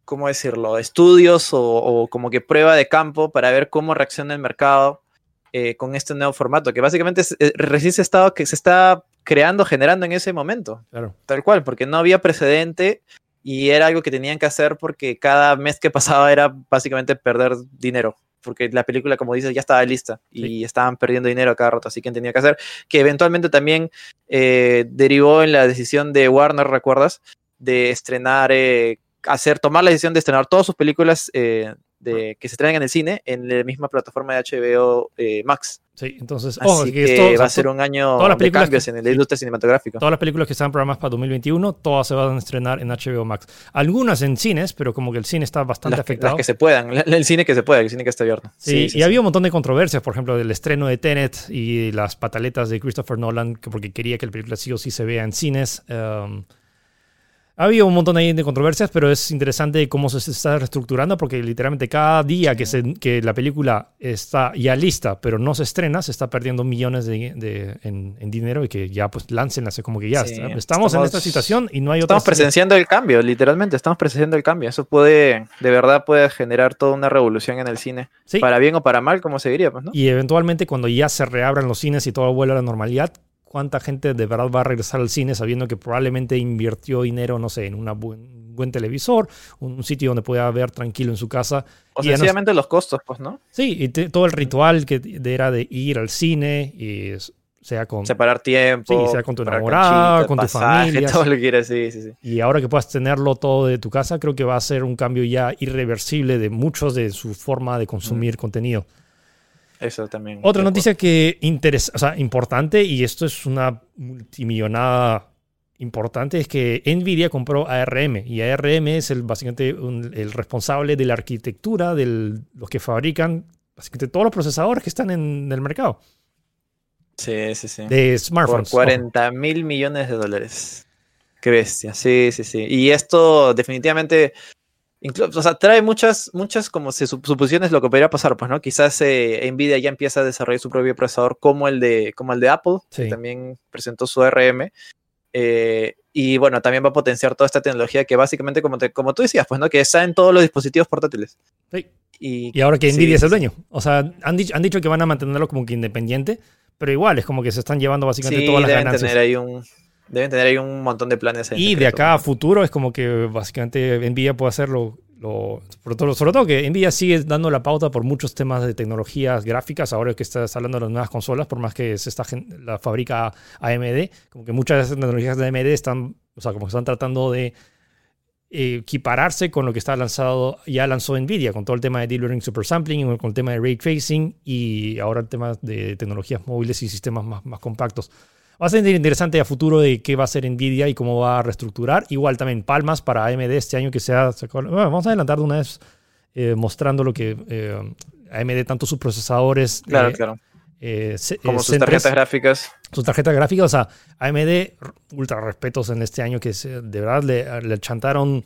¿cómo 0.06 0.28
decirlo?, 0.28 0.78
estudios 0.78 1.54
o, 1.54 1.62
o 1.62 2.08
como 2.08 2.30
que 2.30 2.42
prueba 2.42 2.76
de 2.76 2.88
campo 2.88 3.32
para 3.32 3.52
ver 3.52 3.70
cómo 3.70 3.94
reacciona 3.94 4.34
el 4.34 4.40
mercado 4.40 5.02
eh, 5.54 5.76
con 5.76 5.96
este 5.96 6.16
nuevo 6.16 6.32
formato, 6.32 6.74
que 6.74 6.80
básicamente 6.80 7.20
es, 7.20 7.36
eh, 7.38 7.52
recién 7.56 7.92
se, 7.92 8.02
estaba, 8.02 8.34
que 8.34 8.46
se 8.46 8.56
está 8.56 9.04
creando, 9.24 9.66
generando 9.66 10.06
en 10.06 10.12
ese 10.12 10.34
momento. 10.34 10.86
Claro. 10.90 11.16
Tal 11.26 11.44
cual, 11.44 11.64
porque 11.64 11.86
no 11.86 11.98
había 11.98 12.22
precedente 12.22 13.02
y 13.44 13.70
era 13.70 13.88
algo 13.88 14.02
que 14.02 14.12
tenían 14.12 14.40
que 14.40 14.46
hacer 14.46 14.78
porque 14.78 15.18
cada 15.18 15.56
mes 15.56 15.80
que 15.80 15.90
pasaba 15.92 16.32
era 16.32 16.56
básicamente 16.70 17.16
perder 17.16 17.54
dinero. 17.72 18.16
Porque 18.42 18.70
la 18.70 18.84
película, 18.84 19.18
como 19.18 19.36
dices, 19.36 19.54
ya 19.54 19.62
estaba 19.62 19.84
lista 19.84 20.20
y 20.32 20.64
estaban 20.64 20.98
perdiendo 20.98 21.30
dinero 21.30 21.52
a 21.52 21.56
cada 21.56 21.72
rato, 21.72 21.88
así 21.88 22.02
que 22.02 22.12
tenía 22.12 22.34
que 22.34 22.40
hacer. 22.40 22.58
Que 22.90 23.00
eventualmente 23.00 23.50
también 23.50 23.92
eh, 24.28 24.86
derivó 24.90 25.44
en 25.44 25.52
la 25.52 25.68
decisión 25.68 26.12
de 26.12 26.28
Warner, 26.28 26.68
¿recuerdas? 26.68 27.22
De 27.60 27.92
estrenar, 27.92 28.52
eh, 28.52 28.98
hacer, 29.28 29.60
tomar 29.60 29.84
la 29.84 29.92
decisión 29.92 30.14
de 30.14 30.20
estrenar 30.20 30.48
todas 30.48 30.66
sus 30.66 30.74
películas 30.74 31.30
eh, 31.34 31.76
de, 32.02 32.38
que 32.40 32.50
se 32.50 32.58
traen 32.58 32.76
en 32.76 32.84
el 32.84 32.90
cine 32.90 33.22
en 33.26 33.48
la 33.48 33.64
misma 33.64 33.88
plataforma 33.88 34.36
de 34.36 34.44
HBO 34.44 35.12
eh, 35.18 35.44
Max. 35.46 35.82
Sí, 35.94 36.18
entonces, 36.20 36.58
Así 36.60 36.92
que, 36.92 37.38
va 37.38 37.46
a 37.46 37.50
ser 37.50 37.68
un 37.68 37.80
año 37.80 38.18
de 38.36 38.52
cambios 38.52 38.88
en 38.88 39.04
la 39.04 39.12
industria 39.12 39.38
cinematográfica. 39.38 40.00
Todas 40.00 40.12
las 40.12 40.20
películas 40.20 40.48
que 40.48 40.54
están 40.54 40.72
programadas 40.72 41.00
para 41.00 41.12
2021, 41.12 41.74
todas 41.74 42.08
se 42.08 42.16
van 42.16 42.36
a 42.36 42.38
estrenar 42.40 42.82
en 42.82 42.88
HBO 42.88 43.24
Max. 43.26 43.46
Algunas 43.74 44.22
en 44.22 44.38
cines, 44.38 44.74
pero 44.74 44.94
como 44.94 45.12
que 45.12 45.20
el 45.20 45.26
cine 45.26 45.44
está 45.44 45.64
bastante 45.64 46.00
afectado. 46.00 46.34
Las 46.34 46.38
que 46.38 46.44
se 46.44 46.56
puedan, 46.56 46.92
el 46.92 47.26
cine 47.26 47.46
que 47.46 47.54
se 47.54 47.62
pueda, 47.62 47.82
el 47.82 47.90
cine 47.90 48.04
que 48.04 48.10
está 48.10 48.24
abierto. 48.24 48.50
Sí, 48.58 48.88
y 48.92 49.04
había 49.04 49.20
un 49.20 49.26
montón 49.26 49.44
de 49.44 49.52
controversias, 49.52 50.02
por 50.02 50.14
ejemplo, 50.14 50.38
del 50.38 50.50
estreno 50.50 50.88
de 50.88 50.98
Tenet 50.98 51.50
y 51.50 51.92
las 51.92 52.16
pataletas 52.16 52.70
de 52.70 52.80
Christopher 52.80 53.20
Nolan, 53.20 53.56
porque 53.56 53.92
quería 53.92 54.18
que 54.18 54.26
la 54.26 54.32
película 54.32 54.56
sí 54.56 54.72
o 54.72 54.78
sí 54.78 54.90
se 54.92 55.04
vea 55.04 55.24
en 55.24 55.34
cines. 55.34 55.84
Um, 55.90 56.46
ha 57.62 57.66
habido 57.66 57.86
un 57.86 57.94
montón 57.94 58.16
de 58.16 58.44
controversias, 58.44 58.90
pero 58.90 59.12
es 59.12 59.30
interesante 59.30 59.88
cómo 59.88 60.10
se 60.10 60.32
está 60.32 60.58
reestructurando 60.58 61.16
porque 61.16 61.44
literalmente 61.44 61.88
cada 61.88 62.24
día 62.24 62.56
que, 62.56 62.66
se, 62.66 62.96
que 62.96 63.22
la 63.22 63.36
película 63.36 63.90
está 64.00 64.52
ya 64.56 64.76
lista, 64.76 65.22
pero 65.22 65.38
no 65.38 65.54
se 65.54 65.62
estrena, 65.62 66.02
se 66.02 66.10
está 66.10 66.28
perdiendo 66.28 66.64
millones 66.64 67.06
de, 67.06 67.78
en, 67.84 68.32
dinero 68.32 68.64
y 68.64 68.68
que 68.68 68.90
ya 68.90 69.12
pues 69.12 69.30
lancen 69.30 69.68
hace 69.68 69.84
como 69.84 70.00
que 70.00 70.10
ya 70.10 70.22
estamos, 70.22 70.96
en 70.96 71.04
esta 71.04 71.22
situación 71.22 71.70
y 71.72 71.82
no 71.82 71.92
hay 71.92 72.02
otra. 72.02 72.18
Estamos 72.18 72.24
presenciando 72.24 72.76
el 72.76 72.88
cambio, 72.88 73.22
literalmente, 73.22 73.76
estamos 73.76 74.00
presenciando 74.00 74.38
el 74.38 74.42
cambio. 74.42 74.68
Eso 74.68 74.86
puede, 74.86 75.46
de 75.60 75.70
verdad, 75.70 76.04
puede 76.04 76.32
generar 76.32 76.74
toda 76.74 76.94
una 76.94 77.10
revolución 77.10 77.60
en 77.60 77.68
el 77.68 77.78
cine. 77.78 78.10
Para 78.40 78.58
bien 78.58 78.74
o 78.74 78.82
para 78.82 79.02
mal, 79.02 79.22
como 79.22 79.38
se 79.38 79.52
diría. 79.52 79.70
Pues, 79.70 79.84
¿no? 79.84 79.92
Y 79.94 80.08
eventualmente 80.08 80.66
cuando 80.66 80.88
ya 80.88 81.10
se 81.10 81.26
reabran 81.26 81.68
los 81.68 81.78
cines 81.78 82.08
y 82.08 82.12
todo 82.12 82.34
vuelva 82.34 82.56
a 82.56 82.56
la 82.56 82.64
normalidad, 82.64 83.14
cuánta 83.52 83.82
gente 83.82 84.14
de 84.14 84.26
verdad 84.28 84.50
va 84.50 84.62
a 84.62 84.64
regresar 84.64 85.02
al 85.02 85.10
cine 85.10 85.36
sabiendo 85.36 85.68
que 85.68 85.76
probablemente 85.76 86.38
invirtió 86.38 87.02
dinero, 87.02 87.38
no 87.38 87.50
sé, 87.50 87.66
en 87.66 87.76
un 87.76 88.00
buen, 88.00 88.56
buen 88.56 88.72
televisor, 88.72 89.28
un, 89.60 89.84
sitio 89.84 90.12
donde 90.12 90.22
pueda 90.22 90.50
ver 90.52 90.72
tranquilo 90.72 91.12
en 91.12 91.18
su 91.18 91.28
casa. 91.28 91.66
O 91.94 92.02
sencillamente 92.02 92.54
los 92.54 92.68
costos, 92.68 93.02
pues, 93.06 93.20
¿no? 93.20 93.42
Sí, 93.50 93.76
y 93.78 93.90
todo 93.90 94.26
el 94.26 94.32
ritual 94.32 94.86
que 94.86 95.02
era 95.26 95.52
de 95.52 95.68
ir 95.70 96.00
al 96.00 96.08
cine 96.08 96.74
y 96.78 97.12
sea 97.62 97.88
con... 97.88 98.06
Separar 98.06 98.40
tiempo. 98.40 99.08
Sí, 99.08 99.12
sea 99.12 99.22
con 99.22 99.36
tu 99.36 99.42
enamorada, 99.42 100.26
con 100.28 100.40
tu 100.40 100.48
familia. 100.48 101.10
Todo 101.12 101.26
lo 101.26 101.32
que 101.32 101.40
quieras, 101.42 101.68
sí, 101.68 101.92
sí, 101.92 102.04
sí. 102.04 102.12
Y 102.22 102.40
ahora 102.40 102.62
que 102.62 102.70
puedas 102.70 102.88
tenerlo 102.88 103.36
todo 103.36 103.68
de 103.68 103.80
tu 103.80 103.90
casa, 103.90 104.18
creo 104.18 104.34
que 104.34 104.46
va 104.46 104.56
a 104.56 104.62
ser 104.62 104.86
un 104.86 104.96
cambio 104.96 105.26
ya 105.26 105.54
irreversible 105.60 106.38
de 106.38 106.50
muchos 106.50 106.96
de 106.96 107.10
su 107.10 107.34
forma 107.34 107.78
de 107.80 107.86
consumir 107.86 108.38
contenido. 108.38 108.86
Eso 109.82 110.08
también. 110.08 110.40
Otra 110.44 110.64
noticia 110.64 110.94
que 110.94 111.38
interesa, 111.42 111.92
o 111.96 111.98
sea, 111.98 112.18
importante, 112.18 112.84
y 112.84 113.04
esto 113.04 113.26
es 113.26 113.46
una 113.46 113.82
multimillonada 113.98 115.28
importante, 115.80 116.40
es 116.40 116.48
que 116.48 116.84
Nvidia 116.86 117.30
compró 117.30 117.68
ARM, 117.68 118.18
y 118.26 118.42
ARM 118.42 118.88
es 118.90 119.10
el, 119.10 119.24
básicamente 119.24 119.70
el 119.70 120.32
responsable 120.32 120.96
de 120.96 121.06
la 121.06 121.14
arquitectura 121.14 121.96
de 121.96 122.06
los 122.56 122.70
que 122.70 122.80
fabrican 122.80 123.46
básicamente 123.76 124.08
todos 124.10 124.26
los 124.26 124.32
procesadores 124.32 124.84
que 124.84 124.90
están 124.90 125.10
en 125.10 125.52
el 125.52 125.62
mercado. 125.62 126.00
Sí, 127.18 127.56
sí, 127.56 127.68
sí. 127.68 127.88
De 127.88 128.18
smartphones. 128.18 128.70
Por 128.70 128.86
40 128.86 129.32
mil 129.32 129.64
millones 129.64 130.10
de 130.10 130.16
dólares. 130.16 130.88
Qué 131.42 131.50
bestia, 131.50 131.96
sí, 131.96 132.30
sí, 132.32 132.44
sí. 132.44 132.66
Y 132.70 132.92
esto 132.92 133.56
definitivamente 133.56 134.34
Incluso, 135.04 135.40
o 135.40 135.42
sea, 135.42 135.56
trae 135.56 135.82
muchas, 135.82 136.30
muchas 136.32 136.70
como 136.70 136.92
suposiciones 136.92 137.72
lo 137.72 137.82
que 137.82 137.90
podría 137.90 138.12
pasar, 138.12 138.38
pues, 138.38 138.50
¿no? 138.52 138.62
Quizás 138.62 139.02
eh, 139.02 139.50
Nvidia 139.52 139.80
ya 139.80 139.90
empieza 139.90 140.20
a 140.20 140.24
desarrollar 140.24 140.60
su 140.60 140.70
propio 140.70 140.96
procesador 140.96 141.40
como 141.40 141.68
el 141.68 141.80
de, 141.80 142.14
como 142.16 142.34
el 142.34 142.40
de 142.40 142.50
Apple, 142.50 142.78
que 142.92 143.06
también 143.06 143.58
presentó 143.72 144.06
su 144.06 144.22
ARM. 144.22 144.70
Eh, 145.34 145.96
y 146.14 146.38
bueno, 146.38 146.62
también 146.62 146.84
va 146.84 146.90
a 146.90 146.94
potenciar 146.94 147.36
toda 147.36 147.48
esta 147.48 147.62
tecnología 147.62 148.06
que 148.06 148.16
básicamente, 148.16 148.62
como, 148.62 148.78
te, 148.78 148.94
como 148.94 149.16
tú 149.16 149.24
decías, 149.24 149.48
pues, 149.50 149.60
¿no? 149.60 149.70
Que 149.70 149.80
está 149.80 150.04
en 150.04 150.14
todos 150.14 150.32
los 150.32 150.44
dispositivos 150.44 150.88
portátiles. 150.88 151.36
Sí. 151.74 151.88
Y, 152.20 152.62
ahora 152.62 152.78
que 152.78 152.94
Nvidia 152.94 153.16
es 153.16 153.24
el 153.24 153.32
dueño. 153.32 153.54
O 153.70 153.82
sea, 153.82 154.14
han 154.22 154.38
dicho, 154.38 154.56
han 154.56 154.62
dicho 154.62 154.80
que 154.82 154.88
van 154.88 155.02
a 155.02 155.08
mantenerlo 155.08 155.48
como 155.48 155.66
que 155.66 155.74
independiente, 155.74 156.40
pero 156.78 156.92
igual 156.92 157.18
es 157.18 157.26
como 157.26 157.42
que 157.42 157.52
se 157.52 157.60
están 157.60 157.80
llevando 157.80 158.06
básicamente 158.06 158.46
todas 158.46 158.62
las 158.62 158.70
ganancias. 158.70 159.02
Tener 159.02 159.18
ahí 159.18 159.36
un, 159.36 159.64
Deben 160.12 160.30
tener 160.30 160.46
ahí 160.46 160.58
un 160.58 160.84
montón 160.84 161.08
de 161.08 161.18
planes. 161.18 161.52
y 161.56 161.76
de 161.76 161.88
acá 161.88 162.14
a 162.14 162.20
futuro 162.20 162.64
es 162.64 162.70
como 162.70 162.92
que 162.92 163.30
básicamente 163.32 163.98
Nvidia 164.10 164.36
puede 164.36 164.50
hacer 164.50 164.68
lo, 164.68 165.00
sobre, 165.84 166.32
todo, 166.32 166.46
que 166.46 166.70
Nvidia 166.70 166.92
sigue 166.92 167.24
dando 167.24 167.50
la 167.50 167.64
pauta 167.64 167.92
por 167.92 168.04
muchos 168.04 168.34
temas 168.34 168.66
de 168.66 168.74
tecnologías 168.74 169.46
gráficas, 169.46 169.94
ahora 169.94 170.14
que 170.16 170.24
está 170.24 170.46
hablando 170.56 170.80
de 170.80 170.82
las 170.82 170.92
nuevas 170.92 171.10
consolas, 171.10 171.48
por 171.48 171.60
más 171.60 171.74
que 171.74 171.98
se 171.98 172.10
está, 172.10 172.26
la 172.60 172.78
fábrica 172.80 173.32
AMD, 173.60 174.10
como 174.30 174.44
que 174.44 174.52
muchas 174.52 174.78
de 174.78 174.82
esas 174.82 174.98
tecnologías 174.98 175.38
de 175.38 175.48
AMD 175.48 175.68
están, 175.68 176.16
o 176.36 176.42
sea, 176.42 176.52
como 176.54 176.66
que 176.66 176.70
están 176.70 176.86
tratando 176.86 177.32
de 177.32 177.54
equipararse 178.50 179.50
con 179.50 179.66
lo 179.66 179.72
que 179.72 179.80
está 179.80 179.96
lanzado, 179.96 180.58
ya 180.68 180.88
lanzó 180.88 181.18
Nvidia, 181.18 181.54
con 181.54 181.64
todo 181.64 181.76
el 181.76 181.82
tema 181.82 182.02
de 182.02 182.08
Deep 182.08 182.22
Learning 182.22 182.42
Super 182.42 182.66
Sampling, 182.66 183.18
con 183.18 183.30
el 183.30 183.34
tema 183.34 183.52
de 183.52 183.60
Ray 183.60 183.78
Tracing 183.78 184.36
y 184.44 185.00
ahora 185.00 185.22
el 185.22 185.30
tema 185.30 185.54
de 185.62 185.96
tecnologías 185.96 186.46
móviles 186.46 186.84
y 186.84 186.90
sistemas 186.90 187.24
más, 187.24 187.46
más 187.46 187.60
compactos. 187.60 188.12
Va 188.62 188.68
a 188.68 188.70
ser 188.70 188.86
interesante 188.86 189.40
a 189.40 189.46
futuro 189.46 189.80
de 189.80 190.04
qué 190.04 190.16
va 190.16 190.24
a 190.24 190.26
hacer 190.26 190.48
Nvidia 190.48 190.88
y 190.88 190.94
cómo 190.94 191.20
va 191.20 191.40
a 191.40 191.42
reestructurar. 191.42 192.06
Igual 192.10 192.38
también 192.38 192.62
palmas 192.62 193.02
para 193.02 193.26
AMD 193.26 193.50
este 193.52 193.76
año 193.76 193.90
que 193.90 194.00
sea... 194.00 194.30
Bueno, 194.54 194.72
vamos 194.72 195.04
a 195.08 195.10
adelantar 195.10 195.40
de 195.40 195.44
una 195.44 195.58
vez 195.58 195.80
eh, 196.36 196.54
mostrando 196.56 197.04
lo 197.04 197.12
que 197.12 197.36
eh, 197.50 197.94
AMD, 198.32 198.66
tanto 198.68 198.86
sus 198.86 199.00
procesadores... 199.00 199.82
Claro, 199.84 200.10
eh, 200.10 200.14
claro. 200.16 200.38
Como 201.42 201.64
sus 201.64 201.80
tarjetas 201.80 202.12
gráficas. 202.12 202.72
Sus 202.92 203.04
tarjetas 203.04 203.34
gráficas, 203.34 203.66
o 203.66 203.70
sea, 203.70 203.90
AMD, 204.20 204.74
ultra 205.14 205.42
respetos 205.42 205.90
en 205.90 206.04
este 206.04 206.22
año 206.22 206.40
que 206.40 206.54
de 206.54 207.02
verdad 207.02 207.24
le, 207.24 207.62
le 207.62 207.80
chantaron... 207.80 208.44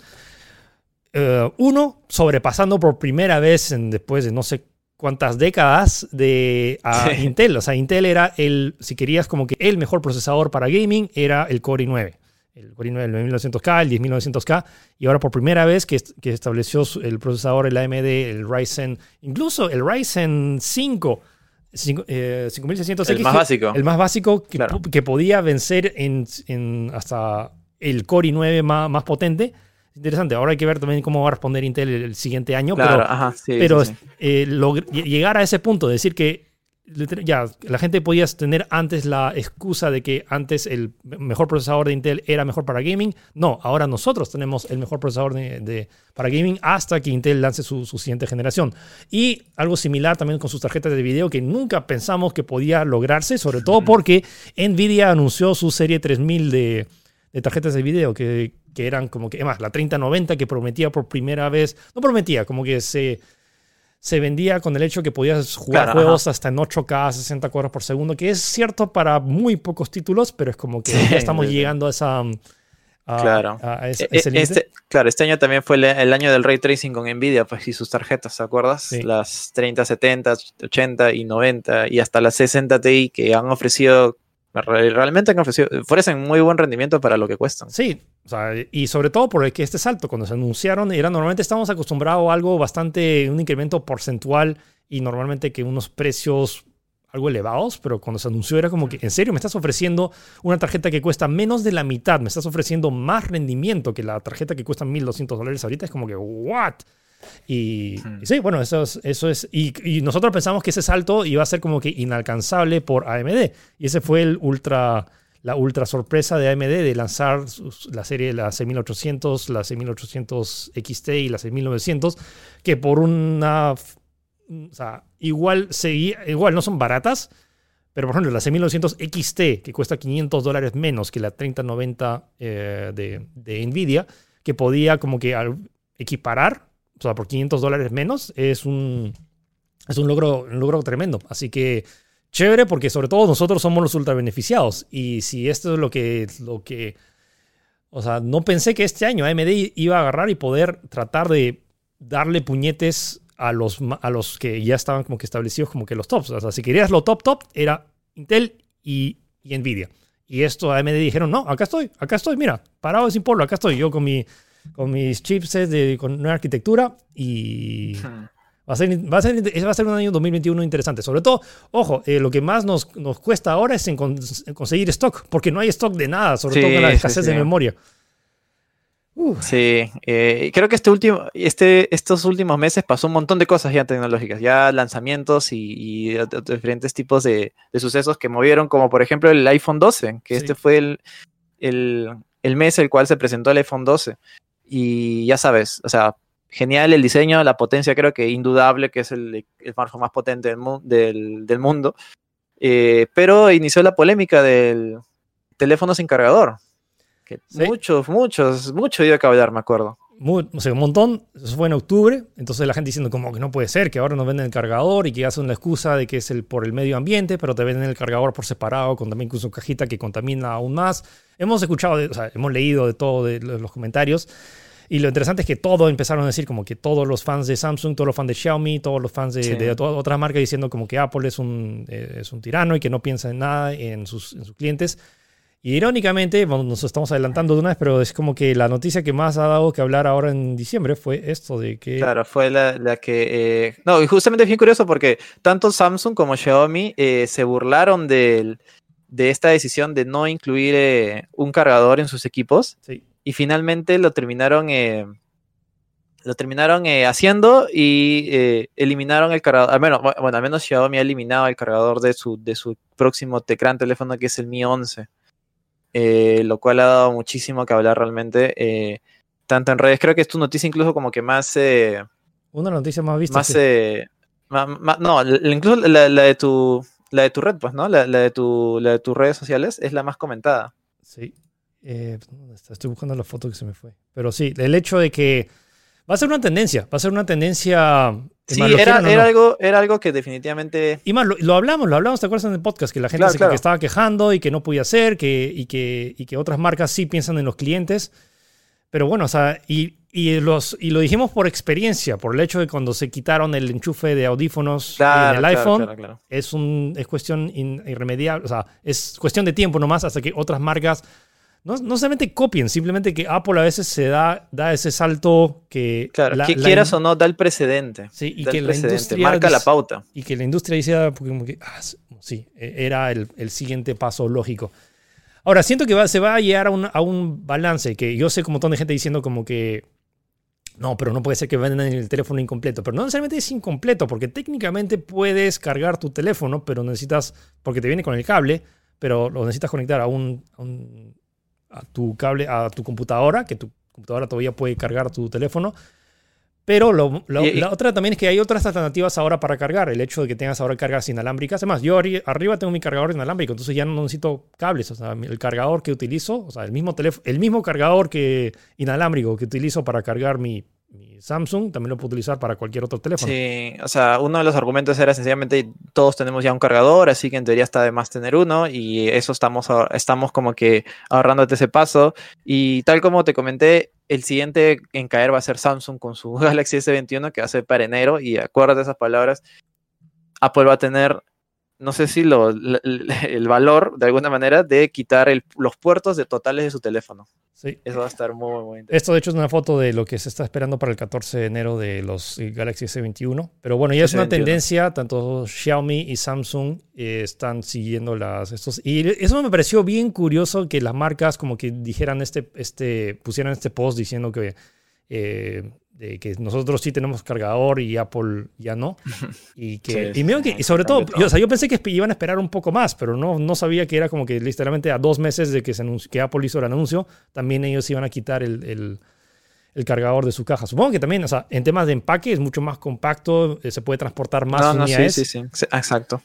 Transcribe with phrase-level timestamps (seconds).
[1.58, 4.64] uno, sobrepasando por primera vez en, después de no sé
[4.98, 6.80] cuántas décadas de
[7.22, 7.58] Intel.
[7.58, 11.44] O sea, Intel era el, si querías como que el mejor procesador para gaming, era
[11.44, 12.18] el Core i9.
[12.54, 14.66] El Core i9, el 9900K, el 10900K.
[14.98, 19.70] Y ahora por primera vez que, que estableció el procesador, el AMD, el Ryzen, incluso
[19.70, 21.22] el Ryzen 5.
[21.74, 23.10] 5600X.
[23.10, 23.74] El más básico.
[23.76, 29.04] El más básico que, que podía vencer en, en, hasta el Core i9 más, más
[29.04, 29.54] potente
[29.96, 30.36] interesante.
[30.36, 32.76] Ahora hay que ver también cómo va a responder Intel el, siguiente año.
[33.48, 33.84] pero,
[34.20, 34.46] eh,
[34.92, 36.46] llegar a ese punto, decir que
[37.24, 41.94] ya la gente podía tener antes la excusa de que antes el mejor procesador de
[41.94, 43.16] Intel era mejor para gaming.
[43.34, 47.86] No, ahora nosotros tenemos el mejor procesador de, para gaming hasta que Intel lance su,
[47.86, 48.74] siguiente generación.
[49.10, 53.40] Y algo similar también con sus tarjetas de video que nunca pensamos que podía lograrse,
[53.40, 54.24] sobre todo porque
[54.56, 56.88] Nvidia anunció su serie 3000 de,
[57.36, 61.08] de tarjetas de video que que eran como que, además, la 3090 que prometía por
[61.08, 63.20] primera vez, no prometía, como que se,
[64.00, 67.82] se vendía con el hecho que podías jugar juegos hasta en 8K, 60 cuadros por
[67.82, 71.88] segundo, que es cierto para muy pocos títulos, pero es como que ya estamos llegando
[71.88, 72.22] a esa...
[73.06, 73.58] claro.
[73.82, 77.46] E, e, este, claro, este año también fue el, año del ray tracing con Nvidia,
[77.46, 78.92] pues y sus tarjetas, ¿te acuerdas?
[78.92, 80.34] Las 30, 70,
[80.64, 84.18] 80 y 90 y hasta las 60 Ti que han ofrecido
[84.62, 87.70] Realmente han ofrecido, ofrecen muy buen rendimiento para lo que cuestan.
[87.70, 88.02] Sí,
[88.72, 92.58] y sobre todo porque este salto, cuando se anunciaron, era normalmente estamos acostumbrados a algo
[92.58, 96.66] bastante, un incremento porcentual y normalmente que unos precios
[97.10, 100.12] algo elevados, pero cuando se anunció era como que, en serio, me estás ofreciendo
[100.44, 104.20] una tarjeta que cuesta menos de la mitad, me estás ofreciendo más rendimiento que la
[104.20, 106.76] tarjeta que cuesta 1.200 dólares ahorita, es como que, ¿what?
[107.48, 109.00] Y, sí, bueno, eso es.
[109.04, 113.08] Eso es y, nosotros pensamos que ese salto iba a ser como que inalcanzable por
[113.08, 113.52] AMD.
[113.78, 115.06] Y ese fue el ultra,
[115.42, 117.46] la ultra sorpresa de AMD de lanzar
[117.92, 122.18] la serie, la 6800, la 6800 XT y la 6900,
[122.64, 123.74] que por una.
[123.74, 127.30] O sea, igual, seguía, igual no son baratas,
[127.94, 132.92] pero por ejemplo, la 6900 XT, que cuesta 500 dólares menos que la 3090 eh,
[132.94, 134.06] de, de Nvidia,
[134.44, 135.36] que podía como que
[135.98, 139.14] equiparar o sea, por 500 dólares menos, es un,
[139.88, 141.20] es un logro, logro tremendo.
[141.30, 141.86] Así que
[142.32, 144.88] chévere porque sobre todo nosotros somos los ultra beneficiados.
[144.90, 146.96] Y si esto es lo que, lo que,
[147.90, 151.64] o sea, no pensé que este año AMD iba a agarrar y poder tratar de
[152.00, 156.08] darle puñetes a los, a los que ya estaban como que establecidos como que los
[156.08, 156.30] tops.
[156.30, 159.90] O sea, si querías lo top top, era Intel y, y Nvidia.
[160.28, 163.78] Y esto AMD dijeron, no, acá estoy, acá estoy, mira, parado sin polvo, acá estoy
[163.78, 164.26] yo con mi
[164.74, 168.70] con mis chipsets de, con nueva arquitectura y hmm.
[168.70, 171.02] va, a ser, va, a ser, va a ser un año 2021 interesante.
[171.02, 171.42] Sobre todo,
[171.72, 175.60] ojo, eh, lo que más nos, nos, cuesta ahora es en, conseguir stock, porque no
[175.60, 177.76] hay stock de nada, sobre todo con la escasez de memoria.
[179.40, 183.74] Sí, eh, creo que este último, este, estos últimos meses pasó un montón de cosas
[183.74, 189.48] ya tecnológicas, ya lanzamientos y, diferentes tipos de, sucesos que movieron, como por ejemplo el
[189.48, 191.00] iPhone 12, que este fue el,
[191.60, 192.10] el,
[192.44, 194.18] el mes el cual se presentó el iPhone 12.
[194.66, 196.16] Y ya sabes, o sea,
[196.50, 201.46] genial el diseño, la potencia creo que indudable que es el, smartphone más potente del,
[201.46, 201.96] del, mundo.
[202.60, 205.00] Eh, pero inició la polémica del
[205.58, 206.58] teléfono sin cargador.
[207.26, 209.98] Que Muchos, muchos, mucho dio que hablar, me acuerdo.
[210.18, 213.40] Muy, o sea, un montón, eso fue en octubre, entonces la gente diciendo como que
[213.40, 216.08] no puede ser, que ahora nos venden el cargador y que hacen la excusa de
[216.08, 219.10] que es el, por el medio ambiente, pero te venden el cargador por separado, con
[219.10, 221.04] también con su cajita que contamina aún más.
[221.38, 224.30] Hemos escuchado, o sea, hemos leído de todo de los comentarios.
[224.88, 227.58] Y lo interesante es que todos empezaron a decir como que todos los fans de
[227.58, 230.88] Samsung, todos los fans de Xiaomi, todos los fans de, de otras marcas diciendo como
[230.88, 234.06] que Apple es un, eh, es un tirano y que no piensa en nada en
[234.06, 235.00] sus, en sus clientes.
[235.66, 239.14] Y irónicamente, nos estamos adelantando de una vez, pero es como que la noticia que
[239.14, 241.98] más ha dado que hablar ahora en diciembre fue esto de que...
[241.98, 243.66] Claro, fue la, la que...
[243.66, 248.08] Eh, no, y justamente es bien curioso porque tanto Samsung como Xiaomi eh, se burlaron
[248.08, 248.60] del
[249.08, 252.78] de esta decisión de no incluir eh, un cargador en sus equipos.
[253.24, 255.08] Y finalmente lo terminaron, eh,
[256.26, 259.74] lo terminaron eh, haciendo y eh, eliminaron el cargador.
[259.74, 263.44] Al menos, bueno, al menos Xiaomi ha eliminado el cargador de su, de su próximo
[263.48, 265.08] gran teléfono que es el Mi 11.
[265.98, 269.02] Eh, lo cual ha dado muchísimo que hablar realmente,
[269.48, 269.98] tanto en redes.
[269.98, 271.58] Creo que es tu noticia incluso como que más...
[272.52, 273.42] Una noticia más vista.
[274.50, 277.88] Más, no, incluso la, de tu la de tu red, pues, ¿no?
[277.88, 280.76] La, de tu, la de tus redes sociales es la más comentada.
[281.02, 281.34] Sí.
[281.82, 283.94] Estoy buscando la foto que se me fue.
[284.14, 285.50] Pero sí, el hecho de que
[286.10, 288.16] Va a ser una tendencia, va a ser una tendencia.
[288.48, 291.00] Sí, era, algo, era algo que definitivamente.
[291.04, 292.94] Y más, lo, hablamos, lo hablamos, ¿te acuerdas en el podcast?
[292.94, 296.14] Que la gente se, Que estaba quejando y que no podía hacer, que, y, que,
[296.16, 298.12] y que otras marcas sí piensan en los clientes.
[298.92, 302.60] Pero bueno, o sea, y, y, los, y lo dijimos por experiencia, por el hecho
[302.60, 307.52] de cuando se quitaron el enchufe de audífonos en el iPhone, es, un, es cuestión
[307.54, 311.04] irremediable, o sea, es cuestión de tiempo nomás hasta que otras marcas
[311.66, 316.12] no, no solamente copien, simplemente que Apple a veces se da, da ese salto que...
[316.14, 318.08] Claro, que quieras o no, da el precedente.
[318.12, 319.24] Sí, y que la industria...
[319.24, 320.04] Marca la pauta.
[320.14, 321.12] Y que la industria dice, ah,
[321.62, 321.82] ah,
[322.20, 324.72] sí, e, era el, el, siguiente paso lógico.
[325.44, 328.30] Ahora, siento que va, se va a llegar a un, a un balance, que yo
[328.30, 329.86] sé como un montón de gente diciendo como que...
[330.78, 332.84] No, pero no puede ser que vendan el teléfono incompleto.
[332.84, 337.88] Pero no necesariamente es incompleto, porque técnicamente puedes cargar tu teléfono, pero necesitas, porque te
[337.88, 338.62] viene con el cable,
[339.00, 340.62] pero lo necesitas conectar a un a
[341.92, 345.74] tu cable, a tu computadora, que tu computadora todavía puede cargar tu teléfono.
[346.66, 349.88] Pero la otra también es que hay otras alternativas ahora para cargar.
[349.90, 351.62] El hecho de que tengas ahora cargas inalámbricas.
[351.62, 354.90] Además, yo arriba tengo mi cargador inalámbrico, entonces ya no necesito cables.
[354.90, 359.38] O sea, el cargador que utilizo, o sea, el mismo, el mismo cargador que inalámbrico
[359.38, 360.66] que utilizo para cargar mi,
[360.98, 363.32] mi Samsung también lo puedo utilizar para cualquier otro teléfono.
[363.32, 367.30] Sí, o sea, uno de los argumentos era sencillamente todos tenemos ya un cargador, así
[367.30, 371.56] que en teoría está de más tener uno y eso estamos, estamos como que ahorrándote
[371.56, 372.14] ese paso.
[372.44, 376.34] Y tal como te comenté, el siguiente en caer va a ser Samsung con su
[376.34, 379.44] Galaxy S21 que va a ser para enero y acuérdate esas palabras,
[380.42, 381.22] Apple va a tener
[381.78, 386.66] no sé si lo, el valor de alguna manera de quitar los puertos de totales
[386.66, 387.28] de su teléfono.
[387.54, 387.80] Sí.
[387.86, 388.98] Eso va a estar muy, muy interesante.
[388.98, 391.38] Esto, de hecho, es una foto de lo que se está esperando para el 14
[391.38, 393.50] de enero de los Galaxy S21.
[393.62, 394.94] Pero bueno, ya es una tendencia.
[394.94, 398.52] Tanto Xiaomi y Samsung eh, están siguiendo las.
[398.52, 402.52] Estos, y eso me pareció bien curioso que las marcas, como que dijeran este.
[402.56, 404.56] este pusieran este post diciendo que.
[405.08, 408.98] Eh, de que nosotros sí tenemos cargador y Apple ya no.
[409.56, 412.50] Y que, y, sobre todo, yo, o sea, yo pensé que iban a esperar un
[412.50, 415.64] poco más, pero no, no sabía que era como que literalmente a dos meses de
[415.64, 419.00] que, se que Apple hizo el anuncio, también ellos iban a quitar el, el,
[419.74, 420.68] el, cargador de su caja.
[420.68, 423.82] Supongo que también, o sea, en temas de empaque es mucho más compacto, eh, se
[423.82, 425.18] puede transportar más no, unidades.
[425.18, 426.22] No, sí, sí, sí, exacto.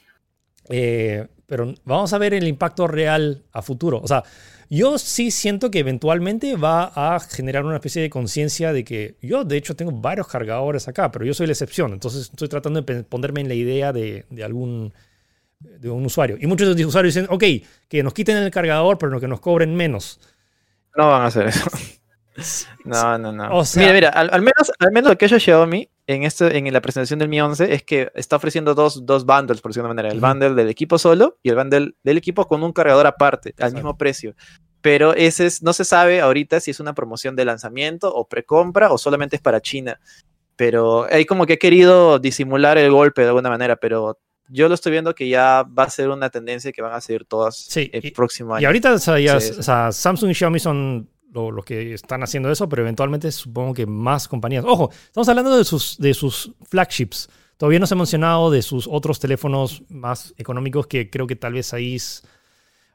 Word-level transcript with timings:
Eh, 0.68 1.28
pero 1.46 1.74
vamos 1.84 2.12
a 2.12 2.18
ver 2.18 2.34
el 2.34 2.46
impacto 2.48 2.86
real 2.88 3.44
a 3.52 3.62
futuro. 3.62 4.00
O 4.02 4.08
sea, 4.08 4.24
yo 4.70 4.98
sí 4.98 5.32
siento 5.32 5.70
que 5.70 5.80
eventualmente 5.80 6.56
va 6.56 6.92
a 6.94 7.18
generar 7.20 7.64
una 7.64 7.74
especie 7.74 8.00
de 8.00 8.08
conciencia 8.08 8.72
de 8.72 8.84
que 8.84 9.16
yo, 9.20 9.44
de 9.44 9.56
hecho, 9.56 9.74
tengo 9.74 9.92
varios 9.92 10.28
cargadores 10.28 10.86
acá, 10.86 11.10
pero 11.10 11.24
yo 11.24 11.34
soy 11.34 11.48
la 11.48 11.52
excepción. 11.52 11.92
Entonces 11.92 12.30
estoy 12.30 12.48
tratando 12.48 12.80
de 12.80 13.02
ponerme 13.02 13.40
en 13.40 13.48
la 13.48 13.54
idea 13.54 13.92
de, 13.92 14.24
de 14.30 14.44
algún 14.44 14.92
de 15.58 15.90
un 15.90 16.06
usuario. 16.06 16.38
Y 16.40 16.46
muchos 16.46 16.68
de 16.68 16.82
los 16.82 16.88
usuarios 16.88 17.14
dicen, 17.14 17.28
ok, 17.30 17.44
que 17.88 18.02
nos 18.02 18.14
quiten 18.14 18.36
el 18.36 18.50
cargador, 18.50 18.96
pero 18.96 19.20
que 19.20 19.28
nos 19.28 19.40
cobren 19.40 19.74
menos. 19.74 20.20
No 20.96 21.08
van 21.08 21.22
a 21.22 21.26
hacer 21.26 21.48
eso. 21.48 21.64
No, 22.84 23.18
no, 23.18 23.32
no. 23.32 23.62
mira, 23.76 23.92
mira, 23.92 24.08
al, 24.08 24.40
menos, 24.40 24.72
al 24.78 24.92
menos 24.92 25.10
lo 25.10 25.18
que 25.18 25.28
yo 25.28 25.38
Xiaomi 25.38 25.90
en, 26.11 26.24
este, 26.24 26.58
en 26.58 26.72
la 26.72 26.80
presentación 26.80 27.20
del 27.20 27.28
Mi 27.28 27.40
11 27.40 27.72
es 27.72 27.84
que 27.84 28.11
está 28.14 28.36
ofreciendo 28.36 28.74
dos, 28.74 29.06
dos 29.06 29.24
bundles, 29.24 29.61
por 29.61 29.70
decirlo 29.70 29.88
de 29.88 29.94
manera. 29.94 30.12
El 30.12 30.20
bundle 30.20 30.54
del 30.54 30.68
equipo 30.68 30.98
solo 30.98 31.38
y 31.42 31.50
el 31.50 31.56
bundle 31.56 31.92
del 32.02 32.18
equipo 32.18 32.48
con 32.48 32.64
un 32.64 32.72
cargador 32.72 33.06
aparte, 33.06 33.54
al 33.61 33.72
mismo 33.72 33.96
precio. 33.96 34.34
Pero 34.80 35.14
ese 35.14 35.46
es, 35.46 35.62
no 35.62 35.72
se 35.72 35.84
sabe 35.84 36.20
ahorita 36.20 36.58
si 36.58 36.72
es 36.72 36.80
una 36.80 36.94
promoción 36.94 37.36
de 37.36 37.44
lanzamiento 37.44 38.12
o 38.12 38.26
precompra 38.26 38.90
o 38.90 38.98
solamente 38.98 39.36
es 39.36 39.42
para 39.42 39.61
China. 39.61 40.00
Pero 40.56 41.06
hay 41.08 41.26
como 41.26 41.46
que 41.46 41.54
he 41.54 41.58
querido 41.58 42.18
disimular 42.18 42.76
el 42.76 42.90
golpe 42.90 43.22
de 43.22 43.28
alguna 43.28 43.50
manera, 43.50 43.76
pero 43.76 44.18
yo 44.48 44.68
lo 44.68 44.74
estoy 44.74 44.90
viendo 44.90 45.14
que 45.14 45.28
ya 45.28 45.62
va 45.62 45.84
a 45.84 45.90
ser 45.90 46.08
una 46.08 46.28
tendencia 46.28 46.72
que 46.72 46.82
van 46.82 46.92
a 46.92 47.00
seguir 47.00 47.24
todas 47.24 47.68
el 47.76 48.12
próximo 48.12 48.54
año. 48.54 48.62
Y 48.62 48.66
ahorita 48.66 48.94
o 48.94 48.98
sea, 48.98 49.92
Samsung 49.92 50.30
y 50.30 50.34
Xiaomi 50.34 50.58
son 50.58 51.08
los 51.33 51.64
que 51.64 51.95
están 51.95 52.22
haciendo 52.22 52.51
eso, 52.51 52.68
pero 52.68 52.83
eventualmente 52.83 53.31
supongo 53.33 53.74
que 53.74 53.87
más 53.87 54.28
compañías. 54.28 54.64
Ojo, 54.66 54.91
estamos 54.91 55.28
hablando 55.28 55.57
de 55.57 55.64
sus, 55.64 55.97
de 55.99 56.14
sus 56.14 56.53
flagships. 56.68 57.28
Todavía 57.57 57.78
no 57.78 57.87
se 57.87 57.95
ha 57.95 57.97
mencionado 57.97 58.51
de 58.51 58.62
sus 58.62 58.89
otros 58.91 59.20
teléfonos 59.20 59.83
más 59.89 60.35
económicos 60.39 60.87
que 60.87 61.11
creo 61.11 61.26
que 61.26 61.37
tal 61.37 61.53
vez 61.53 61.74
ahí 61.74 61.99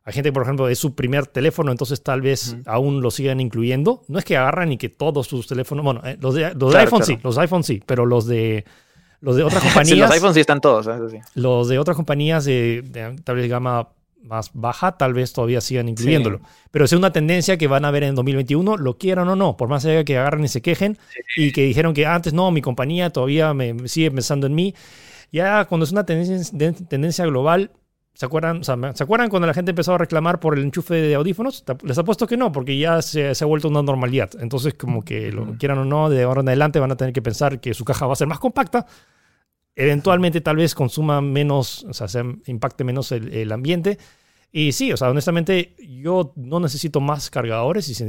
hay 0.07 0.13
gente, 0.13 0.31
por 0.31 0.43
ejemplo, 0.43 0.69
es 0.69 0.77
su 0.77 0.93
primer 0.93 1.25
teléfono, 1.25 1.71
entonces 1.71 2.03
tal 2.03 2.21
vez 2.21 2.55
aún 2.67 3.01
lo 3.01 3.09
sigan 3.09 3.39
incluyendo. 3.39 4.03
No 4.07 4.19
es 4.19 4.25
que 4.25 4.37
agarran 4.37 4.71
y 4.71 4.77
que 4.77 4.87
todos 4.87 5.25
sus 5.25 5.47
teléfonos, 5.47 5.83
bueno, 5.83 6.01
eh, 6.03 6.15
los 6.21 6.35
de, 6.35 6.53
los 6.53 6.75
iPhone 6.75 7.03
sí, 7.03 7.17
los 7.23 7.37
iPhone 7.39 7.63
sí, 7.63 7.81
pero 7.83 8.05
los 8.05 8.27
de 8.27 8.65
los 9.19 9.35
de 9.35 9.43
otras 9.43 9.63
compañías. 9.63 9.97
los 9.97 10.11
iPhones 10.11 10.35
sí 10.35 10.41
están 10.41 10.61
todos, 10.61 10.85
sí. 11.09 11.17
Los 11.33 11.69
de 11.69 11.79
otras 11.79 11.95
compañías 11.97 12.45
de, 12.45 12.83
de 12.85 13.15
tal 13.23 13.37
vez 13.37 13.49
gama 13.49 13.89
más 14.25 14.51
baja, 14.53 14.97
tal 14.97 15.13
vez 15.13 15.33
todavía 15.33 15.61
sigan 15.61 15.89
incluyéndolo. 15.89 16.41
Pero 16.71 16.85
es 16.85 16.91
una 16.93 17.11
tendencia 17.11 17.57
que 17.57 17.67
van 17.67 17.85
a 17.85 17.91
ver 17.91 18.03
en 18.03 18.15
2021, 18.15 18.77
lo 18.77 18.97
quieran 18.97 19.27
o 19.29 19.35
no, 19.35 19.57
por 19.57 19.69
más 19.69 19.85
que 20.05 20.17
agarren 20.17 20.43
y 20.43 20.47
se 20.47 20.61
quejen 20.61 20.97
y 21.35 21.51
que 21.51 21.63
dijeron 21.63 21.93
que 21.93 22.05
antes 22.05 22.33
no, 22.33 22.51
mi 22.51 22.61
compañía 22.61 23.09
todavía 23.11 23.53
me 23.53 23.87
sigue 23.87 24.11
pensando 24.11 24.47
en 24.47 24.55
mí. 24.55 24.73
Ya 25.31 25.65
cuando 25.65 25.85
es 25.85 25.91
una 25.91 26.05
tendencia, 26.05 26.73
tendencia 26.87 27.25
global, 27.25 27.71
¿se 28.13 28.25
acuerdan, 28.25 28.63
¿se 28.63 29.03
acuerdan 29.03 29.29
cuando 29.29 29.47
la 29.47 29.53
gente 29.53 29.71
empezó 29.71 29.93
a 29.93 29.97
reclamar 29.97 30.39
por 30.39 30.57
el 30.57 30.63
enchufe 30.63 30.95
de 30.95 31.15
audífonos? 31.15 31.63
Les 31.83 31.97
apuesto 31.97 32.25
que 32.27 32.37
no, 32.37 32.51
porque 32.51 32.77
ya 32.77 33.01
se, 33.01 33.29
ha 33.29 33.45
vuelto 33.45 33.67
una 33.67 33.81
normalidad. 33.81 34.31
Entonces, 34.39 34.73
como 34.73 35.03
que 35.03 35.31
lo 35.31 35.57
quieran 35.57 35.79
o 35.79 35.85
no, 35.85 36.09
de 36.09 36.23
ahora 36.23 36.41
en 36.41 36.47
adelante 36.47 36.79
van 36.79 36.91
a 36.91 36.95
tener 36.95 37.13
que 37.13 37.21
pensar 37.21 37.59
que 37.59 37.73
su 37.73 37.83
caja 37.83 38.07
va 38.07 38.13
a 38.13 38.15
ser 38.15 38.27
más 38.27 38.39
compacta 38.39 38.85
eventualmente 39.75 40.41
tal 40.41 40.57
vez 40.57 40.73
consuma 40.73 41.21
menos, 41.21 41.83
o 41.83 41.93
sea, 41.93 42.07
se 42.07 42.23
impacte 42.45 42.83
menos 42.83 43.11
el, 43.11 43.51
ambiente. 43.51 43.97
Y 44.51 44.71
sí, 44.71 44.91
o 44.93 44.97
sea, 44.97 45.09
honestamente, 45.09 45.75
yo 45.79 46.31
no 46.37 46.59
necesito 46.61 47.01
más 47.01 47.29
cargadores. 47.29 47.89
Y 47.89 47.93
si, 47.93 48.05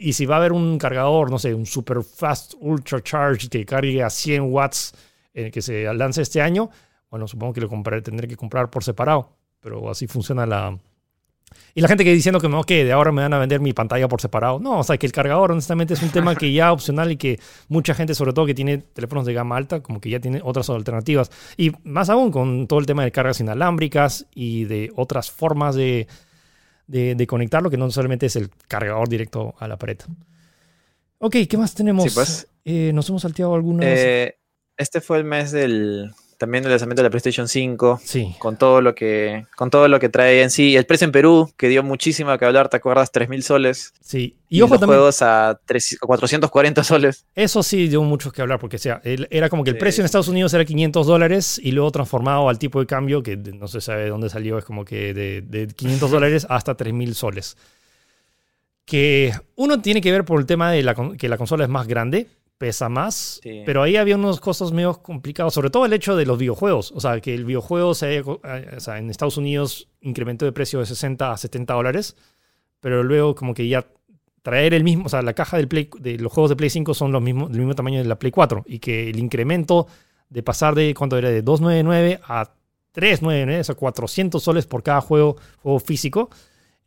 y 0.00 0.12
si 0.14 0.26
va 0.26 0.36
a 0.36 0.38
haber 0.38 0.52
un 0.52 0.78
cargador, 0.78 1.30
no 1.30 1.38
sé, 1.38 1.52
un 1.52 1.66
super 1.66 2.02
fast 2.02 2.54
ultra 2.60 3.02
charge 3.02 3.48
que 3.48 3.66
cargue 3.66 4.02
a 4.02 4.08
100 4.08 4.42
watts 4.52 4.94
eh, 5.34 5.50
que 5.50 5.60
se 5.60 5.92
lance 5.92 6.22
este 6.22 6.40
año, 6.40 6.70
bueno, 7.10 7.28
supongo 7.28 7.52
que 7.52 7.60
lo 7.60 7.68
compraré, 7.68 8.00
tendré 8.00 8.26
que 8.26 8.36
comprar 8.36 8.70
por 8.70 8.82
separado. 8.82 9.36
Pero 9.60 9.90
así 9.90 10.06
funciona 10.06 10.46
la, 10.46 10.78
Y 11.74 11.80
la 11.80 11.88
gente 11.88 12.04
que 12.04 12.12
diciendo 12.12 12.40
que, 12.40 12.46
ok, 12.46 12.68
de 12.68 12.92
ahora 12.92 13.12
me 13.12 13.22
van 13.22 13.34
a 13.34 13.38
vender 13.38 13.60
mi 13.60 13.72
pantalla 13.72 14.08
por 14.08 14.20
separado. 14.20 14.58
No, 14.58 14.78
o 14.78 14.82
sea, 14.82 14.96
que 14.96 15.06
el 15.06 15.12
cargador 15.12 15.52
honestamente 15.52 15.94
es 15.94 16.02
un 16.02 16.08
tema 16.08 16.34
que 16.34 16.52
ya 16.52 16.72
opcional 16.72 17.12
y 17.12 17.16
que 17.16 17.38
mucha 17.68 17.94
gente, 17.94 18.14
sobre 18.14 18.32
todo 18.32 18.46
que 18.46 18.54
tiene 18.54 18.78
teléfonos 18.78 19.26
de 19.26 19.34
gama 19.34 19.56
alta, 19.56 19.80
como 19.80 20.00
que 20.00 20.08
ya 20.08 20.18
tiene 20.18 20.40
otras 20.42 20.70
alternativas. 20.70 21.30
Y 21.56 21.72
más 21.84 22.08
aún 22.08 22.30
con 22.30 22.66
todo 22.66 22.78
el 22.78 22.86
tema 22.86 23.04
de 23.04 23.12
cargas 23.12 23.40
inalámbricas 23.40 24.26
y 24.34 24.64
de 24.64 24.90
otras 24.96 25.30
formas 25.30 25.74
de, 25.74 26.06
de, 26.86 27.26
conectarlo, 27.26 27.68
que 27.68 27.76
no 27.76 27.90
solamente 27.90 28.26
es 28.26 28.36
el 28.36 28.50
cargador 28.68 29.08
directo 29.08 29.54
a 29.58 29.68
la 29.68 29.78
pared. 29.78 29.98
Ok, 31.18 31.36
¿qué 31.48 31.58
más 31.58 31.74
tenemos? 31.74 32.14
pues, 32.14 32.48
eh, 32.64 32.90
nos 32.94 33.08
hemos 33.08 33.22
salteado 33.22 33.54
algunas. 33.54 33.86
Eh, 33.86 34.38
este 34.76 35.00
fue 35.00 35.18
el 35.18 35.24
mes 35.24 35.52
del 35.52 36.12
también 36.38 36.64
el 36.64 36.70
lanzamiento 36.70 37.02
de 37.02 37.08
la 37.08 37.10
PlayStation 37.10 37.48
5, 37.48 38.00
sí. 38.02 38.34
con 38.38 38.56
todo 38.56 38.80
lo 38.80 38.94
que 38.94 39.46
con 39.56 39.70
todo 39.70 39.88
lo 39.88 39.98
que 39.98 40.08
trae 40.08 40.42
en 40.42 40.50
sí, 40.50 40.76
el 40.76 40.86
precio 40.86 41.06
en 41.06 41.12
Perú 41.12 41.50
que 41.56 41.68
dio 41.68 41.82
muchísimo 41.82 42.36
que 42.38 42.44
hablar, 42.44 42.68
¿te 42.68 42.76
acuerdas? 42.76 43.10
3000 43.12 43.42
soles. 43.42 43.92
Sí. 44.00 44.36
Y, 44.48 44.60
ojo 44.62 44.74
los 44.74 44.80
también, 44.80 44.98
juegos 44.98 45.22
a, 45.22 45.58
440 46.00 46.84
soles. 46.84 47.26
Eso 47.34 47.62
sí 47.62 47.88
dio 47.88 48.02
mucho 48.02 48.30
que 48.30 48.42
hablar 48.42 48.58
porque 48.58 48.78
sea, 48.78 49.00
era 49.04 49.48
como 49.48 49.64
que 49.64 49.70
el 49.70 49.78
precio 49.78 50.02
en 50.02 50.06
Estados 50.06 50.28
Unidos 50.28 50.52
era 50.54 50.64
500 50.64 51.06
dólares 51.06 51.60
y 51.62 51.72
luego 51.72 51.90
transformado 51.90 52.48
al 52.48 52.58
tipo 52.58 52.80
de 52.80 52.86
cambio 52.86 53.22
que 53.22 53.36
no 53.36 53.66
se 53.68 53.80
sabe 53.80 54.04
de 54.04 54.10
dónde 54.10 54.28
salió, 54.28 54.58
es 54.58 54.64
como 54.64 54.84
que 54.84 55.14
de, 55.14 55.42
de 55.42 55.66
500 55.66 56.10
dólares 56.10 56.46
hasta 56.48 56.76
3000 56.76 57.14
soles. 57.14 57.56
Que 58.84 59.32
uno 59.56 59.80
tiene 59.80 60.00
que 60.00 60.12
ver 60.12 60.24
por 60.24 60.38
el 60.38 60.46
tema 60.46 60.70
de 60.70 60.82
la, 60.82 60.94
que 61.18 61.28
la 61.28 61.38
consola 61.38 61.64
es 61.64 61.70
más 61.70 61.88
grande, 61.88 62.28
pesa 62.58 62.88
más, 62.88 63.40
pero 63.66 63.82
ahí 63.82 63.96
había 63.96 64.16
unos 64.16 64.40
costos 64.40 64.72
medio 64.72 65.02
complicados, 65.02 65.52
sobre 65.52 65.70
todo 65.70 65.84
el 65.84 65.92
hecho 65.92 66.16
de 66.16 66.24
los 66.24 66.38
videojuegos, 66.38 66.92
o 66.92 67.00
sea, 67.00 67.20
que 67.20 67.34
el 67.34 67.44
videojuego 67.44 67.94
se 67.94 68.16
eh, 68.16 68.22
o 68.22 68.40
sea, 68.80 68.98
en 68.98 69.10
Estados 69.10 69.36
Unidos 69.36 69.88
incrementó 70.00 70.46
de 70.46 70.52
precio 70.52 70.80
de 70.80 70.86
60 70.86 71.32
a 71.32 71.36
70 71.36 71.74
dólares, 71.74 72.16
pero 72.80 73.02
luego 73.02 73.34
como 73.34 73.52
que 73.52 73.68
ya 73.68 73.86
traer 74.42 74.74
el 74.74 74.84
mismo, 74.84 75.06
o 75.06 75.08
sea, 75.08 75.22
la 75.22 75.34
caja 75.34 75.58
del 75.58 75.68
Play, 75.68 75.90
de 75.98 76.18
los 76.18 76.32
juegos 76.32 76.50
de 76.50 76.56
Play 76.56 76.70
5 76.70 76.94
son 76.94 77.12
los 77.12 77.20
mismos, 77.20 77.50
del 77.50 77.58
mismo 77.58 77.74
tamaño 77.74 77.98
de 77.98 78.04
la 78.04 78.18
Play 78.18 78.30
4 78.30 78.64
y 78.66 78.78
que 78.78 79.10
el 79.10 79.18
incremento 79.18 79.86
de 80.30 80.42
pasar 80.42 80.74
de, 80.74 80.94
¿cuánto 80.94 81.18
era? 81.18 81.28
De 81.28 81.42
299 81.42 82.20
a 82.26 82.52
399, 82.92 83.60
o 83.60 83.64
sea, 83.64 83.74
400 83.74 84.42
soles 84.42 84.66
por 84.66 84.82
cada 84.82 85.02
juego, 85.02 85.36
juego 85.58 85.78
físico, 85.78 86.30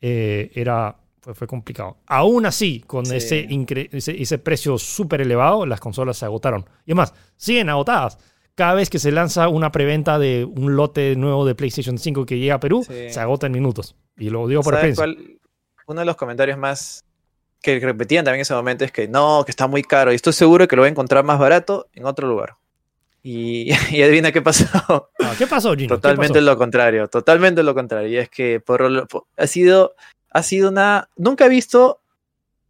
eh, 0.02 0.52
era 0.56 0.98
fue, 1.22 1.48
complicado. 1.48 1.98
Aún 2.08 2.46
así, 2.46 2.82
con 2.86 3.06
ese, 3.12 3.48
ese, 3.92 4.38
precio 4.40 4.78
súper 4.78 5.22
elevado, 5.22 5.66
las 5.66 5.80
consolas 5.80 6.18
se 6.18 6.26
agotaron. 6.26 6.66
Y 6.86 6.92
además, 6.92 7.14
siguen 7.36 7.70
agotadas. 7.70 8.18
Cada 8.56 8.74
vez 8.74 8.90
que 8.90 9.00
se 9.00 9.12
lanza 9.12 9.48
una 9.48 9.72
preventa 9.72 10.20
de 10.20 10.46
un 10.46 10.76
lote 10.76 11.16
nuevo 11.16 11.46
de 11.46 11.56
PlayStation 11.56 11.98
5 11.98 12.26
que 12.26 12.38
llega 12.38 12.56
a 12.56 12.60
Perú, 12.60 12.84
se 12.84 13.20
agota 13.20 13.48
en 13.48 13.54
minutos. 13.54 13.96
Y 14.18 14.30
lo 14.30 14.48
digo 14.48 14.62
por 14.62 14.74
experiencia. 14.74 15.06
Uno 15.88 16.02
de 16.02 16.06
los 16.06 16.18
comentarios 16.18 16.58
más 16.58 17.04
que 17.62 17.80
repetían 17.80 18.24
también 18.24 18.40
en 18.40 18.42
ese 18.42 18.54
momento 18.54 18.86
es 18.86 18.92
que 18.92 19.08
no, 19.08 19.44
que 19.46 19.52
está 19.52 19.68
muy 19.68 19.84
caro. 19.84 20.12
Y 20.12 20.16
estoy 20.16 20.34
seguro 20.34 20.68
que 20.68 20.76
lo 20.76 20.82
voy 20.82 20.88
a 20.88 20.92
encontrar 20.92 21.24
más 21.24 21.40
barato 21.40 21.88
en 21.94 22.06
otro 22.06 22.28
lugar. 22.28 22.58
Y, 23.22 23.72
adivina 24.04 24.32
qué 24.32 24.42
pasó. 24.42 24.66
Ah, 25.20 25.34
¿Qué 25.38 25.48
pasó, 25.48 25.76
Gino? 25.76 25.96
Totalmente 25.96 26.42
lo 26.42 26.58
contrario, 26.58 27.08
totalmente 27.08 27.64
lo 27.64 27.74
contrario. 27.74 28.10
Y 28.10 28.18
es 28.18 28.30
que 28.30 28.60
por, 28.60 29.08
ha 29.38 29.48
sido 29.48 29.96
ha 30.32 30.44
sido 30.44 30.70
una... 30.70 31.10
Nunca 31.16 31.46
he 31.46 31.50
visto, 31.50 32.02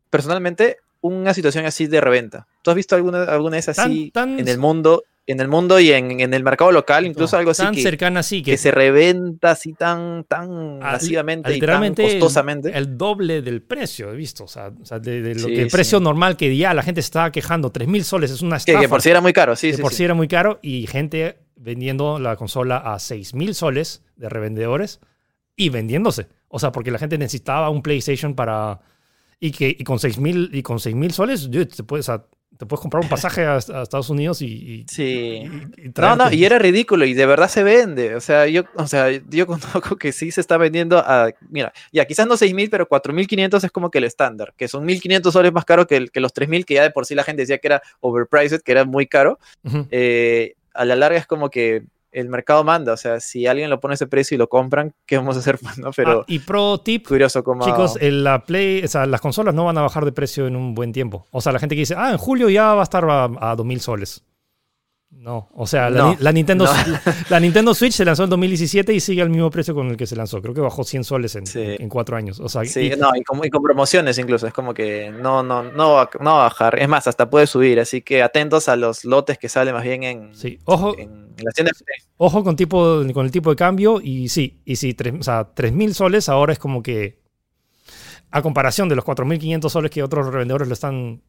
personalmente, 0.10 0.78
una 1.02 1.34
situación 1.34 1.66
así 1.66 1.88
de 1.88 2.02
reventa. 2.02 2.48
¿Tú 2.62 2.72
has 2.72 2.76
visto 2.76 2.96
alguna, 2.96 3.24
alguna 3.24 3.58
vez 3.58 3.70
así 3.70 4.12
en 4.16 4.48
el 4.48 4.58
mundo? 4.58 5.04
En 5.26 5.40
el 5.40 5.48
mundo 5.48 5.80
y 5.80 5.92
en, 5.92 6.34
el 6.34 6.44
mercado 6.44 6.72
local, 6.72 7.06
incluso 7.06 7.38
algo 7.38 7.52
así. 7.52 7.62
Tan 7.62 7.76
cercana 7.76 8.22
así 8.22 8.42
que, 8.42 8.58
se 8.58 8.72
reventa 8.72 9.52
así 9.52 9.74
tan, 9.74 10.24
tan 10.24 10.80
masivamente 10.80 11.56
y 11.56 11.60
tan 11.60 11.94
costosamente. 11.94 12.76
El, 12.76 12.98
doble 12.98 13.44
del 13.44 13.62
precio, 13.62 14.12
he 14.12 14.16
visto. 14.16 14.46
O 14.46 14.48
sea, 14.48 14.72
de, 14.72 15.36
lo 15.36 15.46
que 15.46 15.62
el 15.62 15.68
precio 15.68 16.00
normal 16.00 16.36
que 16.36 16.58
ya 16.58 16.74
la 16.74 16.82
gente 16.82 17.00
estaba 17.00 17.32
quejando, 17.32 17.72
3 17.72 17.88
mil 17.88 18.04
soles 18.04 18.32
es 18.32 18.42
una 18.42 18.58
estafa. 18.58 18.80
Que, 18.80 18.90
por 18.90 19.04
sí 19.04 19.12
era 19.12 19.22
muy 19.22 19.32
caro, 19.32 19.56
sí. 19.56 19.72
Que 19.72 19.78
por 19.78 19.94
sí 19.94 20.04
era 20.04 20.16
muy 20.16 20.28
caro 20.28 20.58
y 20.64 20.88
gente 20.88 21.38
vendiendo 21.56 22.18
la 22.18 22.36
consola 22.36 22.78
a 22.78 22.98
6 22.98 23.36
mil 23.36 23.54
soles 23.54 24.02
de 24.16 24.30
revendedores 24.30 25.00
y 25.56 25.70
vendiéndose. 25.70 26.28
O 26.50 26.60
sea, 26.60 26.72
porque 26.72 26.92
la 26.92 27.00
gente 27.00 27.18
necesitaba 27.18 27.70
un 27.70 27.82
PlayStation 27.82 28.36
para... 28.36 28.80
Y 29.40 29.52
que 29.52 29.70
y 29.70 29.84
con 29.84 30.00
6 30.00 30.20
mil 30.20 31.14
soles, 31.14 31.50
te 31.50 31.84
puedes, 31.84 32.12
te 32.60 32.66
puedes 32.66 32.82
comprar 32.82 33.02
un 33.02 33.10
pasaje 33.10 33.46
a, 33.46 33.56
Estados 33.56 34.10
Unidos 34.10 34.42
y... 34.42 34.86
sí. 34.90 35.44
no, 35.96 36.16
no, 36.18 36.30
y 36.30 36.44
era 36.44 36.60
ridículo 36.60 37.06
y 37.06 37.14
de 37.14 37.26
verdad 37.26 37.48
se 37.48 37.64
vende. 37.64 38.16
O 38.16 38.20
sea, 38.20 38.48
yo, 38.48 38.64
o 38.76 38.86
sea, 38.86 39.10
yo 39.12 39.48
conozco 39.48 39.96
que 39.96 40.12
sí 40.12 40.30
se 40.32 40.42
está 40.42 40.58
vendiendo 40.58 40.98
a... 40.98 41.32
Mira, 41.50 41.72
ya 41.94 42.04
quizás 42.04 42.28
no 42.28 42.36
6 42.36 42.54
mil, 42.54 42.70
pero 42.70 42.90
4.500 42.90 43.64
es 43.64 43.72
como 43.72 43.90
que 43.90 44.00
el 44.00 44.04
estándar, 44.04 44.54
que 44.58 44.68
son 44.68 44.86
1.500 44.86 45.32
soles 45.32 45.54
más 45.54 45.64
caro 45.64 45.88
que, 45.88 46.10
que 46.10 46.20
los 46.20 46.34
3.000, 46.34 46.66
que 46.66 46.74
ya 46.74 46.84
de 46.84 46.92
por 46.92 47.06
sí 47.06 47.16
la 47.16 47.24
gente 47.24 47.44
decía 47.44 47.60
que 47.60 47.68
era 47.68 47.82
overpriced, 48.02 48.60
que 48.62 48.74
era 48.74 48.84
muy 48.84 49.08
caro. 49.08 49.40
Eh, 49.90 50.56
a 50.74 50.84
la 50.84 50.98
larga 50.98 51.18
es 51.18 51.28
como 51.28 51.50
que 51.50 51.84
el 52.12 52.30
mercado 52.30 52.64
manda, 52.64 52.94
o 52.94 52.98
sea, 52.98 53.20
si 53.20 53.48
alguien 53.48 53.70
lo 53.70 53.80
pone 53.80 53.94
ese 53.94 54.08
precio 54.08 54.36
y 54.36 54.38
lo 54.38 54.50
compran, 54.50 54.94
¿qué 55.06 55.18
vamos 55.18 55.36
a 55.36 55.40
hacer? 55.40 55.60
¿no? 55.78 55.92
Pero 55.92 56.22
ah, 56.22 56.26
y 56.28 56.40
pro 56.40 56.80
tip, 56.80 57.08
curioso 57.08 57.44
como... 57.44 57.66
chicos, 57.66 57.98
la 58.02 58.44
Play, 58.46 58.84
o 58.84 58.88
sea, 58.88 59.06
las 59.06 59.22
consolas 59.22 59.54
no 59.54 59.66
van 59.66 59.78
a 59.78 59.82
bajar 59.82 60.06
de 60.06 60.12
precio 60.12 60.48
en 60.48 60.56
un 60.56 60.74
buen 60.74 60.92
tiempo. 60.92 61.26
O 61.32 61.42
sea, 61.42 61.52
la 61.52 61.60
gente 61.60 61.76
que 61.76 61.82
dice, 61.82 61.96
ah, 61.98 62.12
en 62.12 62.18
julio 62.18 62.50
ya 62.50 62.74
va 62.74 62.82
a 62.82 62.84
estar 62.84 63.04
a, 63.10 63.26
a 63.26 63.56
2.000 63.56 63.80
soles. 63.80 64.24
No, 65.12 65.50
o 65.54 65.66
sea, 65.66 65.90
la, 65.90 66.32
Nintendo, 66.32 66.66
la 67.30 67.40
Nintendo 67.40 67.74
Switch 67.74 67.94
se 67.94 68.06
lanzó 68.06 68.24
en 68.26 68.30
2017 68.30 68.94
y 68.94 69.00
sigue 69.00 69.22
al 69.24 69.30
mismo 69.30 69.50
precio 69.50 69.74
con 69.74 69.88
el 69.88 69.98
que 69.98 70.06
se 70.06 70.16
lanzó. 70.16 70.40
Creo 70.42 70.54
que 70.54 70.62
bajó 70.62 70.84
100 70.84 71.04
soles 71.04 71.36
en, 71.36 71.90
cuatro 71.90 72.16
años. 72.16 72.40
O 72.40 72.48
sea, 72.48 72.64
sí, 72.64 72.92
y, 72.94 72.96
no, 72.96 73.10
y 73.16 73.24
con, 73.24 73.44
y 73.44 73.50
con, 73.50 73.62
promociones 73.64 74.18
incluso. 74.20 74.46
Es 74.46 74.54
como 74.54 74.74
que 74.74 75.10
no, 75.10 75.42
no, 75.42 75.64
no, 75.64 75.94
va, 75.94 76.10
no 76.20 76.36
va 76.36 76.42
a 76.42 76.44
bajar. 76.44 76.80
Es 76.80 76.88
más, 76.88 77.08
hasta 77.08 77.30
puede 77.30 77.48
subir. 77.48 77.80
Así 77.80 78.02
que 78.02 78.22
atentos 78.22 78.70
a 78.70 78.76
los 78.76 79.04
lotes 79.04 79.38
que 79.40 79.50
salen 79.50 79.74
más 79.74 79.84
bien 79.84 80.04
en, 80.04 80.36
sí. 80.36 80.60
ojo, 80.66 80.98
en, 80.98 81.36
las 81.44 81.56
tiendas. 81.56 81.84
Ojo 82.18 82.44
con, 82.44 82.56
tipo, 82.56 83.02
con 83.14 83.26
el 83.26 83.32
tipo 83.32 83.50
de 83.50 83.56
cambio. 83.56 84.00
Y 84.02 84.30
sí, 84.30 84.62
y 84.64 84.76
sí, 84.76 84.94
tres, 84.94 85.16
o 85.20 85.24
sea, 85.24 85.54
3.000 85.54 85.94
soles 85.94 86.30
ahora 86.30 86.54
es 86.54 86.60
como 86.60 86.84
que, 86.84 87.20
a 88.32 88.42
comparación 88.44 88.88
de 88.88 88.96
los 88.96 89.04
4.500 89.04 89.70
soles 89.70 89.92
que 89.92 90.04
otros 90.04 90.28
revendedores 90.28 90.68
lo 90.68 90.74
están 90.76 91.24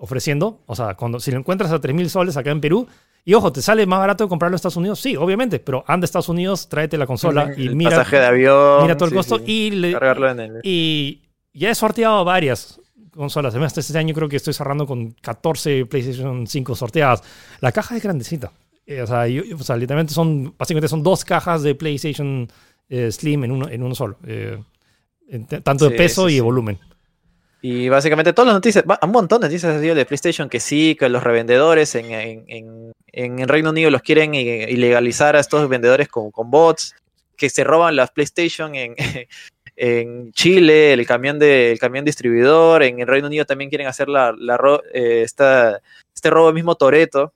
ofreciendo, 0.00 0.60
o 0.66 0.74
sea, 0.74 0.94
cuando, 0.94 1.20
si 1.20 1.30
lo 1.30 1.38
encuentras 1.38 1.72
a 1.72 1.80
3.000 1.80 2.08
soles 2.08 2.36
acá 2.36 2.50
en 2.50 2.60
Perú, 2.60 2.86
y 3.24 3.34
ojo, 3.34 3.50
¿te 3.52 3.60
sale 3.60 3.86
más 3.86 3.98
barato 3.98 4.28
comprarlo 4.28 4.54
en 4.54 4.56
Estados 4.56 4.76
Unidos? 4.76 5.00
Sí, 5.00 5.16
obviamente, 5.16 5.58
pero 5.58 5.84
anda 5.86 6.04
a 6.04 6.06
Estados 6.06 6.28
Unidos, 6.28 6.68
tráete 6.68 6.96
la 6.96 7.06
consola 7.06 7.52
y 7.56 7.68
mira, 7.70 7.90
pasaje 7.90 8.20
de 8.20 8.26
avión, 8.26 8.82
mira 8.82 8.96
todo 8.96 9.08
el 9.08 9.14
costo 9.14 9.40
y, 9.44 9.96
y 10.62 11.22
ya 11.52 11.70
he 11.70 11.74
sorteado 11.74 12.24
varias 12.24 12.80
consolas. 13.16 13.54
Además, 13.54 13.76
este 13.76 13.98
año 13.98 14.14
creo 14.14 14.28
que 14.28 14.36
estoy 14.36 14.52
cerrando 14.52 14.86
con 14.86 15.10
14 15.10 15.86
PlayStation 15.86 16.46
5 16.46 16.74
sorteadas. 16.76 17.22
La 17.60 17.72
caja 17.72 17.96
es 17.96 18.02
grandecita. 18.02 18.52
Eh, 18.86 19.02
o, 19.02 19.06
sea, 19.06 19.26
literalmente 19.26 20.14
son, 20.14 20.54
básicamente 20.56 20.86
son 20.86 21.02
dos 21.02 21.24
cajas 21.24 21.62
de 21.62 21.74
PlayStation 21.74 22.48
eh, 22.88 23.10
Slim 23.10 23.44
en 23.44 23.50
uno, 23.50 23.68
en 23.68 23.82
uno 23.82 23.94
solo. 23.94 24.18
Eh, 24.24 24.58
tanto 25.64 25.90
de 25.90 25.96
peso 25.96 26.28
y 26.28 26.36
de 26.36 26.40
volumen. 26.40 26.78
Y 27.62 27.88
básicamente 27.88 28.32
todas 28.32 28.46
las 28.48 28.56
noticias, 28.56 28.84
un 29.02 29.10
montón 29.10 29.40
de 29.40 29.48
noticias 29.48 29.80
de 29.80 30.06
PlayStation 30.06 30.48
que 30.48 30.60
sí, 30.60 30.94
que 30.98 31.08
los 31.08 31.22
revendedores 31.22 31.94
en, 31.94 32.12
en, 32.12 32.92
en, 33.12 33.38
el 33.38 33.48
Reino 33.48 33.70
Unido 33.70 33.90
los 33.90 34.02
quieren 34.02 34.34
ilegalizar 34.34 35.36
a 35.36 35.40
estos 35.40 35.68
vendedores 35.68 36.08
con, 36.08 36.30
con 36.30 36.50
bots, 36.50 36.94
que 37.36 37.50
se 37.50 37.64
roban 37.64 37.96
las 37.96 38.10
PlayStation 38.10 38.74
en, 38.74 38.94
en 39.76 40.32
Chile, 40.32 40.92
el 40.92 41.06
camión, 41.06 41.38
de, 41.38 41.72
el 41.72 41.78
camión 41.78 42.04
distribuidor, 42.04 42.82
en 42.82 43.00
el 43.00 43.06
Reino 43.06 43.26
Unido 43.26 43.44
también 43.44 43.70
quieren 43.70 43.86
hacer 43.86 44.08
la, 44.08 44.34
la 44.38 44.58
eh, 44.92 45.22
esta, 45.22 45.80
este 46.14 46.30
robo 46.30 46.52
mismo 46.52 46.74
Toreto, 46.74 47.34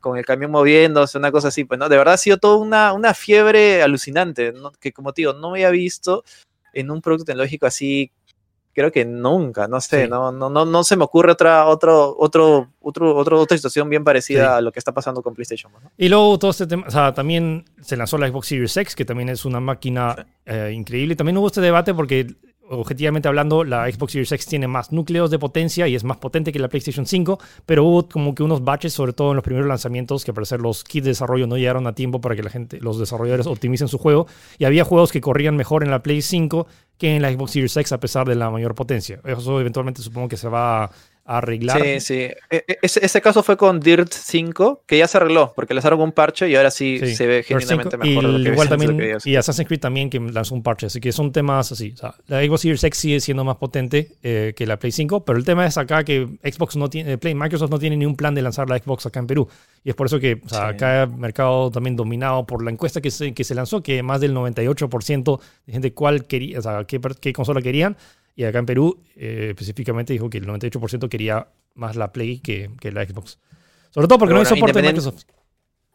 con 0.00 0.18
el 0.18 0.24
camión 0.24 0.50
moviéndose, 0.50 1.16
una 1.18 1.32
cosa 1.32 1.48
así, 1.48 1.64
pues 1.64 1.80
no, 1.80 1.88
de 1.88 1.96
verdad 1.96 2.14
ha 2.14 2.18
sido 2.18 2.36
toda 2.36 2.56
una, 2.56 2.92
una 2.92 3.14
fiebre 3.14 3.82
alucinante, 3.82 4.52
que 4.80 4.92
como 4.92 5.12
te 5.12 5.22
digo, 5.22 5.32
no 5.32 5.50
había 5.50 5.70
visto 5.70 6.24
en 6.74 6.90
un 6.90 7.00
producto 7.00 7.26
tecnológico 7.26 7.66
así 7.66 8.10
creo 8.74 8.90
que 8.90 9.04
nunca, 9.04 9.68
no 9.68 9.80
sé, 9.80 10.08
no, 10.08 10.32
no, 10.32 10.48
no, 10.48 10.64
no 10.64 10.84
se 10.84 10.96
me 10.96 11.04
ocurre 11.04 11.32
otra, 11.32 11.66
otro, 11.66 12.14
otro, 12.18 12.70
otro, 12.80 13.14
otra 13.14 13.56
situación 13.56 13.88
bien 13.88 14.04
parecida 14.04 14.56
a 14.56 14.60
lo 14.60 14.72
que 14.72 14.78
está 14.78 14.92
pasando 14.92 15.22
con 15.22 15.34
PlayStation. 15.34 15.72
Y 15.96 16.08
luego 16.08 16.38
todo 16.38 16.50
este 16.50 16.66
tema, 16.66 16.86
o 16.86 16.90
sea, 16.90 17.12
también 17.12 17.64
se 17.80 17.96
lanzó 17.96 18.18
la 18.18 18.28
Xbox 18.28 18.48
Series 18.48 18.76
X, 18.76 18.96
que 18.96 19.04
también 19.04 19.28
es 19.28 19.44
una 19.44 19.60
máquina 19.60 20.26
eh, 20.46 20.72
increíble. 20.72 21.14
Y 21.14 21.16
también 21.16 21.36
hubo 21.36 21.46
este 21.46 21.60
debate 21.60 21.94
porque 21.94 22.26
objetivamente 22.68 23.28
hablando, 23.28 23.64
la 23.64 23.90
Xbox 23.90 24.12
Series 24.12 24.32
X 24.32 24.46
tiene 24.46 24.68
más 24.68 24.92
núcleos 24.92 25.30
de 25.30 25.38
potencia 25.38 25.88
y 25.88 25.94
es 25.94 26.04
más 26.04 26.16
potente 26.16 26.52
que 26.52 26.58
la 26.58 26.68
PlayStation 26.68 27.06
5, 27.06 27.38
pero 27.66 27.84
hubo 27.84 28.08
como 28.08 28.34
que 28.34 28.42
unos 28.42 28.64
batches, 28.64 28.92
sobre 28.92 29.12
todo 29.12 29.30
en 29.30 29.36
los 29.36 29.44
primeros 29.44 29.68
lanzamientos, 29.68 30.24
que 30.24 30.30
al 30.30 30.34
parecer 30.34 30.60
los 30.60 30.84
kits 30.84 31.04
de 31.04 31.10
desarrollo 31.10 31.46
no 31.46 31.56
llegaron 31.56 31.86
a 31.86 31.94
tiempo 31.94 32.20
para 32.20 32.36
que 32.36 32.42
la 32.42 32.50
gente, 32.50 32.80
los 32.80 32.98
desarrolladores 32.98 33.46
optimicen 33.46 33.88
su 33.88 33.98
juego, 33.98 34.26
y 34.58 34.64
había 34.64 34.84
juegos 34.84 35.12
que 35.12 35.20
corrían 35.20 35.56
mejor 35.56 35.82
en 35.82 35.90
la 35.90 36.02
Play 36.02 36.22
5 36.22 36.66
que 36.98 37.16
en 37.16 37.22
la 37.22 37.32
Xbox 37.32 37.52
Series 37.52 37.76
X 37.76 37.92
a 37.92 38.00
pesar 38.00 38.28
de 38.28 38.36
la 38.36 38.50
mayor 38.50 38.74
potencia. 38.74 39.20
Eso 39.24 39.60
eventualmente 39.60 40.02
supongo 40.02 40.28
que 40.28 40.36
se 40.36 40.48
va 40.48 40.90
arreglar. 41.24 41.80
Sí, 41.80 42.00
sí. 42.00 42.14
E, 42.14 42.36
e, 42.50 42.78
ese, 42.82 43.04
ese, 43.04 43.20
caso 43.20 43.42
fue 43.42 43.56
con 43.56 43.80
Dirt 43.80 44.12
5, 44.12 44.82
que 44.86 44.98
ya 44.98 45.06
se 45.06 45.18
arregló, 45.18 45.52
porque 45.54 45.74
les 45.74 45.84
un 45.84 46.12
parche 46.12 46.48
y 46.48 46.56
ahora 46.56 46.70
sí, 46.70 46.98
se 47.14 47.26
ve 47.26 47.42
genuinamente 47.42 47.96
mejor. 47.96 48.24
Y, 48.24 48.48
igual 48.48 48.68
también, 48.68 49.18
y 49.24 49.36
Assassin's 49.36 49.68
Creed 49.68 49.80
también 49.80 50.10
que 50.10 50.18
lanzó 50.18 50.54
un 50.54 50.62
parche, 50.62 50.86
así 50.86 51.00
que 51.00 51.12
son 51.12 51.32
temas 51.32 51.70
así. 51.70 51.92
O 51.94 51.96
sea, 51.96 52.14
la 52.26 52.42
Xbox 52.42 52.62
Series 52.62 52.84
X 52.84 52.98
sigue 52.98 53.20
siendo 53.20 53.44
más 53.44 53.56
potente 53.56 54.12
eh, 54.22 54.54
que 54.56 54.66
la 54.66 54.78
Play 54.78 54.92
5, 54.92 55.24
pero 55.24 55.38
el 55.38 55.44
tema 55.44 55.66
es 55.66 55.76
acá 55.78 56.04
que 56.04 56.28
Xbox 56.42 56.76
no 56.76 56.88
tiene, 56.88 57.18
Play, 57.18 57.34
Microsoft 57.34 57.70
no 57.70 57.78
tiene 57.78 57.96
ni 57.96 58.06
un 58.06 58.16
plan 58.16 58.34
de 58.34 58.42
lanzar 58.42 58.68
la 58.68 58.78
Xbox 58.78 59.06
acá 59.06 59.20
en 59.20 59.26
Perú. 59.26 59.48
Y 59.84 59.90
es 59.90 59.94
por 59.94 60.06
eso 60.06 60.18
que 60.18 60.40
o 60.44 60.48
sea, 60.48 60.68
acá 60.68 61.04
el 61.04 61.10
mercado 61.10 61.70
también 61.70 61.96
dominado 61.96 62.46
por 62.46 62.64
la 62.64 62.70
encuesta 62.70 63.00
que 63.00 63.10
se, 63.10 63.34
que 63.34 63.44
se 63.44 63.54
lanzó, 63.54 63.82
que 63.82 64.02
más 64.02 64.20
del 64.20 64.34
98% 64.34 65.40
de 65.66 65.72
gente 65.72 65.92
cuál 65.92 66.24
quería, 66.24 66.58
o 66.58 66.62
sea, 66.62 66.84
qué, 66.84 67.00
qué 67.20 67.32
consola 67.32 67.60
querían. 67.60 67.96
Y 68.34 68.44
acá 68.44 68.58
en 68.58 68.66
Perú, 68.66 69.02
eh, 69.16 69.48
específicamente, 69.50 70.12
dijo 70.12 70.30
que 70.30 70.38
el 70.38 70.46
98% 70.46 71.08
quería 71.08 71.48
más 71.74 71.96
la 71.96 72.12
Play 72.12 72.40
que, 72.40 72.70
que, 72.80 72.92
la 72.92 73.04
Xbox. 73.04 73.38
Sobre 73.90 74.08
todo 74.08 74.18
porque 74.18 74.34
no 74.34 74.40
hay 74.40 74.46
soporte 74.46 74.80
de 74.80 74.88
Microsoft. 74.88 75.24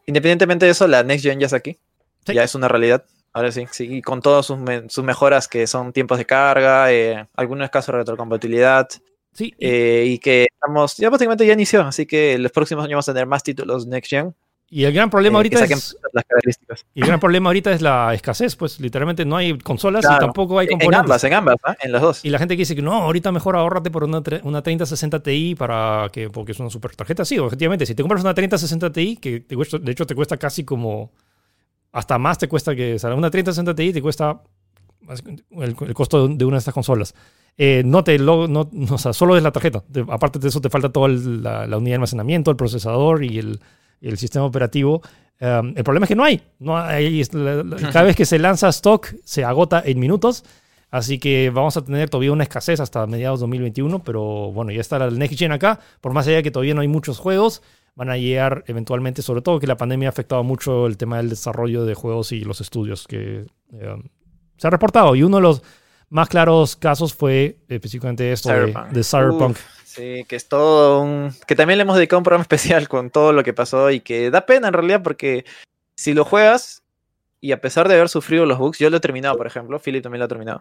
Independientemente 0.06 0.66
de 0.66 0.72
eso, 0.72 0.86
la 0.86 1.02
Next 1.02 1.24
Gen 1.24 1.40
ya 1.40 1.46
está 1.46 1.56
aquí. 1.56 1.78
Ya 2.26 2.44
es 2.44 2.54
una 2.54 2.68
realidad. 2.68 3.04
Ahora 3.32 3.52
sí, 3.52 3.66
sí. 3.70 3.96
Y 3.96 4.02
con 4.02 4.22
todas 4.22 4.46
sus, 4.46 4.58
sus 4.88 5.04
mejoras 5.04 5.48
que 5.48 5.66
son 5.66 5.92
tiempos 5.92 6.18
de 6.18 6.24
carga, 6.24 6.92
eh, 6.92 7.26
algunos 7.34 7.70
casos 7.70 7.92
de 7.92 7.98
retrocompatibilidad. 7.98 8.88
Sí. 9.32 9.54
Eh, 9.58 10.04
y 10.06 10.18
que 10.18 10.48
estamos, 10.52 10.96
ya 10.96 11.08
prácticamente 11.08 11.46
ya 11.46 11.52
inició, 11.52 11.82
así 11.82 12.06
que 12.06 12.38
los 12.38 12.50
próximos 12.50 12.84
años 12.84 12.94
vamos 12.94 13.08
a 13.08 13.12
tener 13.12 13.26
más 13.26 13.42
títulos 13.42 13.86
Next 13.86 14.10
Gen. 14.10 14.34
Y 14.70 14.84
el 14.84 14.92
gran 14.92 15.08
problema 15.08 15.36
eh, 15.36 15.38
ahorita 15.38 15.64
es 15.64 15.96
las 16.12 16.24
características. 16.24 16.84
Y 16.94 17.00
el 17.00 17.06
gran 17.06 17.20
problema 17.20 17.48
ahorita 17.48 17.72
es 17.72 17.80
la 17.80 18.12
escasez, 18.12 18.54
pues 18.54 18.78
literalmente 18.80 19.24
no 19.24 19.36
hay 19.36 19.56
consolas 19.58 20.04
y 20.04 20.18
tampoco 20.18 20.58
hay 20.58 20.68
componentes. 20.68 20.98
En 20.98 21.04
ambas, 21.04 21.24
en 21.24 21.34
ambas, 21.34 21.56
¿eh? 21.68 21.76
en 21.84 21.92
las 21.92 22.02
dos. 22.02 22.24
Y 22.24 22.28
la 22.28 22.38
gente 22.38 22.54
que 22.54 22.60
dice 22.60 22.76
que 22.76 22.82
no, 22.82 22.92
ahorita 22.92 23.32
mejor 23.32 23.56
ahorrate 23.56 23.90
por 23.90 24.04
una, 24.04 24.22
una 24.42 24.62
3060 24.62 25.22
Ti 25.22 25.54
para 25.54 26.10
que 26.12 26.28
porque 26.28 26.52
es 26.52 26.60
una 26.60 26.68
super 26.68 26.94
tarjeta. 26.94 27.24
Sí, 27.24 27.38
objetivamente, 27.38 27.86
si 27.86 27.94
te 27.94 28.02
compras 28.02 28.22
una 28.22 28.34
3060 28.34 28.92
Ti, 28.92 29.16
que 29.16 29.40
de 29.40 29.92
hecho 29.92 30.06
te 30.06 30.14
cuesta 30.14 30.36
casi 30.36 30.64
como 30.64 31.12
hasta 31.92 32.18
más 32.18 32.36
te 32.36 32.46
cuesta 32.46 32.76
que 32.76 32.94
o 32.94 32.98
sea, 32.98 33.14
una 33.14 33.30
3060 33.30 33.74
Ti 33.74 33.92
te 33.94 34.02
cuesta 34.02 34.42
el, 35.62 35.94
costo 35.94 36.28
de 36.28 36.44
una 36.44 36.56
de 36.56 36.58
estas 36.58 36.74
consolas. 36.74 37.14
Eh, 37.56 37.82
no 37.86 38.04
te 38.04 38.18
lo, 38.18 38.46
no, 38.46 38.70
o 38.90 38.98
sea, 38.98 39.14
solo 39.14 39.34
es 39.34 39.42
la 39.42 39.50
tarjeta. 39.50 39.82
aparte 40.10 40.38
de 40.38 40.48
eso 40.48 40.60
te 40.60 40.68
falta 40.68 40.90
toda 40.90 41.08
la, 41.08 41.66
la 41.66 41.78
unidad 41.78 41.92
de 41.92 41.94
almacenamiento, 41.94 42.50
el 42.50 42.56
procesador 42.58 43.24
y 43.24 43.38
el 43.38 43.60
el 44.00 44.18
sistema 44.18 44.44
operativo. 44.44 45.02
Um, 45.40 45.72
el 45.76 45.84
problema 45.84 46.04
es 46.04 46.08
que 46.08 46.16
no 46.16 46.24
hay. 46.24 46.42
No 46.58 46.76
hay 46.76 47.22
cada 47.92 48.02
vez 48.04 48.16
que 48.16 48.24
se 48.26 48.38
lanza 48.38 48.68
stock 48.68 49.14
se 49.24 49.44
agota 49.44 49.82
en 49.84 49.98
minutos. 49.98 50.44
Así 50.90 51.18
que 51.18 51.50
vamos 51.50 51.76
a 51.76 51.84
tener 51.84 52.08
todavía 52.08 52.32
una 52.32 52.44
escasez 52.44 52.80
hasta 52.80 53.06
mediados 53.06 53.40
de 53.40 53.44
2021. 53.44 54.02
Pero 54.02 54.52
bueno, 54.52 54.72
ya 54.72 54.80
está 54.80 54.96
el 55.04 55.18
Next 55.18 55.38
Gen 55.38 55.52
acá. 55.52 55.80
Por 56.00 56.12
más 56.12 56.26
allá 56.26 56.36
de 56.36 56.42
que 56.42 56.50
todavía 56.50 56.74
no 56.74 56.80
hay 56.80 56.88
muchos 56.88 57.18
juegos, 57.18 57.62
van 57.94 58.10
a 58.10 58.16
llegar 58.16 58.64
eventualmente. 58.66 59.22
Sobre 59.22 59.42
todo 59.42 59.60
que 59.60 59.66
la 59.66 59.76
pandemia 59.76 60.08
ha 60.08 60.10
afectado 60.10 60.42
mucho 60.42 60.86
el 60.86 60.96
tema 60.96 61.18
del 61.18 61.28
desarrollo 61.28 61.84
de 61.84 61.94
juegos 61.94 62.32
y 62.32 62.40
los 62.40 62.60
estudios 62.60 63.06
que 63.06 63.46
um, 63.70 64.02
se 64.56 64.66
ha 64.66 64.70
reportado. 64.70 65.14
Y 65.14 65.22
uno 65.22 65.36
de 65.36 65.42
los 65.42 65.62
más 66.10 66.28
claros 66.28 66.74
casos 66.76 67.14
fue 67.14 67.58
específicamente 67.68 68.32
esto 68.32 68.50
de, 68.50 69.04
Cyberpunk. 69.04 69.56
Sí, 69.88 70.26
que 70.28 70.36
es 70.36 70.48
todo 70.48 71.00
un... 71.00 71.32
que 71.46 71.54
también 71.54 71.78
le 71.78 71.82
hemos 71.82 71.96
dedicado 71.96 72.18
un 72.18 72.24
programa 72.24 72.42
especial 72.48 72.88
con 72.88 73.08
todo 73.08 73.32
lo 73.32 73.42
que 73.42 73.54
pasó 73.54 73.90
y 73.90 74.00
que 74.00 74.30
da 74.30 74.44
pena 74.44 74.68
en 74.68 74.74
realidad 74.74 75.02
porque 75.02 75.46
si 75.94 76.12
lo 76.12 76.26
juegas 76.26 76.82
y 77.40 77.52
a 77.52 77.60
pesar 77.62 77.88
de 77.88 77.94
haber 77.94 78.10
sufrido 78.10 78.44
los 78.44 78.58
bugs, 78.58 78.78
yo 78.78 78.90
lo 78.90 78.98
he 78.98 79.00
terminado, 79.00 79.38
por 79.38 79.46
ejemplo, 79.46 79.80
Philip 79.80 80.02
también 80.02 80.18
lo 80.18 80.26
ha 80.26 80.28
terminado, 80.28 80.60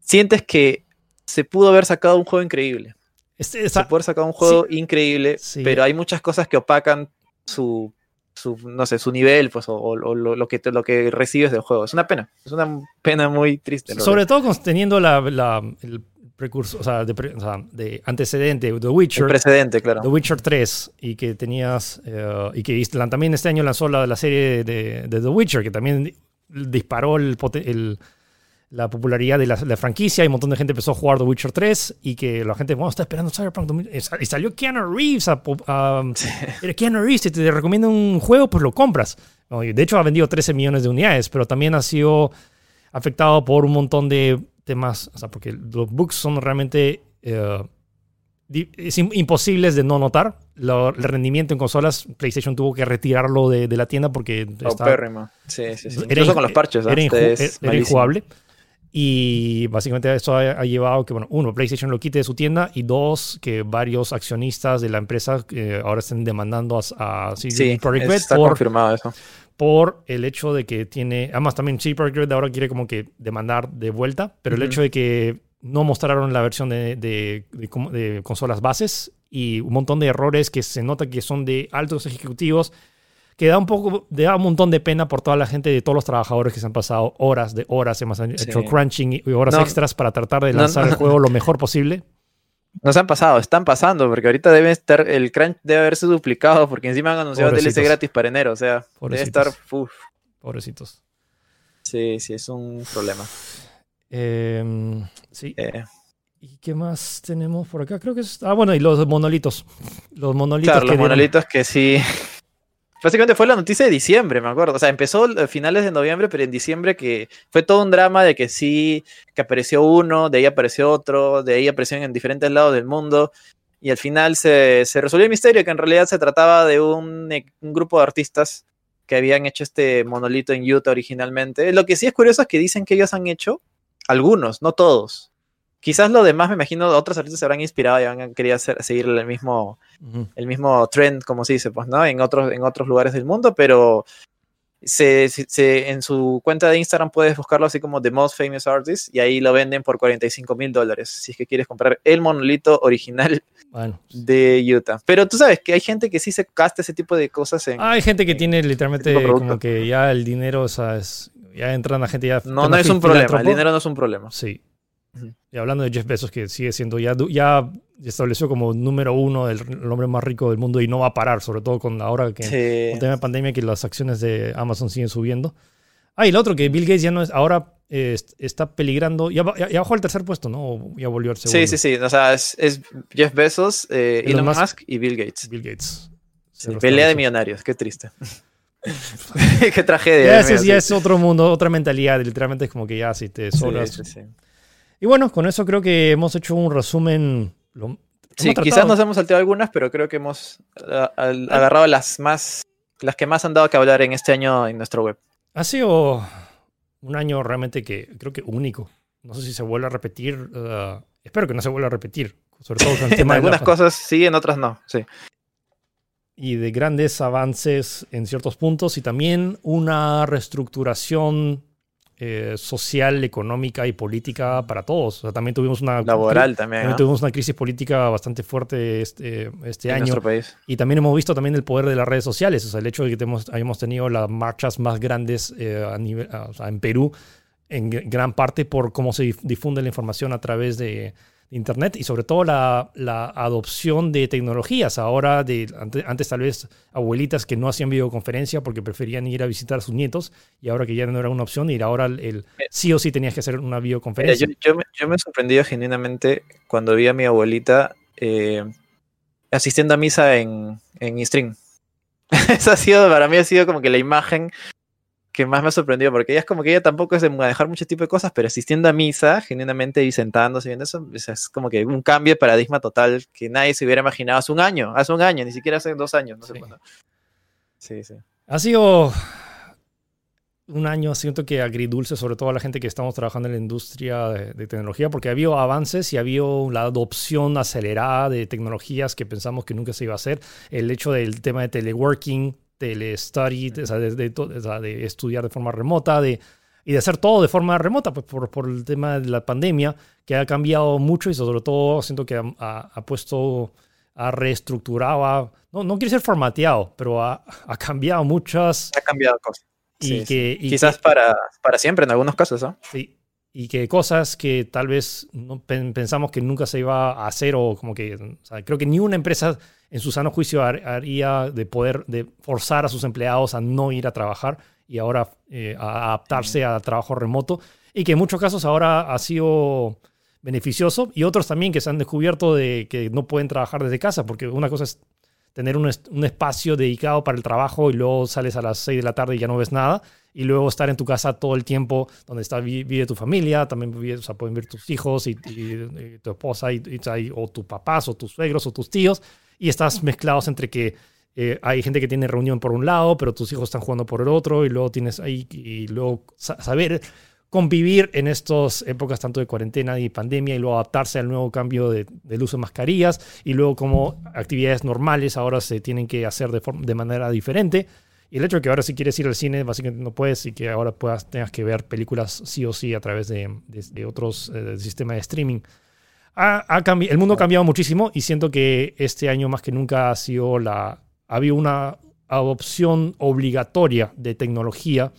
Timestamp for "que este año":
378.50-379.48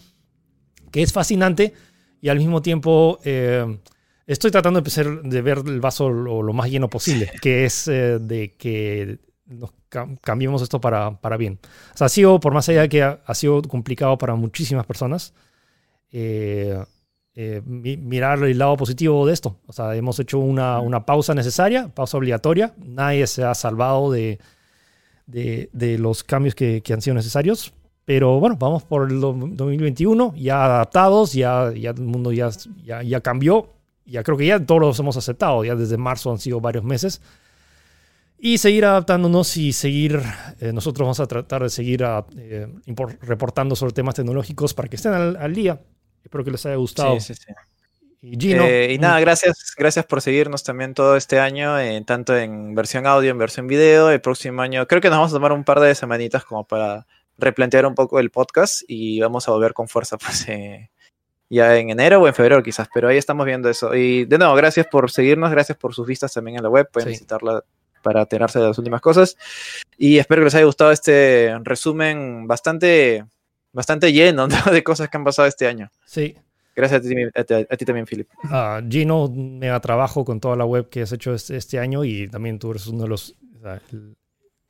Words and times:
que 0.92 1.02
es 1.02 1.14
fascinante 1.14 1.74
y 2.22 2.30
al 2.30 2.38
mismo 2.38 2.62
tiempo 2.62 3.20
eh, 3.24 3.80
estoy 4.26 4.52
tratando 4.52 4.78
de, 4.78 4.82
empezar, 4.82 5.22
de 5.22 5.42
ver 5.42 5.60
el 5.66 5.80
vaso 5.80 6.10
lo, 6.10 6.54
más 6.54 6.70
lleno 6.70 6.90
posible, 6.90 7.32
que 7.42 7.66
es 7.66 7.88
eh, 7.88 8.20
de 8.20 8.56
que 8.56 9.20
nos 9.46 9.72
cambiemos 10.22 10.62
esto 10.62 10.80
para, 10.80 11.20
para, 11.20 11.38
bien. 11.38 11.60
O 11.94 11.98
sea, 11.98 12.06
ha 12.06 12.10
sido, 12.10 12.40
por 12.40 12.54
más 12.54 12.70
allá 12.70 12.82
de 12.82 12.90
que 12.90 13.04
ha, 13.04 13.22
ha 13.26 13.34
sido 13.34 13.62
complicado 13.64 14.18
para 14.18 14.36
muchísimas 14.36 14.86
personas, 14.86 15.34
eh, 16.12 16.84
eh, 17.42 17.62
mirar 17.64 18.44
el 18.44 18.58
lado 18.58 18.76
positivo 18.76 19.26
de 19.26 19.32
esto. 19.32 19.56
O 19.66 19.72
sea, 19.72 19.96
hemos 19.96 20.20
hecho 20.20 20.40
una, 20.40 20.82
una, 20.82 21.06
pausa 21.06 21.34
necesaria, 21.34 21.88
pausa 21.88 22.18
obligatoria. 22.18 22.74
Nadie 22.78 23.28
se 23.28 23.46
ha 23.46 23.56
salvado 23.56 24.12
de, 24.12 24.40
de, 25.26 25.70
de 25.72 25.98
los 25.98 26.26
cambios 26.26 26.54
que, 26.54 26.82
que, 26.82 26.92
han 26.92 27.02
sido 27.02 27.14
necesarios. 27.14 27.72
Pero 28.04 28.42
bueno, 28.42 28.58
vamos 28.60 28.84
por 28.84 29.10
el 29.10 29.22
2021, 29.22 30.34
ya 30.36 30.66
adaptados, 30.66 31.32
ya, 31.32 31.72
ya 31.74 31.92
el 31.92 32.02
mundo 32.02 32.34
ya, 32.34 32.50
ya, 32.84 33.04
ya 33.04 33.22
cambió. 33.22 33.70
Ya 34.06 34.22
creo 34.22 34.36
que 34.36 34.46
ya 34.46 34.60
todos 34.60 34.82
los 34.82 35.00
hemos 35.00 35.16
aceptado. 35.16 35.64
Ya 35.64 35.76
desde 35.76 35.96
marzo 35.96 36.32
han 36.32 36.40
sido 36.40 36.60
varios 36.60 36.84
meses. 36.84 37.22
Y 38.38 38.58
seguir 38.58 38.84
adaptándonos 38.84 39.56
y 39.56 39.72
seguir, 39.72 40.22
eh, 40.60 40.74
nosotros 40.74 41.06
vamos 41.06 41.22
a 41.22 41.28
tratar 41.28 41.64
de 41.64 41.70
seguir 41.70 42.04
a, 42.04 42.26
eh, 42.36 42.68
reportando 43.22 43.78
sobre 43.78 43.94
temas 43.94 44.16
tecnológicos 44.16 44.74
para 44.74 44.90
que 44.90 44.98
estén 44.98 45.14
al, 45.14 45.38
al 45.38 45.54
día 45.56 45.80
Espero 46.24 46.44
que 46.44 46.52
les 46.52 46.66
haya 46.66 46.76
gustado. 46.76 47.20
Sí, 47.20 47.34
sí, 47.34 47.42
sí. 47.46 47.54
Y, 48.22 48.38
Gino, 48.38 48.66
eh, 48.66 48.92
y 48.92 48.98
nada, 48.98 49.20
gracias, 49.22 49.74
gracias 49.78 50.06
por 50.06 50.22
seguirnos 50.22 50.64
también 50.64 50.94
todo 50.94 51.16
este 51.16 51.40
año, 51.40 51.76
tanto 52.06 52.36
en 52.36 52.76
versión 52.76 53.08
audio, 53.08 53.32
en 53.32 53.38
versión 53.38 53.68
video. 53.68 54.12
El 54.12 54.20
próximo 54.20 54.62
año, 54.62 54.86
creo 54.88 55.00
que 55.00 55.10
nos 55.10 55.20
vamos 55.20 55.32
a 55.32 55.36
tomar 55.36 55.54
un 55.54 55.64
par 55.64 55.80
de 55.80 55.96
semanitas 55.96 56.44
como 56.44 56.68
para 56.68 57.08
replantear 57.38 57.86
un 57.86 57.96
poco 57.96 58.20
el 58.20 58.30
podcast 58.30 58.82
y 58.88 59.22
vamos 59.22 59.48
a 59.48 59.52
volver 59.52 59.74
con 59.74 59.88
fuerza, 59.88 60.18
pues 60.26 60.48
eh, 60.50 60.92
ya 61.50 61.78
en 61.78 61.90
enero 61.90 62.22
o 62.22 62.28
en 62.28 62.34
febrero 62.34 62.62
quizás, 62.62 62.90
pero 62.94 63.08
ahí 63.08 63.18
estamos 63.18 63.46
viendo 63.46 63.70
eso. 63.70 63.96
Y 63.96 64.26
de 64.26 64.38
nuevo, 64.38 64.54
gracias 64.56 64.88
por 64.88 65.10
seguirnos, 65.10 65.50
gracias 65.52 65.78
por 65.78 65.94
sus 65.94 66.06
vistas 66.06 66.34
también 66.34 66.58
en 66.58 66.64
la 66.64 66.70
web, 66.70 66.90
pueden 66.92 67.10
visitarla 67.10 67.64
para 68.04 68.22
enterarse 68.22 68.60
de 68.60 68.68
las 68.68 68.78
últimas 68.78 69.02
cosas. 69.02 69.38
Y 69.98 70.18
espero 70.18 70.42
que 70.42 70.46
les 70.46 70.56
haya 70.56 70.66
gustado 70.66 70.92
este 70.92 71.58
resumen 71.64 72.48
bastante 72.48 73.26
bastante 73.72 74.12
lleno 74.12 74.48
de 74.72 74.84
cosas 74.84 75.10
que 75.10 75.18
han 75.18 75.24
pasado 75.24 75.48
este 75.48 75.68
año. 75.68 75.90
Sí. 76.06 76.36
Gracias 76.76 77.02
a 77.36 77.76
ti, 77.76 77.86
también, 77.86 78.06
Philip. 78.06 78.30
Uh, 78.46 78.88
Gino, 78.90 79.30
mega 79.30 79.80
trabajo 79.82 80.24
con 80.24 80.40
toda 80.40 80.56
la 80.56 80.64
web 80.64 80.88
que 80.90 81.02
has 81.02 81.12
hecho 81.12 81.34
este, 81.34 81.58
este 81.58 81.78
año 81.78 82.06
y 82.06 82.30
también 82.30 82.58
tú 82.58 82.72
eres 82.72 82.88
uno 82.88 83.04
de 83.04 83.10
los, 83.10 83.36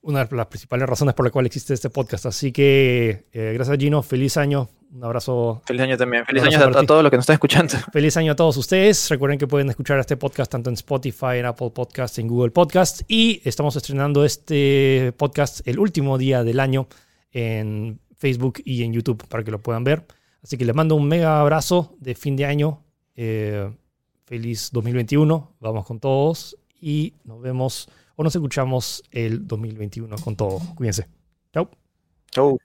una 0.01 0.25
de 0.25 0.35
las 0.35 0.47
principales 0.47 0.89
razones 0.89 1.13
por 1.13 1.25
la 1.25 1.31
cual 1.31 1.45
existe 1.45 1.75
este 1.75 1.91
podcast. 1.91 2.25
Así 2.25 2.51
que, 2.51 3.27
eh, 3.31 3.51
gracias 3.53 3.77
Gino, 3.77 4.01
feliz 4.01 4.37
año, 4.37 4.69
un 4.91 5.03
abrazo. 5.03 5.61
Feliz 5.65 5.83
año 5.83 5.97
también. 5.97 6.25
Feliz 6.25 6.43
año 6.43 6.57
a, 6.57 6.85
todos 6.85 7.03
los 7.03 7.11
que 7.11 7.17
nos 7.17 7.23
están 7.23 7.35
escuchando. 7.35 7.75
Feliz 7.93 8.17
año 8.17 8.31
a 8.31 8.35
todos 8.35 8.57
ustedes. 8.57 9.07
Recuerden 9.09 9.37
que 9.37 9.45
pueden 9.45 9.69
escuchar 9.69 9.99
este 9.99 10.17
podcast 10.17 10.51
tanto 10.51 10.71
en 10.71 10.73
Spotify, 10.73 11.37
en 11.37 11.45
Apple 11.45 11.69
Podcasts, 11.69 12.17
en 12.17 12.27
Google 12.27 12.49
Podcasts. 12.49 13.05
Y 13.07 13.39
estamos 13.43 13.75
estrenando 13.75 14.25
este 14.25 15.13
podcast 15.15 15.67
el 15.67 15.77
último 15.77 16.17
día 16.17 16.43
del 16.43 16.59
año 16.59 16.87
en 17.31 17.99
Facebook 18.19 18.61
y 18.63 18.83
en 18.83 18.93
YouTube 18.93 19.25
para 19.27 19.43
que 19.43 19.51
lo 19.51 19.61
puedan 19.61 19.83
ver. 19.83 20.05
Así 20.43 20.57
que 20.57 20.65
les 20.65 20.75
mando 20.75 20.95
un 20.95 21.07
mega 21.07 21.39
abrazo 21.39 21.95
de 21.99 22.15
fin 22.15 22.35
de 22.35 22.45
año. 22.45 22.83
Eh, 23.15 23.69
feliz 24.25 24.69
2021. 24.71 25.55
Vamos 25.59 25.85
con 25.85 25.99
todos 25.99 26.57
y 26.79 27.15
nos 27.23 27.41
vemos 27.41 27.89
o 28.15 28.23
nos 28.23 28.35
escuchamos 28.35 29.03
el 29.11 29.47
2021 29.47 30.15
con 30.17 30.35
todo. 30.35 30.59
Cuídense. 30.75 31.07
Chau. 31.53 31.69
Chau. 32.31 32.59